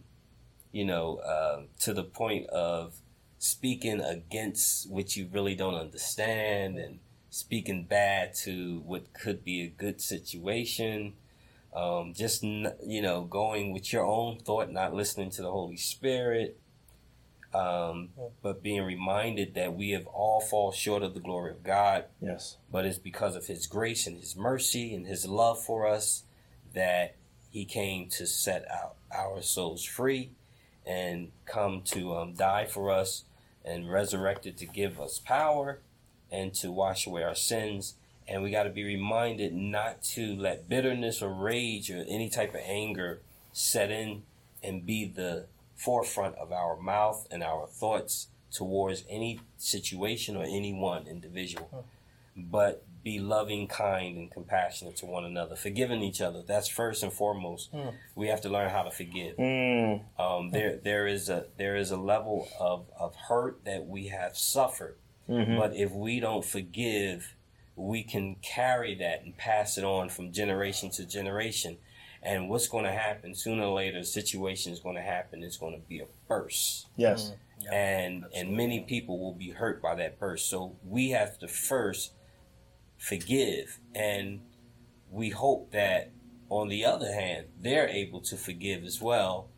you 0.71 0.85
know 0.85 1.17
uh, 1.17 1.61
to 1.79 1.93
the 1.93 2.03
point 2.03 2.47
of 2.47 2.95
speaking 3.37 4.01
against 4.01 4.89
what 4.89 5.15
you 5.15 5.27
really 5.31 5.55
don't 5.55 5.75
understand 5.75 6.77
and 6.77 6.99
speaking 7.29 7.85
bad 7.85 8.33
to 8.33 8.81
what 8.85 9.13
could 9.13 9.43
be 9.45 9.61
a 9.61 9.67
good 9.67 10.01
situation. 10.01 11.13
Um, 11.73 12.13
just, 12.15 12.43
n- 12.43 12.73
you 12.83 13.01
know, 13.01 13.21
going 13.21 13.71
with 13.71 13.93
your 13.93 14.03
own 14.03 14.39
thought, 14.39 14.71
not 14.71 14.93
listening 14.93 15.29
to 15.31 15.43
the 15.43 15.51
Holy 15.51 15.77
Spirit, 15.77 16.59
um, 17.53 18.09
but 18.41 18.61
being 18.63 18.81
reminded 18.83 19.53
that 19.53 19.75
we 19.75 19.91
have 19.91 20.05
all 20.07 20.41
fall 20.41 20.71
short 20.71 21.01
of 21.03 21.13
the 21.13 21.19
glory 21.19 21.51
of 21.51 21.63
God 21.63 22.05
Yes. 22.21 22.57
but 22.71 22.85
it's 22.85 22.97
because 22.99 23.35
of 23.35 23.47
his 23.47 23.65
grace 23.67 24.05
and 24.05 24.17
his 24.19 24.35
mercy 24.35 24.93
and 24.93 25.07
his 25.07 25.25
love 25.27 25.63
for 25.63 25.87
us 25.87 26.23
that 26.73 27.15
he 27.49 27.65
came 27.65 28.07
to 28.09 28.25
set 28.25 28.65
out 28.69 28.95
our 29.11 29.41
souls 29.41 29.83
free 29.83 30.31
and 30.85 31.31
come 31.45 31.81
to 31.81 32.15
um, 32.15 32.33
die 32.33 32.65
for 32.65 32.91
us 32.91 33.23
and 33.65 33.91
resurrected 33.91 34.57
to 34.57 34.65
give 34.65 34.99
us 34.99 35.19
power 35.19 35.79
and 36.31 36.53
to 36.53 36.71
wash 36.71 37.05
away 37.05 37.23
our 37.23 37.35
sins. 37.35 37.95
And 38.27 38.43
we 38.43 38.51
got 38.51 38.63
to 38.63 38.69
be 38.69 38.83
reminded 38.83 39.53
not 39.53 40.03
to 40.03 40.35
let 40.35 40.69
bitterness 40.69 41.21
or 41.21 41.33
rage 41.33 41.89
or 41.89 42.05
any 42.07 42.29
type 42.29 42.53
of 42.53 42.61
anger 42.63 43.21
set 43.51 43.89
in 43.89 44.23
and 44.63 44.85
be 44.85 45.05
the 45.05 45.45
forefront 45.75 46.35
of 46.35 46.51
our 46.51 46.75
mouth 46.75 47.27
and 47.31 47.43
our 47.43 47.65
thoughts 47.67 48.27
towards 48.51 49.03
any 49.09 49.39
situation 49.57 50.35
or 50.35 50.43
any 50.43 50.73
one 50.73 51.07
individual 51.07 51.85
but 52.49 52.83
be 53.03 53.17
loving, 53.19 53.67
kind, 53.67 54.17
and 54.17 54.29
compassionate 54.31 54.97
to 54.97 55.05
one 55.05 55.23
another, 55.23 55.55
forgiving 55.55 56.01
each 56.03 56.19
other. 56.21 56.41
That's 56.45 56.67
first 56.67 57.01
and 57.01 57.11
foremost. 57.13 57.69
We 58.13 58.27
have 58.27 58.41
to 58.41 58.49
learn 58.49 58.69
how 58.69 58.83
to 58.83 58.91
forgive. 58.91 59.37
Mm. 59.37 60.01
Um, 60.19 60.51
there, 60.51 60.77
there 60.83 61.07
is 61.07 61.29
a 61.29 61.45
there 61.57 61.75
is 61.77 61.91
a 61.91 61.97
level 61.97 62.49
of, 62.59 62.85
of 62.99 63.15
hurt 63.15 63.63
that 63.65 63.87
we 63.87 64.07
have 64.07 64.37
suffered, 64.37 64.97
but 65.27 65.75
if 65.75 65.91
we 65.93 66.19
don't 66.19 66.43
forgive, 66.43 67.35
we 67.75 68.03
can 68.03 68.35
carry 68.41 68.95
that 68.95 69.23
and 69.23 69.37
pass 69.37 69.77
it 69.77 69.83
on 69.85 70.09
from 70.09 70.31
generation 70.33 70.89
to 70.91 71.05
generation. 71.05 71.77
And 72.21 72.49
what's 72.49 72.67
going 72.67 72.83
to 72.83 72.91
happen 72.91 73.33
sooner 73.33 73.63
or 73.63 73.75
later? 73.77 73.99
A 73.99 74.03
situation 74.03 74.73
is 74.73 74.81
going 74.81 74.97
to 74.97 75.01
happen. 75.01 75.41
It's 75.41 75.55
going 75.55 75.73
to 75.73 75.87
be 75.87 75.99
a 76.01 76.05
burst 76.27 76.87
Yes. 76.97 77.31
and 77.71 78.25
and 78.35 78.57
many 78.57 78.81
people 78.81 79.19
will 79.19 79.33
be 79.35 79.51
hurt 79.51 79.81
by 79.81 79.95
that 79.95 80.19
burst. 80.19 80.49
So 80.49 80.75
we 80.85 81.11
have 81.11 81.39
to 81.39 81.47
first 81.47 82.11
forgive, 82.99 83.79
and 83.95 84.41
we 85.09 85.29
hope 85.29 85.71
that 85.71 86.11
on 86.49 86.67
the 86.67 86.85
other 86.85 87.11
hand, 87.11 87.47
they're 87.59 87.87
able 87.87 88.21
to 88.21 88.35
forgive 88.35 88.83
as 88.83 89.01
well 89.01 89.49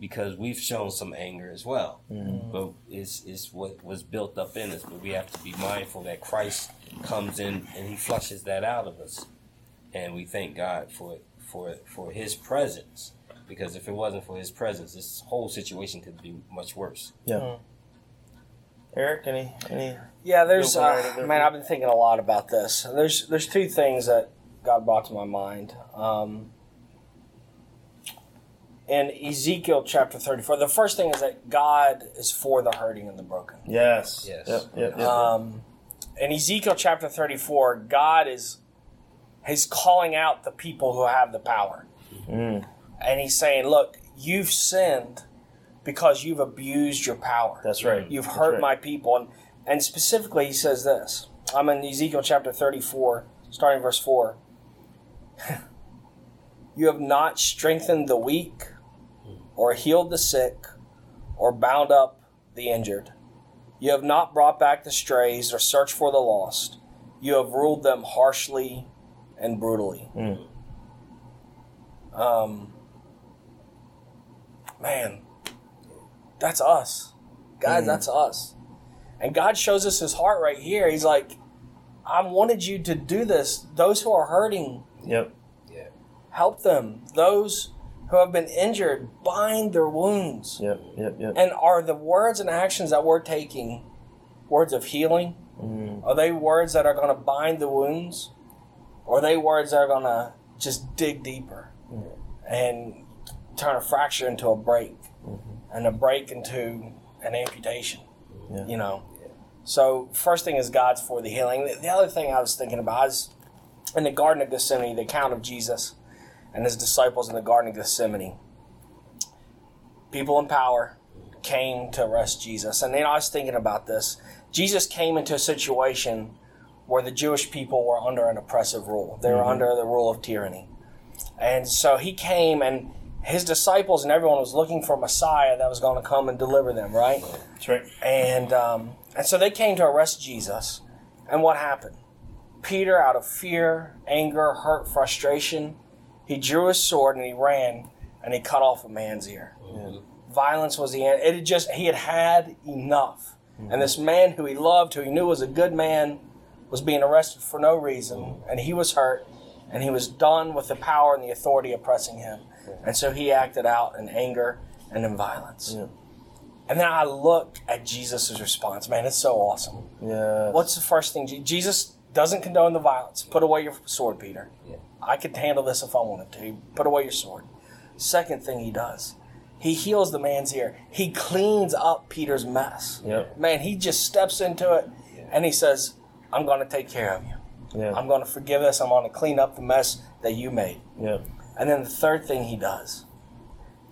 because 0.00 0.36
we've 0.36 0.58
shown 0.58 0.90
some 0.90 1.14
anger 1.16 1.50
as 1.52 1.64
well. 1.64 2.02
Mm-hmm. 2.10 2.52
But 2.52 2.72
it's, 2.88 3.24
it's 3.24 3.52
what 3.52 3.84
was 3.84 4.02
built 4.02 4.38
up 4.38 4.56
in 4.56 4.70
us. 4.70 4.82
But 4.82 5.02
we 5.02 5.10
have 5.10 5.30
to 5.32 5.42
be 5.42 5.52
mindful 5.52 6.02
that 6.04 6.20
Christ 6.20 6.70
comes 7.02 7.38
in 7.40 7.66
and 7.76 7.88
he 7.88 7.96
flushes 7.96 8.44
that 8.44 8.64
out 8.64 8.86
of 8.86 9.00
us. 9.00 9.26
And 9.92 10.14
we 10.14 10.24
thank 10.24 10.56
God 10.56 10.92
for 10.92 11.18
for 11.40 11.76
for 11.86 12.12
his 12.12 12.34
presence. 12.34 13.12
Because 13.48 13.74
if 13.74 13.88
it 13.88 13.92
wasn't 13.92 14.26
for 14.26 14.36
his 14.36 14.50
presence, 14.50 14.94
this 14.94 15.22
whole 15.26 15.48
situation 15.48 16.02
could 16.02 16.20
be 16.20 16.36
much 16.52 16.76
worse. 16.76 17.12
Yeah. 17.24 17.36
Mm. 17.36 17.58
Eric, 18.96 19.26
any 19.26 19.54
any? 19.70 19.96
Yeah, 20.24 20.44
there's 20.44 20.74
Go 20.74 21.02
for 21.02 21.22
uh, 21.22 21.26
man. 21.26 21.42
I've 21.42 21.52
been 21.52 21.62
thinking 21.62 21.88
a 21.88 21.94
lot 21.94 22.18
about 22.18 22.48
this. 22.48 22.86
There's 22.94 23.26
there's 23.28 23.46
two 23.46 23.68
things 23.68 24.06
that 24.06 24.30
God 24.64 24.84
brought 24.84 25.06
to 25.06 25.14
my 25.14 25.24
mind. 25.24 25.74
Um, 25.94 26.50
in 28.88 29.10
Ezekiel 29.10 29.82
chapter 29.84 30.18
34, 30.18 30.56
the 30.56 30.68
first 30.68 30.96
thing 30.96 31.10
is 31.10 31.20
that 31.20 31.50
God 31.50 32.04
is 32.16 32.30
for 32.30 32.62
the 32.62 32.72
hurting 32.72 33.06
and 33.06 33.18
the 33.18 33.22
broken. 33.22 33.58
Yes. 33.66 34.24
Yes. 34.26 34.48
Yep. 34.48 34.62
Yep. 34.76 34.98
yep. 34.98 35.06
Um, 35.06 35.62
in 36.18 36.32
Ezekiel 36.32 36.74
chapter 36.74 37.08
34, 37.08 37.84
God 37.88 38.26
is 38.28 38.58
he's 39.46 39.66
calling 39.66 40.14
out 40.14 40.44
the 40.44 40.50
people 40.50 40.94
who 40.94 41.06
have 41.06 41.32
the 41.32 41.38
power. 41.38 41.86
Mm. 42.28 42.66
And 43.00 43.20
he's 43.20 43.38
saying, 43.38 43.66
look, 43.66 43.98
you've 44.16 44.50
sinned 44.50 45.24
because 45.84 46.24
you've 46.24 46.40
abused 46.40 47.06
your 47.06 47.16
power. 47.16 47.60
That's 47.64 47.84
right. 47.84 48.10
You've 48.10 48.26
hurt 48.26 48.52
right. 48.52 48.60
my 48.60 48.76
people. 48.76 49.16
And, 49.16 49.28
and 49.66 49.82
specifically, 49.82 50.46
he 50.46 50.52
says 50.52 50.84
this. 50.84 51.28
I'm 51.54 51.68
in 51.68 51.84
Ezekiel 51.84 52.22
chapter 52.22 52.52
34, 52.52 53.26
starting 53.50 53.82
verse 53.82 53.98
4. 53.98 54.36
you 56.76 56.86
have 56.86 57.00
not 57.00 57.38
strengthened 57.38 58.08
the 58.08 58.16
weak, 58.16 58.64
or 59.56 59.74
healed 59.74 60.10
the 60.10 60.18
sick, 60.18 60.66
or 61.36 61.52
bound 61.52 61.90
up 61.90 62.22
the 62.54 62.70
injured. 62.70 63.12
You 63.80 63.92
have 63.92 64.02
not 64.02 64.34
brought 64.34 64.58
back 64.58 64.84
the 64.84 64.90
strays, 64.90 65.52
or 65.52 65.58
searched 65.58 65.94
for 65.94 66.12
the 66.12 66.18
lost. 66.18 66.78
You 67.20 67.34
have 67.34 67.50
ruled 67.50 67.82
them 67.82 68.02
harshly 68.04 68.86
and 69.40 69.58
brutally. 69.58 70.10
Mm. 70.16 70.48
Um, 72.12 72.72
man, 74.80 75.22
that's 76.40 76.60
us. 76.60 77.14
Guys, 77.60 77.82
Mhm. 77.84 77.86
that's 77.86 78.08
us. 78.08 78.54
And 79.20 79.34
God 79.34 79.56
shows 79.56 79.84
us 79.86 79.98
his 79.98 80.14
heart 80.14 80.40
right 80.40 80.58
here. 80.58 80.88
He's 80.90 81.04
like, 81.04 81.38
I 82.06 82.22
wanted 82.22 82.64
you 82.64 82.78
to 82.80 82.94
do 82.94 83.24
this. 83.24 83.66
Those 83.74 84.02
who 84.02 84.12
are 84.12 84.26
hurting, 84.26 84.84
Yep. 85.04 85.32
help 86.30 86.60
them. 86.62 87.04
Those 87.14 87.72
who 88.10 88.16
have 88.16 88.32
been 88.32 88.46
injured, 88.46 89.08
bind 89.24 89.72
their 89.72 89.88
wounds. 89.88 90.60
Yep. 90.62 90.80
Yep. 90.96 91.16
Yep. 91.18 91.32
And 91.36 91.52
are 91.52 91.82
the 91.82 91.94
words 91.96 92.38
and 92.40 92.48
actions 92.48 92.90
that 92.90 93.04
we're 93.04 93.20
taking 93.20 93.84
words 94.48 94.72
of 94.72 94.84
healing? 94.84 95.34
Mm. 95.60 96.04
Are 96.06 96.14
they 96.14 96.30
words 96.32 96.72
that 96.74 96.86
are 96.86 96.94
going 96.94 97.08
to 97.08 97.14
bind 97.14 97.58
the 97.58 97.68
wounds? 97.68 98.30
Or 99.04 99.18
are 99.18 99.20
they 99.20 99.36
words 99.36 99.72
that 99.72 99.78
are 99.78 99.86
going 99.88 100.04
to 100.04 100.32
just 100.58 100.94
dig 100.96 101.22
deeper 101.22 101.72
and 102.48 103.04
turn 103.56 103.74
a 103.76 103.80
fracture 103.80 104.28
into 104.28 104.48
a 104.48 104.56
break 104.56 104.96
and 105.72 105.86
a 105.86 105.92
break 105.92 106.30
into 106.30 106.92
an 107.22 107.34
amputation? 107.34 108.00
Yeah. 108.50 108.66
You 108.66 108.76
know? 108.76 109.02
So, 109.64 110.08
first 110.14 110.44
thing 110.44 110.56
is 110.56 110.70
God's 110.70 111.02
for 111.02 111.20
the 111.20 111.28
healing. 111.28 111.66
The- 111.66 111.78
The 111.80 111.88
other 111.88 112.08
thing 112.08 112.32
I 112.32 112.40
was 112.40 112.56
thinking 112.56 112.78
about 112.78 113.08
is 113.08 113.30
in 113.96 114.04
the 114.04 114.10
Garden 114.10 114.42
of 114.42 114.50
Gethsemane, 114.50 114.96
the 114.96 115.02
account 115.02 115.32
of 115.32 115.42
Jesus 115.42 115.94
and 116.54 116.64
his 116.64 116.76
disciples 116.76 117.28
in 117.28 117.34
the 117.34 117.42
Garden 117.42 117.70
of 117.70 117.76
Gethsemane. 117.76 118.36
People 120.10 120.38
in 120.38 120.46
power 120.46 120.96
came 121.42 121.90
to 121.92 122.04
arrest 122.04 122.42
Jesus. 122.42 122.82
And 122.82 122.94
then 122.94 123.04
I 123.04 123.14
was 123.14 123.28
thinking 123.28 123.54
about 123.54 123.86
this. 123.86 124.20
Jesus 124.50 124.86
came 124.86 125.16
into 125.16 125.34
a 125.34 125.38
situation 125.38 126.36
where 126.86 127.02
the 127.02 127.10
Jewish 127.10 127.50
people 127.50 127.86
were 127.86 128.00
under 128.00 128.28
an 128.28 128.38
oppressive 128.38 128.88
rule. 128.88 129.18
They 129.22 129.30
were 129.30 129.36
mm-hmm. 129.38 129.50
under 129.50 129.74
the 129.76 129.84
rule 129.84 130.10
of 130.10 130.22
tyranny. 130.22 130.68
And 131.38 131.68
so 131.68 131.96
he 131.98 132.12
came 132.12 132.62
and 132.62 132.90
his 133.22 133.44
disciples 133.44 134.02
and 134.04 134.12
everyone 134.12 134.38
was 134.38 134.54
looking 134.54 134.82
for 134.82 134.94
a 134.94 134.98
Messiah 134.98 135.58
that 135.58 135.68
was 135.68 135.80
going 135.80 136.00
to 136.00 136.08
come 136.08 136.28
and 136.28 136.38
deliver 136.38 136.72
them, 136.72 136.92
right? 136.92 137.22
That's 137.52 137.68
right. 137.68 137.82
And 138.02 138.52
um, 138.52 138.92
and 139.16 139.26
so 139.26 139.38
they 139.38 139.50
came 139.50 139.76
to 139.76 139.84
arrest 139.84 140.22
Jesus. 140.22 140.80
And 141.30 141.42
what 141.42 141.56
happened? 141.56 141.96
Peter, 142.62 143.00
out 143.00 143.16
of 143.16 143.26
fear, 143.26 143.96
anger, 144.06 144.54
hurt, 144.54 144.88
frustration, 144.88 145.76
he 146.26 146.36
drew 146.38 146.68
his 146.68 146.78
sword 146.78 147.16
and 147.16 147.24
he 147.24 147.32
ran 147.32 147.90
and 148.24 148.34
he 148.34 148.40
cut 148.40 148.62
off 148.62 148.84
a 148.84 148.88
man's 148.88 149.28
ear. 149.28 149.56
Violence 150.34 150.78
was 150.78 150.92
the 150.92 151.04
end. 151.04 151.20
It 151.22 151.34
had 151.34 151.46
just 151.46 151.70
he 151.70 151.86
had 151.86 151.94
had 151.94 152.56
enough. 152.66 153.34
And 153.70 153.82
this 153.82 153.98
man 153.98 154.32
who 154.32 154.44
he 154.44 154.54
loved, 154.54 154.94
who 154.94 155.00
he 155.02 155.10
knew 155.10 155.26
was 155.26 155.40
a 155.40 155.46
good 155.46 155.72
man, 155.72 156.20
was 156.70 156.80
being 156.80 157.02
arrested 157.02 157.42
for 157.42 157.58
no 157.58 157.74
reason, 157.74 158.42
and 158.48 158.60
he 158.60 158.72
was 158.72 158.92
hurt, 158.92 159.26
and 159.72 159.82
he 159.82 159.90
was 159.90 160.06
done 160.06 160.54
with 160.54 160.68
the 160.68 160.76
power 160.76 161.14
and 161.14 161.24
the 161.24 161.30
authority 161.30 161.72
oppressing 161.72 162.18
him. 162.18 162.40
And 162.84 162.96
so 162.96 163.12
he 163.12 163.32
acted 163.32 163.66
out 163.66 163.94
in 163.98 164.08
anger 164.08 164.58
and 164.90 165.04
in 165.04 165.16
violence. 165.16 165.74
Yeah. 165.76 165.86
And 166.68 166.78
then 166.78 166.86
I 166.86 167.04
look 167.04 167.58
at 167.66 167.86
Jesus' 167.86 168.40
response. 168.40 168.88
Man, 168.88 169.06
it's 169.06 169.16
so 169.16 169.36
awesome. 169.36 169.84
Yeah. 170.02 170.50
What's 170.50 170.74
the 170.74 170.80
first 170.80 171.12
thing? 171.14 171.26
Jesus 171.44 171.94
doesn't 172.12 172.42
condone 172.42 172.74
the 172.74 172.78
violence. 172.78 173.22
Put 173.22 173.42
away 173.42 173.62
your 173.62 173.74
sword, 173.86 174.18
Peter. 174.18 174.50
Yeah. 174.68 174.76
I 175.00 175.16
could 175.16 175.36
handle 175.36 175.64
this 175.64 175.82
if 175.82 175.94
I 175.94 176.00
wanted 176.00 176.32
to. 176.32 176.58
Put 176.74 176.86
away 176.86 177.04
your 177.04 177.12
sword. 177.12 177.44
Second 177.96 178.42
thing 178.44 178.60
he 178.60 178.70
does, 178.70 179.14
he 179.58 179.74
heals 179.74 180.12
the 180.12 180.18
man's 180.18 180.54
ear. 180.54 180.76
He 180.90 181.10
cleans 181.10 181.74
up 181.74 182.08
Peter's 182.08 182.44
mess. 182.44 183.02
Yep. 183.04 183.38
Man, 183.38 183.60
he 183.60 183.74
just 183.74 184.04
steps 184.04 184.40
into 184.40 184.74
it 184.74 184.88
and 185.32 185.44
he 185.44 185.52
says, 185.52 185.94
I'm 186.32 186.44
going 186.44 186.60
to 186.60 186.66
take 186.66 186.88
care 186.88 187.14
of 187.14 187.24
you. 187.24 187.34
Yeah. 187.74 187.92
I'm 187.92 188.06
going 188.08 188.20
to 188.20 188.30
forgive 188.30 188.62
this. 188.62 188.80
I'm 188.80 188.88
going 188.88 189.08
to 189.08 189.14
clean 189.14 189.38
up 189.38 189.56
the 189.56 189.62
mess 189.62 190.00
that 190.22 190.34
you 190.34 190.50
made. 190.50 190.80
Yep. 191.00 191.26
And 191.58 191.68
then 191.68 191.82
the 191.82 191.88
third 191.90 192.24
thing 192.24 192.44
he 192.44 192.56
does 192.56 193.04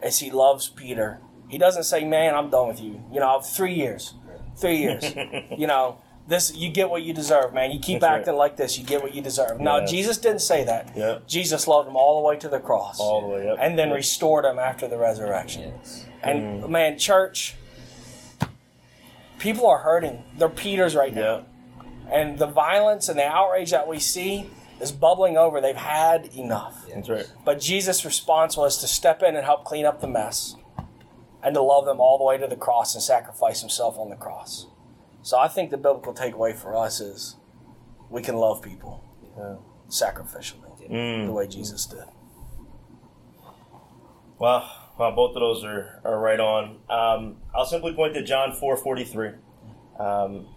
is 0.03 0.19
he 0.21 0.31
loves 0.31 0.69
Peter. 0.69 1.21
He 1.49 1.59
doesn't 1.59 1.85
say, 1.85 2.05
"Man, 2.05 2.35
I'm 2.35 2.51
done 2.51 2.69
with 2.69 2.81
you." 2.81 3.03
You 3.13 3.21
know, 3.21 3.41
three 3.41 3.75
years, 3.75 4.15
three 4.57 4.77
years. 4.79 5.05
you 5.57 5.67
know, 5.67 5.99
this 6.29 6.55
you 6.57 6.71
get 6.71 6.91
what 6.91 7.03
you 7.03 7.13
deserve, 7.13 7.53
man. 7.55 7.71
You 7.71 7.79
keep 7.81 8.01
That's 8.01 8.11
right. 8.11 8.19
acting 8.21 8.35
like 8.37 8.57
this, 8.57 8.79
you 8.79 8.85
get 8.85 9.03
what 9.03 9.15
you 9.15 9.23
deserve. 9.23 9.61
No, 9.61 9.79
Yeah. 9.79 9.87
Jesus 9.87 10.19
didn't 10.19 10.41
say 10.43 10.65
that. 10.65 10.93
Yeah. 10.97 11.19
Jesus 11.27 11.67
loved 11.69 11.89
him 11.89 11.97
all 11.97 12.21
the 12.21 12.27
way 12.29 12.37
to 12.37 12.49
the 12.49 12.59
cross, 12.61 12.99
All 13.01 13.21
the 13.21 13.29
way 13.29 13.49
up. 13.49 13.59
and 13.61 13.79
then 13.79 13.91
restored 13.91 14.45
him 14.45 14.59
after 14.59 14.89
the 14.89 14.97
resurrection. 14.99 15.73
Yes. 15.77 16.07
And 16.23 16.65
Mm. 16.65 16.69
man, 16.69 16.99
church, 16.99 17.55
people 19.39 19.67
are 19.67 19.79
hurting. 19.79 20.25
They're 20.39 20.49
Peters 20.49 20.95
right 20.97 21.15
now 21.15 21.45
and 22.11 22.39
the 22.39 22.47
violence 22.47 23.09
and 23.09 23.19
the 23.19 23.27
outrage 23.27 23.71
that 23.73 23.87
we 23.89 23.99
see 23.99 24.51
is 24.81 24.93
bubbling 24.93 25.37
over. 25.37 25.61
They've 25.61 25.75
had 25.77 26.27
enough. 26.37 26.87
That's 26.93 27.09
right. 27.09 27.31
But 27.45 27.61
Jesus' 27.61 28.05
response 28.05 28.57
was 28.57 28.79
to 28.79 28.87
step 28.87 29.23
in 29.23 29.37
and 29.37 29.45
help 29.45 29.65
clean 29.65 29.87
up 29.87 30.01
the 30.01 30.07
mess 30.09 30.57
and 31.43 31.55
to 31.55 31.63
love 31.63 31.85
them 31.85 32.01
all 32.01 32.19
the 32.19 32.25
way 32.25 32.39
to 32.39 32.47
the 32.47 32.57
cross 32.57 32.95
and 32.95 33.03
sacrifice 33.03 33.61
himself 33.61 33.99
on 33.99 34.11
the 34.11 34.17
cross. 34.17 34.67
So 35.23 35.39
I 35.39 35.49
think 35.49 35.71
the 35.71 35.77
biblical 35.77 36.15
takeaway 36.15 36.55
for 36.55 36.75
us 36.77 37.01
is 37.01 37.37
we 38.11 38.23
can 38.23 38.37
love 38.37 38.63
people 38.63 39.03
Yeah. 39.37 39.57
sacrificially 39.89 40.63
Mm. 40.91 41.27
the 41.27 41.33
way 41.33 41.47
Jesus 41.49 41.85
did. 41.87 42.05
Wow, 44.39 44.71
wow, 44.99 45.11
both 45.15 45.35
of 45.35 45.41
those 45.41 45.65
are, 45.65 46.01
are 46.05 46.19
right 46.21 46.39
on. 46.39 46.79
Um, 46.91 47.39
I'll 47.55 47.65
simply 47.65 47.93
point 47.95 48.15
to 48.15 48.23
John 48.23 48.53
four 48.53 48.77
forty 48.77 49.03
three. 49.05 49.31
Um, 49.99 50.01
the, 50.01 50.35
the, 50.37 50.56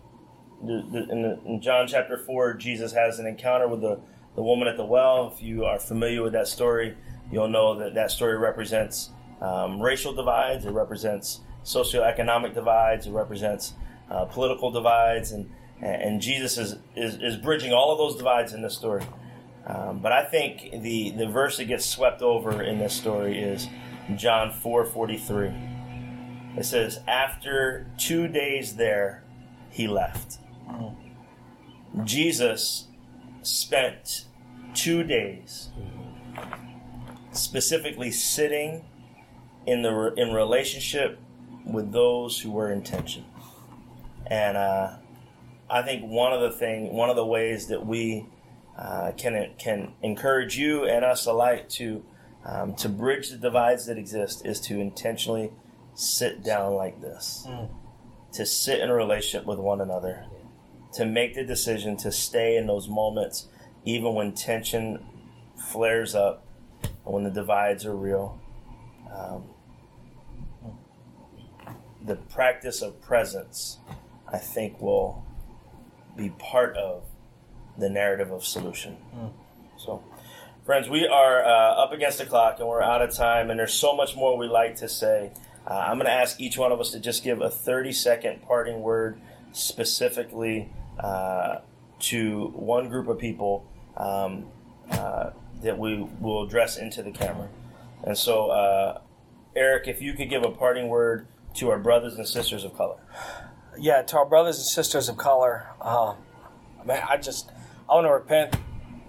in, 0.62 1.22
the, 1.22 1.40
in 1.46 1.62
John 1.62 1.88
chapter 1.88 2.18
four, 2.18 2.54
Jesus 2.54 2.94
has 2.94 3.20
an 3.20 3.26
encounter 3.26 3.68
with 3.68 3.82
the, 3.82 4.00
the 4.36 4.44
woman 4.44 4.68
at 4.68 4.78
the 4.78 4.86
well. 4.86 5.32
If 5.34 5.42
you 5.42 5.66
are 5.66 5.80
familiar 5.80 6.24
with 6.24 6.34
that 6.34 6.48
story, 6.48 6.96
you'll 7.32 7.48
know 7.48 7.78
that 7.80 7.94
that 7.96 8.12
story 8.12 8.38
represents 8.38 9.12
um, 9.42 9.82
racial 9.82 10.14
divides. 10.14 10.66
It 10.66 10.72
represents 10.72 11.42
socioeconomic 11.64 12.54
divides. 12.54 13.08
It 13.08 13.12
represents 13.12 13.74
uh, 14.10 14.26
political 14.26 14.72
divides, 14.72 15.32
and 15.32 15.50
and 15.82 16.22
Jesus 16.22 16.58
is, 16.58 16.76
is 16.96 17.16
is 17.22 17.38
bridging 17.38 17.72
all 17.72 17.92
of 17.92 17.98
those 17.98 18.18
divides 18.18 18.54
in 18.54 18.62
this 18.62 18.76
story. 18.76 19.04
Um, 19.66 20.00
but 20.00 20.12
I 20.12 20.24
think 20.26 20.82
the, 20.82 21.12
the 21.12 21.28
verse 21.28 21.58
that 21.58 21.66
gets 21.66 21.86
swept 21.86 22.22
over 22.22 22.64
in 22.64 22.80
this 22.80 22.94
story 22.94 23.38
is 23.40 23.68
John 24.16 24.52
four 24.52 24.84
forty 24.84 25.18
three. 25.18 25.54
It 26.58 26.66
says, 26.66 27.00
"After 27.08 27.88
two 27.98 28.28
days 28.28 28.76
there, 28.76 29.24
he 29.70 29.88
left." 29.88 30.40
Jesus 32.04 32.88
spent 33.42 34.26
two 34.74 35.04
days 35.04 35.70
specifically 37.32 38.12
sitting 38.12 38.86
in 39.66 39.82
the 39.82 40.14
in 40.16 40.34
relationship 40.34 41.20
with 41.66 41.92
those 41.92 42.40
who 42.40 42.52
were 42.52 42.72
in 42.72 42.82
tension, 42.82 43.26
and 44.28 44.58
uh, 44.58 44.94
I 45.70 45.82
think 45.84 46.04
one 46.04 46.34
of 46.34 46.42
the 46.42 46.52
thing, 46.52 46.94
one 46.94 47.10
of 47.10 47.16
the 47.16 47.26
ways 47.26 47.68
that 47.68 47.86
we 47.86 48.26
uh, 48.78 49.12
can 49.18 49.52
can 49.58 49.94
encourage 50.02 50.58
you 50.58 50.86
and 50.86 51.04
us 51.06 51.26
alike 51.26 51.70
to 51.70 52.04
um, 52.46 52.74
to 52.76 52.90
bridge 52.90 53.30
the 53.30 53.38
divides 53.38 53.86
that 53.88 53.98
exist 53.98 54.46
is 54.46 54.60
to 54.62 54.80
intentionally 54.80 55.52
sit 55.94 56.44
down 56.44 56.74
like 56.76 57.02
this, 57.02 57.46
to 58.34 58.46
sit 58.46 58.80
in 58.80 58.90
a 58.90 58.94
relationship 58.94 59.46
with 59.46 59.60
one 59.60 59.82
another, 59.82 60.26
to 60.94 61.06
make 61.06 61.36
the 61.36 61.44
decision 61.44 61.96
to 61.98 62.12
stay 62.12 62.58
in 62.58 62.68
those 62.68 62.88
moments, 62.88 63.48
even 63.86 64.14
when 64.14 64.34
tension 64.34 65.04
flares 65.72 66.16
up 66.16 66.46
and 66.84 67.14
when 67.14 67.24
the 67.24 67.30
divides 67.30 67.86
are 67.86 67.96
real. 67.96 68.40
Um, 69.14 69.44
the 72.04 72.16
practice 72.16 72.82
of 72.82 73.00
presence, 73.02 73.78
I 74.32 74.38
think, 74.38 74.82
will 74.82 75.24
be 76.18 76.30
part 76.30 76.76
of 76.76 77.04
the 77.78 77.90
narrative 77.90 78.32
of 78.32 78.44
solution. 78.44 78.98
So, 79.78 80.04
friends, 80.66 80.90
we 80.90 81.08
are 81.08 81.44
uh, 81.44 81.84
up 81.84 81.94
against 81.94 82.18
the 82.18 82.26
clock 82.26 82.60
and 82.60 82.68
we're 82.68 82.82
out 82.82 83.02
of 83.02 83.14
time, 83.14 83.50
and 83.50 83.60
there's 83.60 83.74
so 83.74 83.96
much 83.96 84.16
more 84.16 84.38
we 84.38 84.48
like 84.48 84.76
to 84.78 84.90
say. 84.90 85.32
Uh, 85.68 85.74
I'm 85.74 85.98
going 85.98 86.08
to 86.08 86.12
ask 86.12 86.40
each 86.40 86.58
one 86.58 86.72
of 86.72 86.80
us 86.80 86.92
to 86.92 87.00
just 87.00 87.24
give 87.24 87.42
a 87.42 87.50
30 87.50 87.92
second 87.92 88.42
parting 88.42 88.82
word 88.82 89.20
specifically 89.52 90.70
uh, 91.00 91.60
to 92.00 92.48
one 92.56 92.90
group 92.90 93.08
of 93.08 93.18
people 93.18 93.66
um, 93.98 94.46
uh, 94.92 95.32
that 95.62 95.78
we 95.78 96.08
will 96.20 96.44
address 96.44 96.78
into 96.78 97.04
the 97.04 97.12
camera. 97.12 97.50
And 98.04 98.18
so, 98.18 98.50
uh, 98.50 99.02
Eric, 99.56 99.88
if 99.88 100.02
you 100.02 100.14
could 100.14 100.30
give 100.30 100.44
a 100.44 100.52
parting 100.52 100.88
word 100.88 101.28
to 101.56 101.70
our 101.70 101.80
brothers 101.80 102.16
and 102.16 102.28
sisters 102.28 102.64
of 102.64 102.76
color. 102.76 102.98
yeah, 103.78 104.02
to 104.02 104.18
our 104.18 104.26
brothers 104.26 104.58
and 104.58 104.66
sisters 104.66 105.10
of 105.10 105.18
color, 105.18 105.68
uh, 105.82 106.14
man, 106.86 107.04
I 107.08 107.18
just 107.18 107.52
I 107.90 107.96
want 107.96 108.08
to 108.08 108.14
repent 108.14 108.56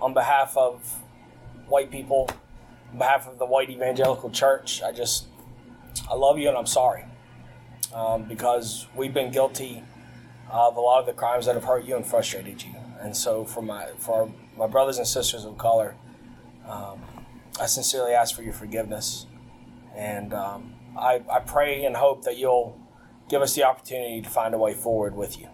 on 0.01 0.14
behalf 0.14 0.57
of 0.57 1.03
white 1.68 1.91
people, 1.91 2.28
on 2.93 2.99
behalf 2.99 3.28
of 3.28 3.38
the 3.38 3.47
white 3.47 3.70
evangelical 3.70 4.30
church. 4.30 4.82
I 4.82 4.91
just 4.93 5.26
I 6.11 6.14
love 6.14 6.38
you 6.38 6.49
and 6.49 6.57
I'm 6.57 6.66
sorry 6.66 7.05
um, 7.95 8.24
because 8.24 8.86
we've 8.97 9.14
been 9.14 9.30
guilty 9.30 9.82
of 10.51 10.76
a 10.76 10.80
lot 10.80 11.01
of 11.01 11.07
the 11.07 11.12
crimes 11.12 11.46
that 11.46 11.55
have 11.55 11.64
hurt 11.64 11.84
you 11.84 11.96
and 11.96 12.07
frustrated 12.07 12.62
you. 12.62 12.74
And 13.01 13.16
so 13.16 13.44
for 13.44 13.62
my 13.62 13.86
for 13.98 14.32
my 14.57 14.66
brothers 14.66 14.98
and 14.98 15.07
sisters 15.07 15.44
of 15.44 15.57
color, 15.57 15.96
um, 16.68 17.01
I 17.61 17.66
sincerely 17.66 18.12
ask 18.12 18.34
for 18.34 18.42
your 18.42 18.53
forgiveness, 18.53 19.26
and 19.96 20.34
um, 20.34 20.74
I, 20.98 21.22
I 21.30 21.40
pray 21.40 21.84
and 21.84 21.96
hope 21.96 22.24
that 22.24 22.36
you'll 22.36 22.78
give 23.28 23.42
us 23.42 23.55
the 23.55 23.64
opportunity 23.64 24.20
to 24.20 24.28
find 24.28 24.55
a 24.55 24.59
way 24.59 24.74
forward 24.74 25.14
with 25.14 25.38
you. 25.38 25.48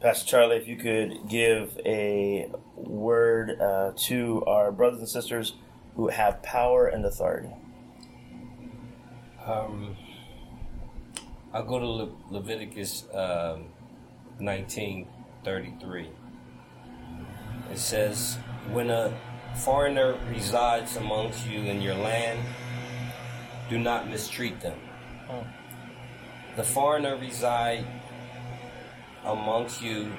Pastor 0.00 0.26
Charlie, 0.26 0.56
if 0.56 0.68
you 0.68 0.76
could 0.76 1.28
give 1.28 1.80
a 1.86 2.50
word 2.76 3.58
uh, 3.58 3.92
to 3.96 4.44
our 4.46 4.70
brothers 4.70 4.98
and 4.98 5.08
sisters 5.08 5.54
who 5.96 6.08
have 6.08 6.42
power 6.42 6.86
and 6.86 7.06
authority. 7.06 7.48
Um, 9.46 9.96
I'll 11.54 11.62
go 11.62 11.78
to 11.78 11.86
Le- 11.86 12.16
Leviticus 12.30 13.04
um, 13.14 13.66
19:33. 14.40 16.08
It 17.70 17.78
says, 17.78 18.38
"When 18.72 18.90
a 18.90 19.16
foreigner 19.54 20.18
resides 20.28 20.96
amongst 20.96 21.46
you 21.46 21.60
in 21.60 21.80
your 21.80 21.94
land, 21.94 22.40
do 23.70 23.78
not 23.78 24.08
mistreat 24.08 24.60
them. 24.60 24.78
The 26.56 26.64
foreigner 26.64 27.16
reside 27.16 27.86
amongst 29.24 29.80
you 29.80 30.12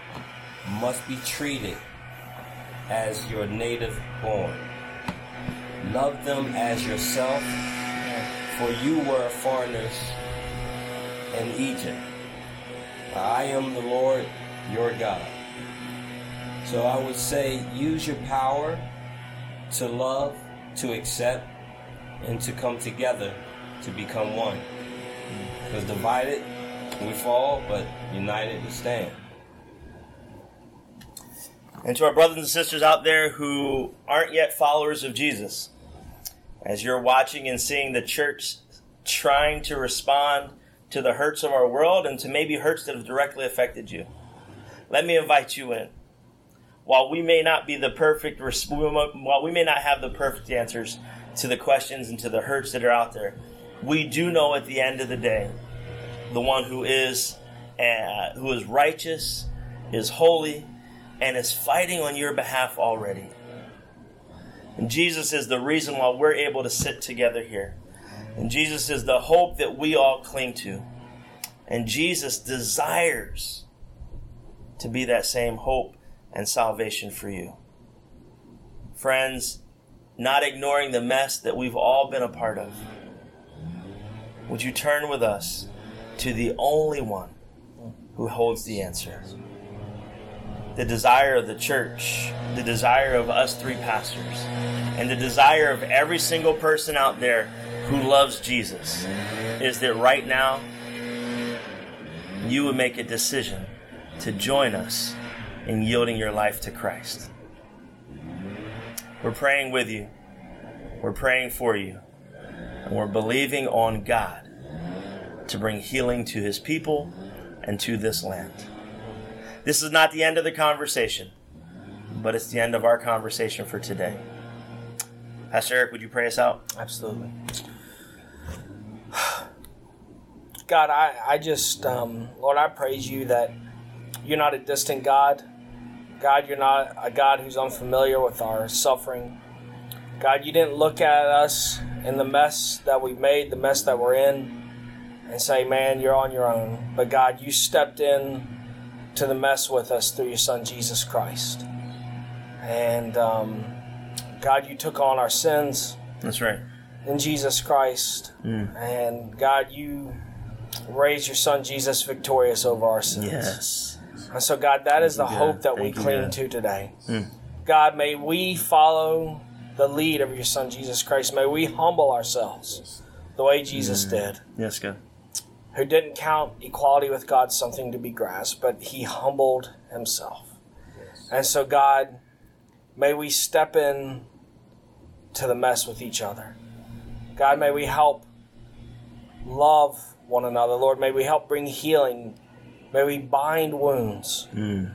must 0.80 1.06
be 1.06 1.18
treated 1.26 1.78
as 2.90 3.30
your 3.30 3.46
native 3.46 4.02
born. 4.22 4.54
Love 5.92 6.24
them 6.24 6.56
as 6.56 6.88
yourself, 6.88 7.44
for 8.58 8.72
you 8.84 9.00
were 9.00 9.28
foreigners 9.30 10.00
in 11.40 11.50
Egypt. 11.60 11.98
I 13.16 13.44
am 13.44 13.74
the 13.74 13.82
Lord 13.82 14.26
your 14.72 14.94
God. 14.94 15.22
So 16.66 16.84
I 16.84 16.98
would 17.04 17.16
say 17.16 17.66
use 17.74 18.08
your 18.08 18.16
power 18.28 18.78
to 19.74 19.88
love, 19.88 20.36
to 20.78 20.94
accept, 20.94 21.48
and 22.26 22.42
to 22.42 22.52
come 22.52 22.80
together 22.80 23.34
to 23.84 23.92
become 23.92 24.36
one. 24.36 24.58
Because 25.66 25.84
divided 25.86 26.44
we 27.02 27.14
fall, 27.14 27.62
but 27.68 27.86
united 28.14 28.64
we 28.64 28.70
stand. 28.72 29.12
And 31.84 31.96
to 31.98 32.06
our 32.06 32.14
brothers 32.14 32.38
and 32.38 32.48
sisters 32.48 32.82
out 32.82 33.04
there 33.04 33.30
who 33.30 33.94
aren't 34.08 34.34
yet 34.34 34.58
followers 34.58 35.04
of 35.04 35.14
Jesus, 35.14 35.70
as 36.64 36.84
you're 36.84 37.02
watching 37.02 37.48
and 37.48 37.62
seeing 37.62 37.94
the 37.94 38.02
church 38.02 38.56
trying 39.04 39.62
to 39.64 39.78
respond 39.78 40.50
to 40.96 41.02
the 41.02 41.12
hurts 41.12 41.44
of 41.44 41.52
our 41.52 41.68
world 41.68 42.06
and 42.06 42.18
to 42.18 42.30
maybe 42.30 42.56
hurts 42.56 42.86
that 42.86 42.96
have 42.96 43.06
directly 43.06 43.44
affected 43.44 43.92
you, 43.92 44.08
let 44.90 45.06
me 45.06 45.18
invite 45.18 45.58
you 45.58 45.74
in. 45.74 45.90
While 46.86 47.10
we 47.10 47.22
may 47.22 47.42
not 47.42 47.68
be 47.68 47.76
the 47.76 47.90
perfect, 47.90 48.40
while 48.40 49.44
we 49.44 49.52
may 49.52 49.66
not 49.66 49.80
have 49.80 50.00
the 50.00 50.10
perfect 50.10 50.50
answers 50.50 50.98
to 51.36 51.50
the 51.50 51.58
questions 51.58 52.08
and 52.08 52.18
to 52.20 52.30
the 52.30 52.40
hurts 52.40 52.72
that 52.72 52.86
are 52.86 52.92
out 52.92 53.12
there, 53.12 53.36
we 53.84 54.08
do 54.08 54.32
know 54.32 54.56
at 54.56 54.66
the 54.68 54.80
end 54.80 55.02
of 55.02 55.10
the 55.10 55.18
day, 55.18 55.52
the 56.32 56.40
one 56.40 56.64
who 56.64 56.86
is, 56.86 57.36
uh, 57.78 58.30
who 58.36 58.54
is 58.54 58.64
righteous, 58.64 59.48
is 59.92 60.08
holy, 60.08 60.66
and 61.20 61.36
is 61.36 61.52
fighting 61.52 62.00
on 62.00 62.16
your 62.16 62.34
behalf 62.34 62.80
already. 62.80 63.28
And 64.78 64.90
Jesus 64.90 65.34
is 65.34 65.50
the 65.50 65.60
reason 65.60 65.98
why 65.98 66.12
we're 66.12 66.36
able 66.36 66.64
to 66.64 66.70
sit 66.70 67.02
together 67.02 67.44
here. 67.44 67.76
And 68.36 68.50
Jesus 68.50 68.90
is 68.90 69.06
the 69.06 69.20
hope 69.20 69.58
that 69.58 69.78
we 69.78 69.96
all 69.96 70.22
cling 70.22 70.54
to. 70.56 70.84
And 71.68 71.88
Jesus 71.88 72.38
desires 72.38 73.66
to 74.80 74.90
be 74.90 75.06
that 75.06 75.26
same 75.26 75.58
hope 75.58 75.96
and 76.34 76.48
salvation 76.48 77.12
for 77.12 77.30
you. 77.30 77.56
Friends, 78.96 79.62
not 80.18 80.44
ignoring 80.44 80.92
the 80.92 81.02
mess 81.02 81.40
that 81.40 81.56
we've 81.58 81.76
all 81.76 82.10
been 82.10 82.24
a 82.24 82.30
part 82.30 82.58
of, 82.58 82.74
would 84.50 84.62
you 84.62 84.72
turn 84.72 85.10
with 85.10 85.24
us 85.24 85.68
to 86.20 86.34
the 86.34 86.54
only 86.58 87.02
one 87.02 87.30
who 88.16 88.28
holds 88.28 88.64
the 88.66 88.82
answer? 88.82 89.24
the 90.76 90.86
desire 90.86 91.36
of 91.36 91.48
the 91.48 91.56
church, 91.56 92.32
the 92.56 92.64
desire 92.64 93.16
of 93.16 93.30
us 93.30 93.56
three 93.56 93.76
pastors, 93.76 94.40
and 94.98 95.10
the 95.10 95.16
desire 95.16 95.70
of 95.70 95.84
every 95.84 96.20
single 96.20 96.54
person 96.54 96.98
out 96.98 97.20
there 97.20 97.50
who 97.86 98.02
loves 98.02 98.40
Jesus 98.40 99.06
is 99.62 99.80
that 99.80 99.96
right 99.96 100.26
now 100.26 100.60
you 102.48 102.66
would 102.66 102.76
make 102.76 102.98
a 102.98 103.04
decision 103.04 103.66
to 104.20 104.32
join 104.32 104.74
us 104.74 105.16
in 105.68 105.84
yielding 105.84 106.18
your 106.18 106.32
life 106.32 106.60
to 106.62 106.72
Christ. 106.72 107.30
We're 109.24 109.32
praying 109.32 109.72
with 109.72 109.90
you, 109.90 110.08
we're 111.02 111.14
praying 111.14 111.52
for 111.52 111.76
you, 111.76 112.00
and 112.86 112.96
we're 112.96 113.08
believing 113.08 113.68
on 113.68 114.04
God 114.04 114.50
to 115.48 115.58
bring 115.58 115.80
healing 115.80 116.26
to 116.26 116.42
his 116.42 116.58
people 116.60 117.14
and 117.64 117.80
to 117.82 117.98
this 117.98 118.24
land. 118.24 118.54
This 119.64 119.82
is 119.82 119.92
not 119.92 120.12
the 120.12 120.24
end 120.24 120.38
of 120.38 120.44
the 120.44 120.52
conversation, 120.52 121.32
but 122.22 122.36
it's 122.36 122.48
the 122.48 122.60
end 122.60 122.74
of 122.74 122.84
our 122.84 122.98
conversation 122.98 123.66
for 123.66 123.80
today. 123.80 124.18
Pastor 125.52 125.76
Eric, 125.76 125.92
would 125.92 126.02
you 126.02 126.10
pray 126.10 126.28
us 126.28 126.38
out? 126.38 126.74
Absolutely. 126.78 127.30
God, 130.68 130.90
I, 130.90 131.16
I 131.28 131.38
just, 131.38 131.86
um, 131.86 132.30
Lord, 132.40 132.58
I 132.58 132.68
praise 132.68 133.10
you 133.10 133.26
that 133.26 133.52
you're 134.26 134.38
not 134.38 134.54
a 134.54 134.60
distant 134.60 135.04
God. 135.04 135.44
God, 136.20 136.48
you're 136.48 136.58
not 136.58 136.96
a 137.02 137.12
God 137.12 137.40
who's 137.42 137.58
unfamiliar 137.58 138.20
with 138.20 138.42
our 138.42 138.68
suffering. 138.68 139.40
God, 140.20 140.46
you 140.46 140.52
didn't 140.52 140.76
look 140.76 141.02
at 141.02 141.26
us 141.26 141.80
in 142.06 142.18
the 142.18 142.24
mess 142.24 142.78
that 142.86 143.02
we 143.02 143.14
made, 143.14 143.52
the 143.52 143.58
mess 143.58 143.82
that 143.84 144.00
we're 144.00 144.16
in, 144.16 144.64
and 145.30 145.42
say, 145.42 145.64
man, 145.64 146.00
you're 146.00 146.16
on 146.16 146.32
your 146.32 146.52
own. 146.52 146.94
But 146.96 147.10
God, 147.10 147.42
you 147.42 147.52
stepped 147.52 148.00
in 148.00 148.48
to 149.16 149.28
the 149.28 149.36
mess 149.36 149.70
with 149.70 149.92
us 149.92 150.12
through 150.12 150.28
your 150.28 150.38
Son, 150.38 150.64
Jesus 150.64 151.04
Christ. 151.04 151.66
And 152.62 153.18
um, 153.18 153.66
God, 154.42 154.68
you 154.68 154.76
took 154.76 155.00
on 155.00 155.20
our 155.20 155.30
sins 155.30 155.98
That's 156.22 156.42
right. 156.42 156.60
In 157.06 157.20
Jesus 157.20 157.62
Christ. 157.62 158.34
Mm. 158.44 158.76
And 158.76 159.38
God, 159.38 159.68
you 159.72 160.14
raised 160.90 161.28
your 161.28 161.36
Son, 161.36 161.64
Jesus, 161.64 162.04
victorious 162.04 162.66
over 162.66 162.86
our 162.86 163.02
sins. 163.02 163.26
Yes. 163.28 163.98
And 164.32 164.42
so, 164.42 164.58
God, 164.58 164.86
that 164.86 165.04
is 165.04 165.16
the 165.16 165.26
God. 165.26 165.38
hope 165.38 165.62
that 165.62 165.76
we 165.76 165.84
Thank 165.84 165.96
you, 165.98 166.02
cling 166.02 166.22
God. 166.24 166.32
to 166.34 166.48
today. 166.48 166.92
Mm. 167.08 167.28
God, 167.66 167.98
may 167.98 168.16
we 168.16 168.56
follow 168.56 169.42
the 169.78 169.88
lead 169.88 170.22
of 170.22 170.34
your 170.36 170.44
Son, 170.44 170.70
Jesus 170.70 171.04
Christ. 171.04 171.34
May 171.34 171.46
we 171.46 171.66
humble 171.66 172.12
ourselves 172.12 173.02
the 173.36 173.44
way 173.44 173.64
Jesus 173.64 174.06
mm. 174.06 174.10
did, 174.12 174.40
Yes, 174.58 174.80
God. 174.80 174.98
who 175.76 175.86
didn't 175.86 176.16
count 176.16 176.54
equality 176.62 177.10
with 177.10 177.28
God 177.28 177.52
something 177.52 177.92
to 177.92 177.98
be 177.98 178.10
grasped, 178.10 178.62
but 178.62 178.82
he 178.82 179.04
humbled 179.04 179.74
himself. 179.92 180.48
Yes. 180.98 181.30
And 181.32 181.46
so, 181.46 181.66
God, 181.66 182.20
may 182.96 183.14
we 183.14 183.30
step 183.30 183.76
in 183.76 184.26
to 185.34 185.48
the 185.48 185.56
mess 185.56 185.86
with 185.86 186.02
each 186.02 186.22
other. 186.22 186.56
God, 187.36 187.60
may 187.60 187.72
we 187.72 187.86
help 187.86 188.26
love 189.46 190.02
one 190.28 190.46
another. 190.46 190.74
Lord, 190.74 191.00
may 191.00 191.12
we 191.12 191.24
help 191.24 191.48
bring 191.48 191.66
healing. 191.66 192.40
May 192.94 193.04
we 193.04 193.18
bind 193.18 193.80
wounds. 193.80 194.48
Mm. 194.54 194.94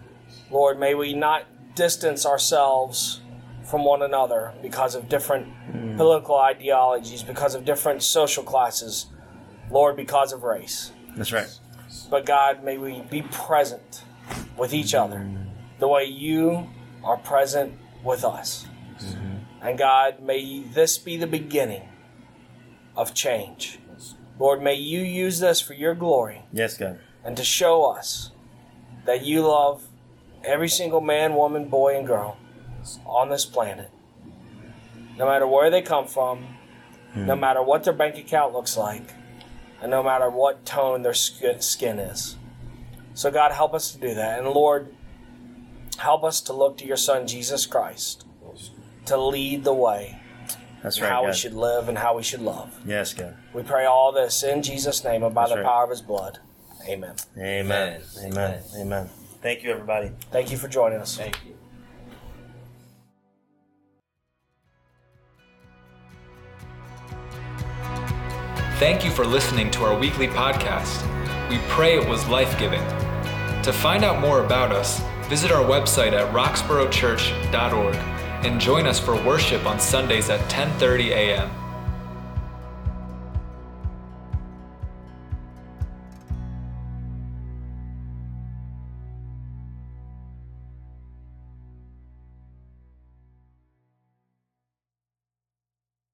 Lord, 0.51 0.79
may 0.79 0.95
we 0.95 1.13
not 1.15 1.45
distance 1.75 2.25
ourselves 2.25 3.21
from 3.65 3.85
one 3.85 4.03
another 4.03 4.55
because 4.63 4.95
of 4.95 5.09
different 5.09 5.49
mm. 5.71 5.97
political 5.97 6.37
ideologies, 6.37 7.23
because 7.23 7.55
of 7.55 7.65
different 7.65 8.03
social 8.03 8.43
classes, 8.43 9.07
Lord, 9.71 9.97
because 9.97 10.33
of 10.33 10.43
race. 10.43 10.93
That's 11.17 11.33
right. 11.33 11.49
But 12.09 12.25
God, 12.25 12.65
may 12.65 12.79
we 12.79 13.03
be 13.11 13.23
present 13.23 14.05
with 14.57 14.73
each 14.73 14.95
other 14.95 15.19
mm. 15.19 15.47
the 15.79 15.89
way 15.89 16.05
you 16.05 16.69
are 17.05 17.17
present 17.19 17.75
with 18.03 18.25
us. 18.25 18.67
Mm-hmm. 18.99 19.37
And 19.63 19.79
God, 19.79 20.21
may 20.21 20.63
this 20.63 20.99
be 20.99 21.17
the 21.17 21.27
beginning 21.27 21.90
of 22.97 23.15
change. 23.15 23.79
Lord, 24.39 24.63
may 24.63 24.75
you 24.75 25.01
use 25.01 25.39
this 25.41 25.61
for 25.61 25.75
your 25.75 25.95
glory 25.95 26.43
Yes, 26.53 26.77
God. 26.79 26.99
and 27.25 27.37
to 27.37 27.45
show 27.45 27.85
us 27.85 28.31
that 29.05 29.23
you 29.25 29.43
love 29.43 29.87
every 30.45 30.69
single 30.69 31.01
man, 31.01 31.35
woman, 31.35 31.69
boy, 31.69 31.97
and 31.97 32.07
girl 32.07 32.39
on 33.05 33.29
this 33.29 33.45
planet. 33.45 33.91
No 35.19 35.27
matter 35.27 35.47
where 35.47 35.69
they 35.69 35.83
come 35.83 36.07
from, 36.07 36.47
hmm. 37.13 37.27
no 37.27 37.37
matter 37.37 37.63
what 37.63 37.85
their 37.85 37.93
bank 37.93 38.17
account 38.17 38.55
looks 38.55 38.77
like, 38.77 39.13
and 39.83 39.91
no 39.91 40.03
matter 40.03 40.31
what 40.31 40.65
tone 40.65 41.03
their 41.03 41.15
skin 41.15 41.99
is. 41.99 42.37
So, 43.15 43.31
God, 43.31 43.53
help 43.53 43.75
us 43.75 43.93
to 43.93 43.99
do 43.99 44.15
that. 44.15 44.39
And 44.39 44.49
Lord, 44.49 44.95
help 45.99 46.25
us 46.25 46.41
to 46.43 46.53
look 46.53 46.79
to 46.79 46.87
your 46.87 46.97
Son, 46.97 47.27
Jesus 47.27 47.67
Christ, 47.67 48.25
to 49.07 49.19
lead 49.19 49.65
the 49.65 49.75
way, 49.75 50.20
That's 50.83 51.01
right. 51.01 51.11
how 51.11 51.27
we 51.27 51.33
should 51.33 51.55
live 51.55 51.89
and 51.89 51.99
how 51.99 52.17
we 52.17 52.23
should 52.23 52.41
love. 52.41 52.75
Yes, 52.87 53.13
God. 53.13 53.37
We 53.53 53.63
pray 53.63 53.85
all 53.85 54.13
this 54.13 54.43
in 54.43 54.63
Jesus' 54.63 55.05
name 55.05 55.23
and 55.23 55.35
by 55.35 55.43
That's 55.43 55.53
the 55.53 55.57
right. 55.59 55.67
power 55.67 55.85
of 55.85 55.91
his 55.91 56.01
blood. 56.01 56.39
Amen. 56.89 57.15
Amen. 57.37 58.01
Amen. 58.19 58.33
Amen. 58.33 58.63
Amen. 58.77 59.11
Thank 59.43 59.63
you, 59.63 59.71
everybody. 59.71 60.13
Thank 60.31 60.51
you 60.51 60.57
for 60.57 60.69
joining 60.69 60.99
us. 60.99 61.17
Thank 61.17 61.39
you. 61.45 61.55
Thank 68.79 69.05
you 69.05 69.11
for 69.11 69.27
listening 69.27 69.71
to 69.73 69.85
our 69.85 69.99
weekly 69.99 70.27
podcast. 70.27 71.07
We 71.51 71.59
pray 71.69 71.99
it 71.99 72.09
was 72.09 72.27
life 72.29 72.59
giving. 72.59 72.81
To 73.63 73.73
find 73.75 74.05
out 74.05 74.21
more 74.23 74.43
about 74.43 74.73
us, 74.73 75.03
visit 75.29 75.53
our 75.53 75.63
website 75.63 76.13
at 76.13 76.33
roxboroughchurch.org 76.33 78.10
and 78.43 78.61
join 78.61 78.87
us 78.87 78.99
for 78.99 79.15
worship 79.23 79.67
on 79.67 79.79
Sundays 79.79 80.31
at 80.31 80.41
10:30 80.51 81.11
a.m. 81.11 81.60